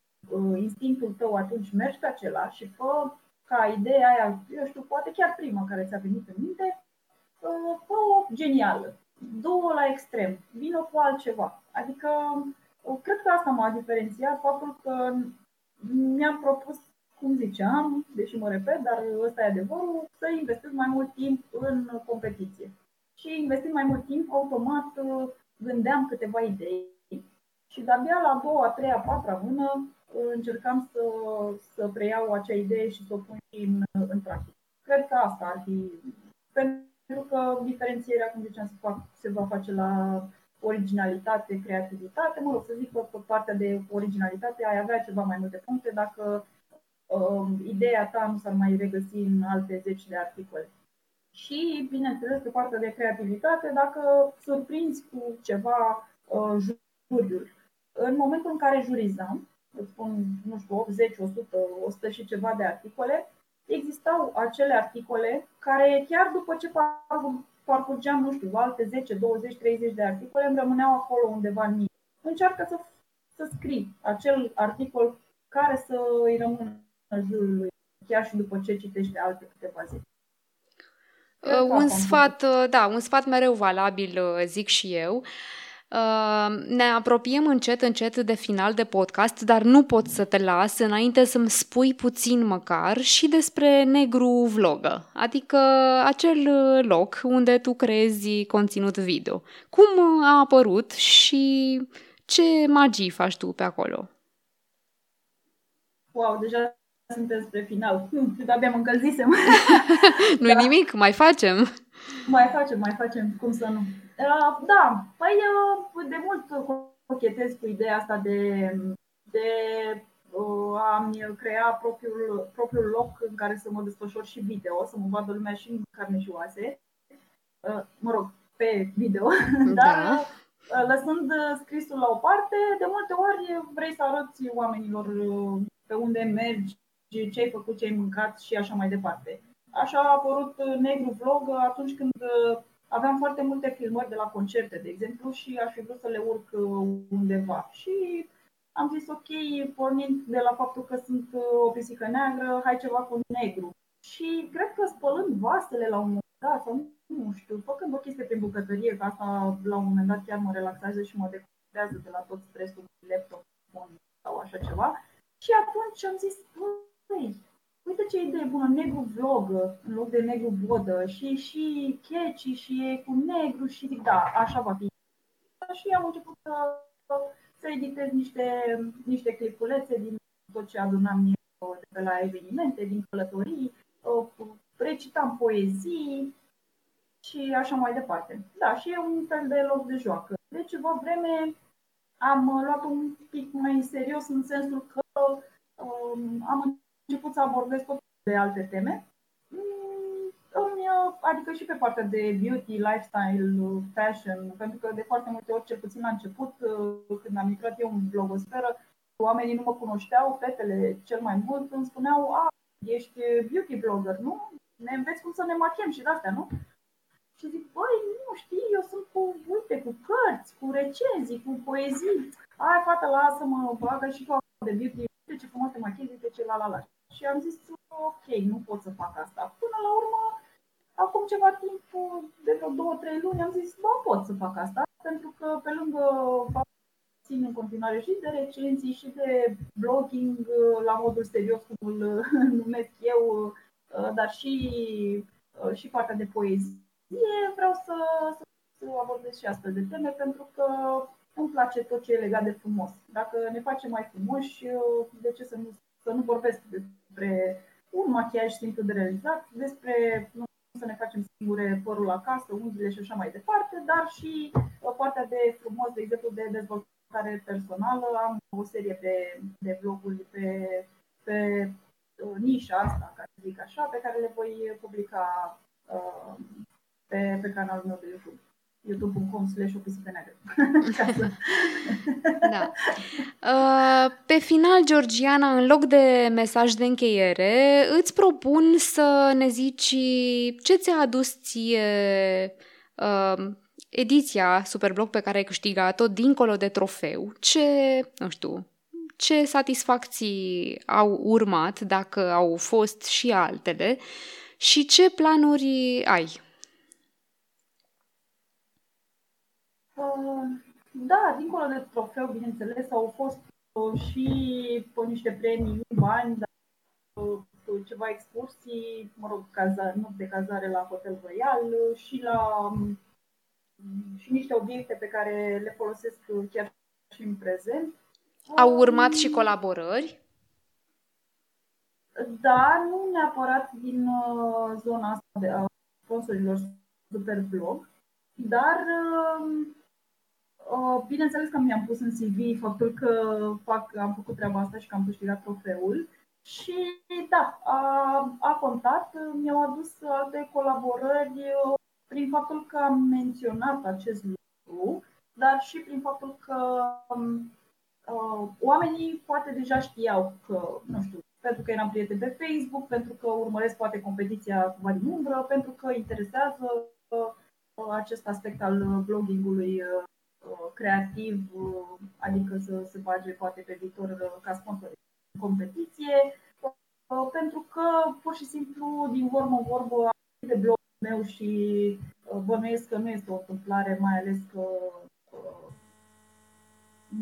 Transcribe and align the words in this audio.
instinctul 0.57 1.15
tău, 1.19 1.35
atunci 1.35 1.73
mergi 1.73 1.99
pe 1.99 2.07
acela 2.07 2.49
și 2.49 2.69
fă 2.69 3.13
ca 3.45 3.75
ideea 3.79 4.09
aia, 4.09 4.39
eu 4.51 4.67
știu, 4.67 4.81
poate 4.81 5.11
chiar 5.11 5.35
prima 5.37 5.65
care 5.69 5.85
ți-a 5.85 5.99
venit 5.99 6.29
în 6.29 6.35
minte, 6.37 6.83
fă-o 7.87 8.27
genială. 8.35 8.97
Două 9.41 9.73
la 9.73 9.87
extrem, 9.87 10.39
vină 10.51 10.89
cu 10.93 10.99
altceva. 10.99 11.63
Adică, 11.71 12.09
cred 13.03 13.21
că 13.23 13.31
asta 13.31 13.51
m-a 13.51 13.71
diferențiat, 13.71 14.41
faptul 14.41 14.77
că 14.83 15.15
mi-am 15.93 16.41
propus, 16.41 16.77
cum 17.19 17.35
ziceam, 17.35 18.07
deși 18.15 18.37
mă 18.37 18.49
repet, 18.49 18.81
dar 18.83 19.05
ăsta 19.21 19.43
e 19.43 19.47
adevărul, 19.47 20.09
să 20.19 20.27
investesc 20.39 20.73
mai 20.73 20.89
mult 20.89 21.15
timp 21.15 21.45
în 21.51 22.01
competiție. 22.07 22.71
Și 23.15 23.41
investind 23.41 23.73
mai 23.73 23.85
mult 23.85 24.05
timp, 24.05 24.33
automat 24.33 24.93
gândeam 25.57 26.07
câteva 26.07 26.41
idei 26.41 26.87
și 27.67 27.83
de-abia 27.83 28.21
la 28.23 28.29
a 28.29 28.41
doua, 28.43 28.67
a 28.67 28.71
treia, 28.71 28.97
a 28.97 29.01
patra 29.01 29.41
mână 29.45 29.89
încercam 30.35 30.89
să, 30.93 31.01
să 31.75 31.89
preiau 31.89 32.33
acea 32.33 32.55
idee 32.55 32.89
și 32.89 33.07
să 33.07 33.15
o 33.15 33.17
pun 33.17 33.37
în, 33.51 33.83
în 34.09 34.21
practică. 34.21 34.57
Cred 34.83 35.07
că 35.09 35.15
asta 35.15 35.53
ar 35.55 35.63
fi. 35.65 35.93
Pentru 36.53 37.23
că 37.29 37.61
diferențierea, 37.65 38.31
cum 38.31 38.43
ziceam, 38.43 38.67
se, 38.67 38.75
fac, 38.81 38.99
se 39.13 39.31
va 39.31 39.47
face 39.47 39.73
la 39.73 40.23
originalitate, 40.61 41.61
creativitate. 41.65 42.41
Mă 42.41 42.53
rog, 42.53 42.65
să 42.65 42.73
zic 42.79 42.93
că 42.93 42.99
pe 42.99 43.19
partea 43.27 43.55
de 43.55 43.81
originalitate 43.91 44.65
ai 44.65 44.79
avea 44.79 44.99
ceva 44.99 45.23
mai 45.23 45.37
multe 45.39 45.63
puncte 45.65 45.91
dacă 45.95 46.47
uh, 47.07 47.47
ideea 47.65 48.09
ta 48.09 48.29
nu 48.33 48.39
s-ar 48.39 48.53
mai 48.53 48.77
regăsi 48.77 49.17
în 49.17 49.43
alte 49.43 49.81
zeci 49.85 50.07
de 50.07 50.17
articole. 50.17 50.69
Și, 51.35 51.89
bineînțeles, 51.91 52.43
pe 52.43 52.49
partea 52.49 52.79
de 52.79 52.93
creativitate, 52.93 53.71
dacă 53.75 54.35
surprinzi 54.41 55.05
cu 55.11 55.39
ceva 55.43 56.09
uh, 56.29 56.57
juriul. 57.09 57.49
În 57.93 58.17
momentul 58.17 58.51
în 58.51 58.59
care 58.59 58.83
jurizăm, 58.85 59.49
îți 59.79 59.91
spun, 59.91 60.25
nu 60.45 60.59
știu, 60.59 60.77
80, 60.77 61.19
100, 61.19 61.57
100 61.85 62.11
și 62.11 62.25
ceva 62.25 62.55
de 62.57 62.65
articole, 62.65 63.33
existau 63.65 64.33
acele 64.37 64.75
articole 64.75 65.49
care 65.59 66.07
chiar 66.09 66.31
după 66.33 66.57
ce 66.57 66.71
parcurgeam, 67.65 68.23
nu 68.23 68.33
știu, 68.33 68.51
alte 68.55 68.85
10, 68.85 69.15
20, 69.15 69.57
30 69.57 69.95
de 69.95 70.03
articole, 70.03 70.47
îmi 70.47 70.59
rămâneau 70.59 70.95
acolo 70.95 71.29
undeva 71.29 71.65
în 71.67 71.73
mine. 71.73 71.87
Încearcă 72.21 72.67
să, 72.69 72.79
să 73.37 73.51
scrii 73.57 73.97
acel 74.01 74.53
articol 74.55 75.17
care 75.49 75.83
să 75.87 76.01
îi 76.25 76.37
rămână 76.37 76.77
în 77.09 77.27
jurul 77.27 77.57
lui, 77.57 77.69
chiar 78.07 78.27
și 78.27 78.37
după 78.37 78.61
ce 78.65 78.77
citește 78.77 79.19
alte 79.19 79.49
câteva 79.53 79.85
zile. 79.85 80.03
Uh, 81.41 81.69
un 81.69 81.89
sfat, 81.89 82.43
uh, 82.43 82.65
da, 82.71 82.87
un 82.87 83.01
sfat 83.01 83.27
mereu 83.27 83.55
valabil, 83.55 84.23
uh, 84.23 84.43
zic 84.45 84.69
și 84.69 84.95
eu. 84.95 85.17
Uh, 85.17 85.27
ne 86.69 86.83
apropiem 86.83 87.47
încet, 87.47 87.83
încet 87.83 88.17
de 88.17 88.35
final 88.35 88.75
de 88.75 88.85
podcast, 88.85 89.41
dar 89.41 89.63
nu 89.63 89.83
pot 89.83 90.07
să 90.07 90.25
te 90.25 90.39
las 90.39 90.79
înainte 90.79 91.25
să-mi 91.25 91.51
spui 91.51 91.95
puțin 91.95 92.47
măcar 92.47 93.01
și 93.01 93.29
despre 93.29 93.83
Negru 93.83 94.49
Vlogă, 94.55 95.11
adică 95.15 95.57
acel 96.05 96.49
loc 96.87 97.21
unde 97.23 97.59
tu 97.59 97.75
creezi 97.75 98.45
conținut 98.45 98.99
video. 98.99 99.43
Cum 99.71 100.25
a 100.25 100.39
apărut 100.39 100.91
și 100.91 101.81
ce 102.25 102.43
magii 102.69 103.11
faci 103.11 103.37
tu 103.37 103.47
pe 103.47 103.63
acolo? 103.63 104.09
Wow, 106.13 106.39
deja 106.41 106.77
suntem 107.15 107.43
spre 107.47 107.65
final. 107.69 108.09
abia 108.47 108.71
mă 108.71 108.77
încălzisem. 108.77 109.35
Nu-i 110.41 110.55
da. 110.55 110.61
nimic, 110.61 110.93
mai 110.93 111.13
facem. 111.13 111.69
Mai 112.27 112.51
facem, 112.53 112.79
mai 112.79 112.95
facem, 112.99 113.35
cum 113.41 113.53
să 113.53 113.67
nu. 113.67 113.81
Uh, 114.23 114.67
da, 114.67 115.05
păi 115.17 115.37
uh, 115.95 116.09
de 116.09 116.17
mult 116.25 116.67
cochetez 117.07 117.53
cu 117.61 117.67
ideea 117.67 117.97
asta 117.97 118.17
de, 118.17 118.71
de 119.31 119.49
uh, 120.31 120.81
a-mi 120.81 121.37
crea 121.37 121.79
propriul, 121.83 122.51
propriul 122.55 122.85
loc 122.85 123.11
în 123.29 123.35
care 123.35 123.57
să 123.57 123.71
mă 123.71 123.83
desfășor 123.83 124.25
și 124.25 124.41
video, 124.41 124.85
să 124.85 124.97
mă 124.99 125.07
vadă 125.11 125.33
lumea 125.33 125.55
și 125.55 125.71
în 125.71 125.83
carne 125.97 126.19
și 126.19 126.31
oase. 126.31 126.81
Mă 127.99 128.11
rog, 128.11 128.31
pe 128.57 128.93
video, 128.97 129.29
da. 129.75 129.83
dar 129.83 130.87
lăsând 130.87 131.33
scrisul 131.61 131.99
la 131.99 132.09
o 132.11 132.17
parte, 132.17 132.57
de 132.79 132.85
multe 132.89 133.13
ori 133.13 133.73
vrei 133.75 133.95
să 133.95 134.03
arăți 134.03 134.49
oamenilor 134.55 135.07
pe 135.87 135.95
unde 135.95 136.23
mergi, 136.23 136.77
ce 137.33 137.41
ai 137.41 137.51
făcut, 137.51 137.77
ce 137.77 137.85
ai 137.85 137.97
mâncat 137.97 138.41
și 138.41 138.55
așa 138.55 138.75
mai 138.75 138.89
departe. 138.89 139.43
Așa 139.71 139.99
a 139.99 140.13
apărut 140.13 140.55
Negru 140.81 141.17
Vlog 141.19 141.49
atunci 141.51 141.97
când 141.97 142.13
aveam 142.99 143.17
foarte 143.19 143.43
multe 143.43 143.69
filmări 143.79 144.09
de 144.09 144.15
la 144.15 144.29
concerte, 144.37 144.79
de 144.83 144.89
exemplu, 144.89 145.31
și 145.31 145.61
aș 145.65 145.73
fi 145.73 145.81
vrut 145.81 146.01
să 146.01 146.09
le 146.09 146.19
urc 146.19 146.49
uh, 146.53 146.99
undeva. 147.11 147.69
Și 147.71 147.93
am 148.73 148.89
zis, 148.89 149.09
ok, 149.09 149.29
pornind 149.75 150.23
de 150.27 150.39
la 150.39 150.55
faptul 150.55 150.85
că 150.85 150.97
sunt 150.97 151.29
uh, 151.33 151.43
o 151.67 151.71
pisică 151.71 152.07
neagră, 152.09 152.61
hai 152.65 152.77
ceva 152.77 153.03
cu 153.03 153.21
negru. 153.27 153.71
Și 154.05 154.49
cred 154.53 154.73
că 154.73 154.87
spălând 154.87 155.35
vasele 155.35 155.89
la 155.89 155.99
un 155.99 156.07
moment 156.07 156.31
dat, 156.45 156.63
sau 156.63 156.87
nu 157.07 157.33
știu, 157.33 157.63
făcând 157.65 157.95
o 157.95 158.05
chestie 158.05 158.25
prin 158.25 158.41
bucătărie, 158.41 158.97
că 158.97 159.05
asta 159.05 159.59
la 159.65 159.77
un 159.77 159.85
moment 159.85 160.07
dat 160.07 160.25
chiar 160.27 160.39
mă 160.39 160.53
relaxează 160.53 161.03
și 161.03 161.17
mă 161.17 161.29
deconectează 161.31 161.97
de 162.05 162.11
la 162.11 162.19
tot 162.19 162.41
stresul 162.43 162.85
laptop 163.09 163.43
sau 164.23 164.37
așa 164.39 164.59
ceva. 164.59 164.89
Și 165.45 165.51
atunci 165.63 166.05
am 166.05 166.17
zis, 166.25 166.37
băi, 167.09 167.41
uite 167.83 168.05
ce 168.11 168.23
idee 168.23 168.45
bună, 168.45 168.69
negru 168.69 169.01
vlogă 169.01 169.79
în 169.87 169.95
loc 169.95 170.11
de 170.11 170.21
negru 170.21 170.49
vodă 170.49 171.07
și 171.07 171.35
și 171.35 171.99
catchy 172.09 172.53
și 172.53 172.91
e 172.91 173.03
cu 173.07 173.13
negru 173.15 173.67
și 173.67 173.87
zic, 173.87 174.03
da, 174.03 174.33
așa 174.37 174.61
va 174.61 174.75
fi. 174.75 174.87
Și 175.73 175.89
am 175.97 176.05
început 176.05 176.35
să, 176.43 176.53
să 177.57 177.69
editez 177.69 178.11
niște, 178.11 178.47
niște 179.05 179.37
clipulețe 179.37 179.99
din 179.99 180.17
tot 180.53 180.67
ce 180.67 180.79
adunam 180.79 181.25
eu 181.27 181.77
de 181.81 181.87
pe 181.93 182.03
la 182.03 182.19
evenimente, 182.19 182.85
din 182.85 183.05
călătorii, 183.11 183.73
recitam 184.77 185.37
poezii 185.37 186.35
și 187.25 187.55
așa 187.57 187.77
mai 187.77 187.93
departe. 187.93 188.45
Da, 188.59 188.77
și 188.77 188.91
e 188.91 188.99
un 188.99 189.27
fel 189.27 189.49
de 189.49 189.61
loc 189.61 189.87
de 189.87 189.97
joacă. 189.97 190.35
De 190.49 190.63
ceva 190.63 190.99
vreme 191.03 191.55
am 192.17 192.45
luat 192.65 192.85
un 192.85 193.15
pic 193.31 193.53
mai 193.53 193.83
serios 193.83 194.29
în 194.29 194.43
sensul 194.43 194.87
că 194.87 195.01
um, 195.83 196.45
am 196.49 196.82
început 197.33 197.35
să 197.35 197.41
abordez 197.41 197.83
tot 197.87 197.99
de 198.31 198.37
alte 198.37 198.63
teme. 198.71 199.07
Mm, 199.49 200.35
adică 201.21 201.53
și 201.53 201.65
pe 201.65 201.81
partea 201.83 202.05
de 202.05 202.39
beauty, 202.43 202.77
lifestyle, 202.89 203.49
fashion, 203.95 204.55
pentru 204.57 204.79
că 204.79 204.89
de 204.95 205.03
foarte 205.03 205.31
multe 205.31 205.53
ori, 205.53 205.65
cel 205.65 205.79
puțin 205.79 206.01
la 206.01 206.09
început, 206.09 206.53
uh, 206.61 207.19
când 207.23 207.37
am 207.37 207.49
intrat 207.49 207.81
eu 207.81 207.91
în 207.93 208.09
blogosferă, 208.09 208.77
oamenii 209.23 209.55
nu 209.55 209.63
mă 209.63 209.75
cunoșteau, 209.75 210.39
fetele 210.41 210.99
cel 211.05 211.21
mai 211.21 211.37
mult 211.47 211.73
îmi 211.73 211.85
spuneau, 211.85 212.33
a, 212.33 212.47
ești 212.87 213.21
beauty 213.51 213.77
blogger, 213.77 214.17
nu? 214.19 214.53
Ne 214.87 214.97
înveți 214.97 215.23
cum 215.23 215.33
să 215.33 215.45
ne 215.45 215.55
machiem 215.55 215.91
și 215.91 216.03
de-astea, 216.03 216.33
nu? 216.33 216.49
Și 217.39 217.51
zic, 217.55 217.73
băi, 217.73 217.97
nu 218.27 218.35
știi, 218.35 218.73
eu 218.77 218.83
sunt 218.91 219.05
cu, 219.13 219.21
uite, 219.55 219.83
cu 219.85 219.91
cărți, 220.07 220.57
cu 220.59 220.71
recenzii, 220.71 221.43
cu 221.45 221.61
poezii. 221.65 222.19
Ai, 222.57 222.81
fata, 222.85 223.07
lasă-mă, 223.07 223.77
bagă 223.79 224.09
și 224.17 224.25
cu 224.25 224.37
de 224.67 224.73
beauty, 224.73 224.99
uite 224.99 225.41
ce 225.41 225.47
frumos 225.47 225.71
te 225.71 225.79
machiezi, 225.79 226.13
uite 226.13 226.29
ce 226.37 226.45
la 226.45 226.57
la 226.57 226.69
la. 226.75 226.81
Și 227.15 227.25
am 227.25 227.41
zis, 227.41 227.55
ok, 227.89 228.27
nu 228.51 228.63
pot 228.67 228.81
să 228.83 228.91
fac 228.91 229.13
asta. 229.19 229.57
Până 229.59 229.77
la 229.87 229.91
urmă, 230.01 230.23
acum 230.95 231.27
ceva 231.27 231.51
timp, 231.53 231.83
de 232.45 232.53
vreo 232.57 232.71
două, 232.71 232.95
trei 232.95 233.21
luni, 233.21 233.43
am 233.43 233.51
zis, 233.51 233.77
bă, 233.81 233.89
pot 234.05 234.25
să 234.25 234.33
fac 234.35 234.57
asta, 234.57 234.83
pentru 235.03 235.35
că 235.39 235.61
pe 235.63 235.71
lângă 235.73 236.05
țin 237.25 237.45
în 237.45 237.53
continuare 237.53 238.01
și 238.01 238.17
de 238.21 238.29
recenzii 238.29 238.93
și 238.93 239.09
de 239.09 239.57
blogging 239.75 240.49
la 240.85 240.95
modul 240.95 241.25
serios, 241.25 241.63
cum 241.63 241.89
îl 241.89 242.25
numesc 242.63 242.91
eu, 242.99 243.53
dar 244.15 244.31
și, 244.31 244.55
și 245.73 245.89
partea 245.89 246.15
de 246.15 246.29
poezie, 246.33 246.77
vreau 247.55 247.73
să, 247.73 247.95
să 248.79 248.85
abordez 249.03 249.39
și 249.39 249.47
astfel 249.47 249.73
de 249.73 249.85
teme, 249.91 250.11
pentru 250.11 250.49
că 250.55 250.67
îmi 251.35 251.49
place 251.49 251.85
tot 251.85 252.03
ce 252.03 252.13
e 252.13 252.19
legat 252.19 252.45
de 252.45 252.51
frumos. 252.51 252.91
Dacă 253.07 253.37
ne 253.53 253.61
facem 253.61 253.91
mai 253.91 254.09
frumoși, 254.13 254.67
de 255.21 255.33
ce 255.33 255.45
să 255.45 255.57
nu, 255.57 255.69
să 256.03 256.11
nu 256.11 256.23
vorbesc 256.23 256.63
despre 256.63 257.02
un 257.91 258.11
machiaj 258.11 258.53
simplu 258.53 258.83
de 258.83 258.93
realizat, 258.93 259.49
despre 259.51 259.95
nu 260.33 260.45
să 260.79 260.87
ne 260.87 260.95
facem 260.95 261.23
singure 261.37 261.81
părul 261.85 262.11
acasă, 262.11 262.55
unghiile 262.55 262.91
și 262.91 262.99
așa 262.99 263.15
mai 263.15 263.31
departe, 263.31 263.83
dar 263.87 264.09
și 264.09 264.53
partea 264.97 265.25
de 265.25 265.57
frumos, 265.61 265.93
de 265.95 266.01
exemplu, 266.01 266.31
de 266.31 266.49
dezvoltare 266.51 267.43
personală. 267.45 268.07
Am 268.25 268.39
o 268.57 268.65
serie 268.65 268.99
de, 269.01 269.41
de 269.59 269.79
vloguri 269.81 270.27
pe, 270.31 270.47
pe 271.23 271.69
uh, 272.25 272.37
nișa 272.39 272.77
asta, 272.77 273.13
ca 273.17 273.23
să 273.23 273.41
zic 273.43 273.61
așa, 273.61 273.83
pe 273.83 274.01
care 274.03 274.19
le 274.19 274.33
voi 274.35 274.79
publica 274.81 275.25
uh, 275.87 276.35
pe, 277.07 277.39
pe 277.43 277.53
canalul 277.53 277.87
meu 277.87 277.99
de 278.01 278.09
YouTube 278.09 278.41
youtube.com 278.89 279.47
slash 279.55 279.73
Da. 282.51 282.73
Uh, 283.43 284.13
pe 284.27 284.39
final, 284.39 284.85
Georgiana, 284.85 285.57
în 285.59 285.67
loc 285.67 285.85
de 285.85 286.29
mesaj 286.33 286.73
de 286.73 286.85
încheiere, 286.85 287.87
îți 287.99 288.15
propun 288.15 288.75
să 288.79 289.33
ne 289.37 289.49
zici 289.49 289.95
ce 290.63 290.77
ți-a 290.77 290.97
adus 291.01 291.41
ție 291.41 292.55
uh, 292.95 293.51
ediția 293.89 294.63
Superblog 294.67 295.09
pe 295.09 295.21
care 295.21 295.39
ai 295.39 295.45
câștigat-o 295.45 296.09
dincolo 296.09 296.57
de 296.57 296.69
trofeu. 296.69 297.33
Ce, 297.39 297.61
nu 298.17 298.29
știu, 298.29 298.67
ce 299.17 299.45
satisfacții 299.45 300.83
au 300.87 301.21
urmat, 301.23 301.81
dacă 301.81 302.31
au 302.31 302.57
fost 302.57 303.03
și 303.05 303.31
altele, 303.31 303.99
și 304.57 304.85
ce 304.85 305.11
planuri 305.11 306.03
ai? 306.05 306.41
Da, 310.91 311.35
dincolo 311.39 311.67
de 311.67 311.87
trofeu, 311.91 312.27
bineînțeles, 312.27 312.91
au 312.91 313.13
fost 313.17 313.39
uh, 313.73 314.01
și 314.01 314.27
pe 314.95 315.07
niște 315.07 315.39
premii, 315.41 315.81
bani, 315.95 316.37
dar 316.37 316.49
uh, 317.25 317.87
ceva 317.87 318.09
excursii, 318.09 319.13
mă 319.15 319.29
rog, 319.29 319.51
cazare, 319.51 319.95
nu 319.97 320.11
de 320.17 320.29
cazare 320.29 320.71
la 320.71 320.87
Hotel 320.91 321.19
Royal 321.23 321.95
și 321.95 322.21
la 322.23 322.57
um, 322.57 322.99
și 324.17 324.33
niște 324.33 324.55
obiecte 324.55 324.95
pe 324.95 325.09
care 325.09 325.59
le 325.59 325.75
folosesc 325.77 326.19
chiar 326.51 326.73
și 327.15 327.23
în 327.23 327.37
prezent. 327.37 327.95
Au 328.57 328.79
urmat 328.79 329.13
și 329.13 329.31
colaborări? 329.31 330.21
Da, 332.41 332.87
nu 332.91 333.11
neapărat 333.13 333.73
din 333.73 334.07
uh, 334.07 334.81
zona 334.81 335.11
asta 335.11 335.41
de 335.41 335.49
a 335.49 335.65
sponsorilor 336.05 336.59
Superblog, 337.11 337.89
dar 338.35 338.85
um, 339.41 339.67
Uh, 339.67 339.82
bineînțeles 341.07 341.49
că 341.49 341.59
mi-am 341.59 341.85
pus 341.87 342.01
în 342.01 342.11
CV 342.11 342.61
faptul 342.61 342.93
că 342.93 343.11
fac, 343.65 343.97
am 343.97 344.15
făcut 344.15 344.37
treaba 344.37 344.61
asta 344.61 344.79
și 344.79 344.89
că 344.89 344.95
am 344.95 345.05
câștigat 345.05 345.43
trofeul. 345.43 346.09
Și 346.43 346.75
da, 347.29 347.61
a, 347.65 348.37
a 348.41 348.53
contat, 348.61 349.15
mi-au 349.35 349.63
adus 349.63 350.03
alte 350.03 350.51
colaborări 350.53 351.39
uh, 351.39 351.75
prin 352.07 352.29
faptul 352.31 352.67
că 352.67 352.77
am 352.77 352.99
menționat 352.99 353.85
acest 353.85 354.25
lucru, 354.25 355.03
dar 355.33 355.61
și 355.61 355.79
prin 355.79 356.01
faptul 356.01 356.37
că 356.39 356.83
um, 357.09 357.53
uh, 358.07 358.49
oamenii 358.61 359.23
poate 359.27 359.51
deja 359.51 359.81
știau 359.81 360.33
că, 360.47 360.81
nu 360.87 361.03
știu, 361.03 361.19
pentru 361.41 361.63
că 361.63 361.71
eram 361.71 361.91
prieten 361.91 362.19
pe 362.19 362.37
Facebook, 362.41 362.87
pentru 362.87 363.13
că 363.13 363.31
urmăresc 363.31 363.77
poate 363.77 364.01
competiția 364.01 364.63
cumva 364.63 364.93
din 364.93 365.11
umbră, 365.11 365.45
pentru 365.49 365.71
că 365.71 365.93
interesează 365.93 366.85
uh, 367.09 367.87
acest 367.91 368.29
aspect 368.29 368.63
al 368.63 369.03
bloggingului 369.07 369.83
uh, 369.83 370.03
Uh, 370.03 370.12
creativ, 370.75 371.41
uh, 371.55 371.99
adică 372.19 372.59
să 372.59 372.89
se 372.91 372.99
bage 372.99 373.31
poate 373.31 373.61
pe 373.61 373.77
viitor 373.81 374.09
uh, 374.11 374.41
ca 374.41 374.53
sponsor 374.53 374.89
în 375.35 375.41
competiție, 375.41 376.17
pentru 377.33 377.67
că 377.73 377.83
pur 378.23 378.35
și 378.35 378.45
simplu 378.45 379.09
din 379.13 379.29
vorbă 379.29 379.55
în 379.55 379.63
vorbă 379.63 380.09
de 380.47 380.55
blogul 380.55 381.03
meu 381.09 381.23
și 381.23 381.51
bănuiesc 382.45 382.89
că 382.89 382.97
nu 382.97 383.09
este 383.09 383.31
o 383.31 383.39
întâmplare, 383.39 383.99
mai 384.01 384.19
ales 384.19 384.39
că 384.53 384.67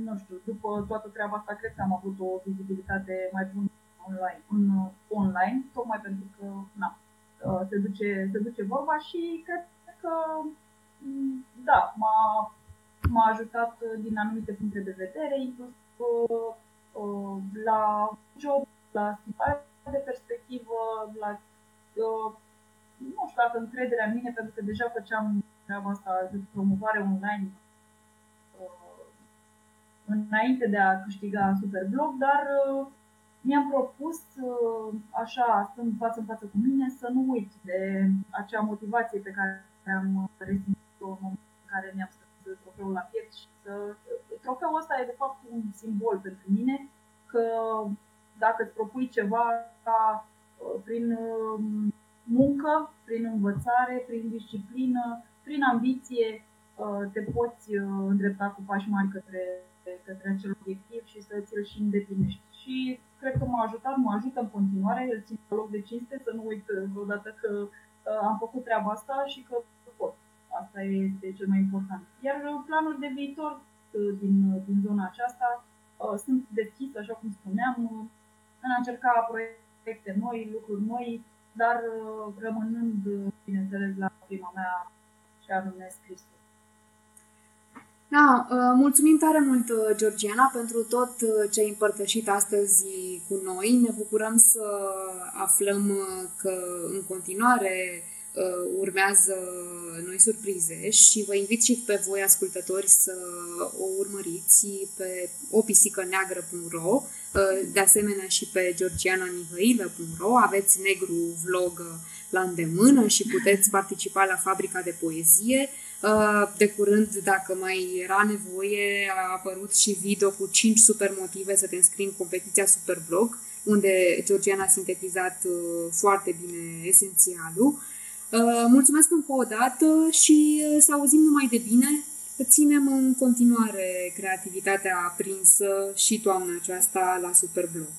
nu 0.05 0.17
știu, 0.17 0.41
după 0.45 0.85
toată 0.89 1.09
treaba 1.09 1.37
asta 1.37 1.55
cred 1.55 1.75
că 1.75 1.83
am 1.83 1.95
avut 1.95 2.17
o 2.19 2.41
vizibilitate 2.45 3.29
mai 3.33 3.45
bună 3.55 3.71
online, 4.07 4.43
în, 4.51 4.91
online 5.09 5.65
tocmai 5.73 6.01
pentru 6.01 6.25
că 6.39 6.47
na, 6.73 6.99
se, 7.69 7.77
duce, 7.79 8.29
se 8.33 8.39
duce 8.39 8.63
vorba 8.63 8.99
și 8.99 9.43
cred 9.45 9.67
că 10.01 10.13
da, 11.65 11.95
m-a 11.97 12.53
m-a 13.11 13.27
ajutat 13.33 13.73
uh, 13.81 14.01
din 14.05 14.19
anumite 14.19 14.53
puncte 14.53 14.81
de 14.81 14.95
vedere, 15.03 15.41
inclusiv 15.41 15.75
uh, 15.97 16.55
uh, 17.03 17.37
la 17.65 17.83
job, 18.37 18.67
la 18.91 19.19
schimbare 19.21 19.65
de 19.91 20.03
perspectivă, 20.11 20.79
la, 21.21 21.41
nu 23.17 23.23
știu 23.29 23.43
dacă 23.43 23.59
încrederea 23.59 24.07
în 24.07 24.15
mine, 24.15 24.31
pentru 24.35 24.53
că 24.55 24.61
deja 24.63 24.89
făceam 24.89 25.45
treaba 25.65 25.91
asta 25.91 26.29
de 26.33 26.39
promovare 26.53 27.01
online 27.01 27.49
înainte 30.05 30.67
de 30.67 30.79
a 30.79 31.03
câștiga 31.03 31.57
Superblog, 31.61 32.15
dar 32.19 32.43
mi-am 33.41 33.69
propus, 33.69 34.21
așa, 35.11 35.71
stând 35.73 35.93
față 35.99 36.21
în 36.21 36.27
față 36.27 36.45
cu 36.45 36.59
mine, 36.67 36.89
să 36.89 37.09
nu 37.13 37.25
uit 37.29 37.51
de 37.63 38.11
acea 38.31 38.61
motivație 38.61 39.19
pe 39.19 39.31
care 39.31 39.65
am 39.97 40.31
resimțit-o 40.39 41.09
în 41.09 41.19
momentul 41.21 41.59
în 41.63 41.69
care 41.73 41.93
mi-am 41.95 42.09
trofeul 42.81 42.93
la 42.93 43.09
piept 43.11 43.33
și 43.35 43.47
să... 43.63 43.73
Trofeul 44.45 44.81
ăsta 44.81 44.95
e 45.01 45.13
de 45.13 45.21
fapt 45.23 45.39
un 45.53 45.63
simbol 45.81 46.17
pentru 46.23 46.47
mine 46.57 46.89
că 47.27 47.45
dacă 48.39 48.63
îți 48.63 48.77
propui 48.79 49.09
ceva 49.09 49.45
ca 49.85 50.01
uh, 50.59 50.81
prin 50.85 51.05
um, 51.13 51.95
muncă, 52.25 52.93
prin 53.05 53.25
învățare, 53.25 54.05
prin 54.07 54.29
disciplină, 54.29 55.25
prin 55.43 55.63
ambiție, 55.63 56.45
uh, 56.77 57.03
te 57.13 57.21
poți 57.21 57.77
uh, 57.77 57.83
îndrepta 58.13 58.47
cu 58.47 58.63
pași 58.67 58.89
mari 58.89 59.09
către, 59.09 59.43
către 60.07 60.29
acel 60.31 60.57
obiectiv 60.61 61.05
și 61.05 61.21
să 61.23 61.35
ți-l 61.47 61.65
și 61.65 61.81
îndeplinești. 61.81 62.41
Și 62.61 63.01
cred 63.21 63.35
că 63.39 63.45
m-a 63.45 63.63
ajutat, 63.65 63.97
mă 63.97 64.13
ajută 64.13 64.41
în 64.41 64.51
continuare, 64.51 65.03
îl 65.13 65.23
țin 65.27 65.39
pe 65.49 65.55
loc 65.55 65.71
de 65.71 65.81
cinste, 65.81 66.21
să 66.25 66.31
nu 66.35 66.43
uit 66.47 66.65
vreodată 66.93 67.35
că 67.41 67.69
am 68.23 68.37
făcut 68.39 68.65
treaba 68.65 68.91
asta 68.91 69.25
și 69.27 69.41
că 69.49 69.55
pot. 69.97 70.15
Asta 70.59 70.81
este 70.83 71.33
cel 71.37 71.49
mai 71.49 71.59
important. 71.59 72.03
Iar 72.21 72.37
planul 72.67 72.97
de 73.01 73.11
viitor 73.15 73.53
uh, 73.53 74.13
din, 74.21 74.37
uh, 74.53 74.63
din 74.67 74.79
zona 74.87 75.05
aceasta 75.13 75.65
uh, 75.97 76.19
sunt 76.25 76.41
deschis, 76.61 76.91
așa 76.97 77.15
cum 77.19 77.29
spuneam, 77.41 77.75
în 78.63 78.71
a 78.71 78.79
încerca 78.79 79.27
proiecte 79.31 79.59
proiecte 79.83 80.17
noi, 80.25 80.49
lucruri 80.53 80.83
noi, 80.87 81.25
dar 81.53 81.77
rămânând, 82.39 82.97
bineînțeles, 83.45 83.93
la 83.99 84.13
prima 84.27 84.53
mea 84.55 84.93
și 85.45 85.51
anume 85.51 85.89
scrisul. 85.99 86.39
Da, 88.09 88.47
mulțumim 88.75 89.19
tare 89.19 89.41
mult, 89.41 89.67
Georgiana, 89.97 90.51
pentru 90.53 90.85
tot 90.85 91.13
ce 91.51 91.61
ai 91.61 91.69
împărtășit 91.69 92.29
astăzi 92.29 92.85
cu 93.29 93.35
noi. 93.45 93.81
Ne 93.83 93.91
bucurăm 93.97 94.37
să 94.37 94.65
aflăm 95.35 95.93
că 96.43 96.53
în 96.93 97.03
continuare 97.09 98.03
Uh, 98.05 98.10
urmează 98.77 99.35
noi 100.07 100.21
surprize 100.21 100.91
și 100.91 101.25
vă 101.27 101.35
invit 101.35 101.63
și 101.63 101.83
pe 101.87 102.03
voi, 102.07 102.23
ascultători, 102.23 102.89
să 102.89 103.13
o 103.79 103.85
urmăriți 103.99 104.67
pe 104.97 105.31
opisicaneagră.ro 105.51 107.03
uh, 107.03 107.69
de 107.73 107.81
asemenea 107.81 108.27
și 108.29 108.49
pe 108.53 108.73
georgiananihăilă.ro 108.77 110.37
aveți 110.37 110.81
negru 110.81 111.15
vlog 111.45 112.01
la 112.31 112.41
îndemână 112.41 113.07
și 113.07 113.27
puteți 113.27 113.71
participa 113.71 114.25
la 114.25 114.37
fabrica 114.37 114.81
de 114.81 114.95
poezie. 115.01 115.69
Uh, 116.03 116.53
de 116.57 116.69
curând, 116.69 117.17
dacă 117.17 117.57
mai 117.61 118.01
era 118.03 118.25
nevoie, 118.29 119.13
a 119.17 119.33
apărut 119.33 119.75
și 119.77 119.99
video 120.01 120.31
cu 120.31 120.49
5 120.53 120.79
super 120.79 121.15
motive 121.19 121.57
să 121.57 121.67
te 121.67 121.77
înscrii 121.77 122.07
în 122.07 122.13
competiția 122.13 122.67
Superblog, 122.67 123.39
unde 123.63 124.23
Georgiana 124.25 124.65
a 124.65 124.69
sintetizat 124.69 125.43
foarte 125.91 126.37
bine 126.41 126.83
esențialul. 126.85 127.79
Uh, 128.39 128.65
mulțumesc 128.77 129.11
încă 129.11 129.33
o 129.33 129.45
dată 129.45 129.87
și 130.11 130.39
uh, 130.63 130.77
să 130.87 130.93
auzim 130.93 131.21
numai 131.21 131.47
de 131.51 131.61
bine. 131.71 131.91
Ținem 132.55 132.85
în 132.99 133.15
continuare 133.15 133.89
creativitatea 134.19 134.95
aprinsă 135.11 135.71
și 135.95 136.21
toamna 136.21 136.53
aceasta 136.61 137.19
la 137.25 137.33
Superblog. 137.33 137.93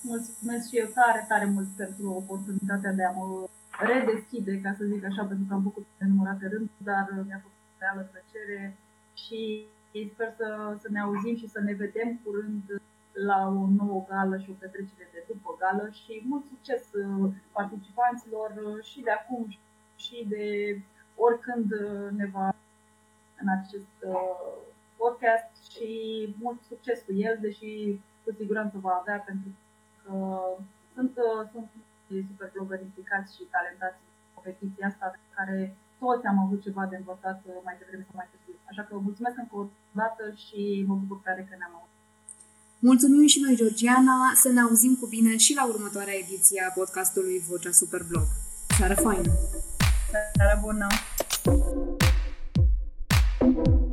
Mulțumesc 0.00 0.64
și 0.68 0.78
eu 0.82 0.88
tare, 0.98 1.20
tare 1.28 1.46
mult 1.54 1.68
pentru 1.82 2.04
oportunitatea 2.22 2.92
de 2.92 3.04
a 3.04 3.12
mă 3.18 3.48
redeschide, 3.90 4.60
ca 4.64 4.74
să 4.78 4.84
zic 4.92 5.04
așa, 5.04 5.22
pentru 5.30 5.44
că 5.48 5.54
am 5.54 5.62
făcut 5.62 5.86
nenumărate 5.98 6.46
rând, 6.52 6.68
dar 6.88 7.04
mi-a 7.26 7.42
făcut 7.46 7.64
reală 7.82 8.02
plăcere 8.12 8.76
și 9.22 9.40
sper 10.12 10.30
să, 10.40 10.48
să 10.82 10.88
ne 10.90 11.00
auzim 11.00 11.36
și 11.36 11.52
să 11.54 11.60
ne 11.60 11.74
vedem 11.82 12.08
curând 12.24 12.62
la 13.26 13.46
o 13.46 13.66
nouă 13.80 14.04
gală 14.08 14.36
și 14.38 14.50
o 14.50 14.58
petrecere 14.58 15.08
de 15.12 15.24
după 15.26 15.56
gală 15.58 15.88
și 15.90 16.22
mult 16.28 16.44
succes 16.46 16.82
uh, 16.92 17.30
participanților 17.52 18.50
uh, 18.64 18.84
și 18.84 19.00
de 19.00 19.10
acum 19.10 19.42
și 19.96 20.26
de 20.28 20.44
oricând 21.14 21.72
uh, 21.72 22.10
ne 22.10 22.26
va 22.26 22.54
în 23.42 23.48
acest 23.48 23.96
podcast 24.96 25.50
și 25.72 25.88
mult 26.40 26.60
succes 26.62 27.02
cu 27.06 27.12
el, 27.12 27.38
deși 27.40 28.00
cu 28.24 28.30
siguranță 28.38 28.78
va 28.78 28.94
avea 29.00 29.18
pentru 29.18 29.50
că 30.02 30.12
sunt, 30.94 31.12
sunt 31.52 31.68
super 32.28 32.50
blogări 32.54 32.82
implicați 32.82 33.36
și 33.36 33.42
talentați 33.54 33.98
în 34.02 34.10
competiția 34.34 34.86
asta 34.86 35.18
care 35.34 35.76
toți 35.98 36.26
am 36.26 36.38
avut 36.38 36.60
ceva 36.62 36.86
de 36.86 36.96
învățat 36.96 37.40
mai 37.64 37.76
devreme 37.78 38.02
sau 38.02 38.16
mai 38.16 38.28
târziu. 38.30 38.54
Așa 38.70 38.82
că 38.82 38.92
mulțumesc 38.96 39.36
încă 39.38 39.56
o 39.56 39.66
dată 39.92 40.24
și 40.44 40.84
mă 40.86 40.94
bucur 40.94 41.20
tare 41.24 41.42
că 41.48 41.54
ne-am 41.56 41.74
auzit. 41.78 41.97
Mulțumim 42.80 43.26
și 43.26 43.40
noi, 43.40 43.56
Georgiana, 43.56 44.32
să 44.34 44.48
ne 44.48 44.60
auzim 44.60 44.94
cu 44.94 45.06
bine 45.06 45.36
și 45.36 45.54
la 45.54 45.66
următoarea 45.66 46.14
ediție 46.14 46.66
a 46.68 46.72
podcastului 46.72 47.42
Vocea 47.48 47.70
Superblog. 47.70 48.26
Seară 48.76 48.94
faină! 48.94 49.32
Seară 50.36 50.60
bună! 50.62 50.86
thank 53.40 53.66
you 53.66 53.87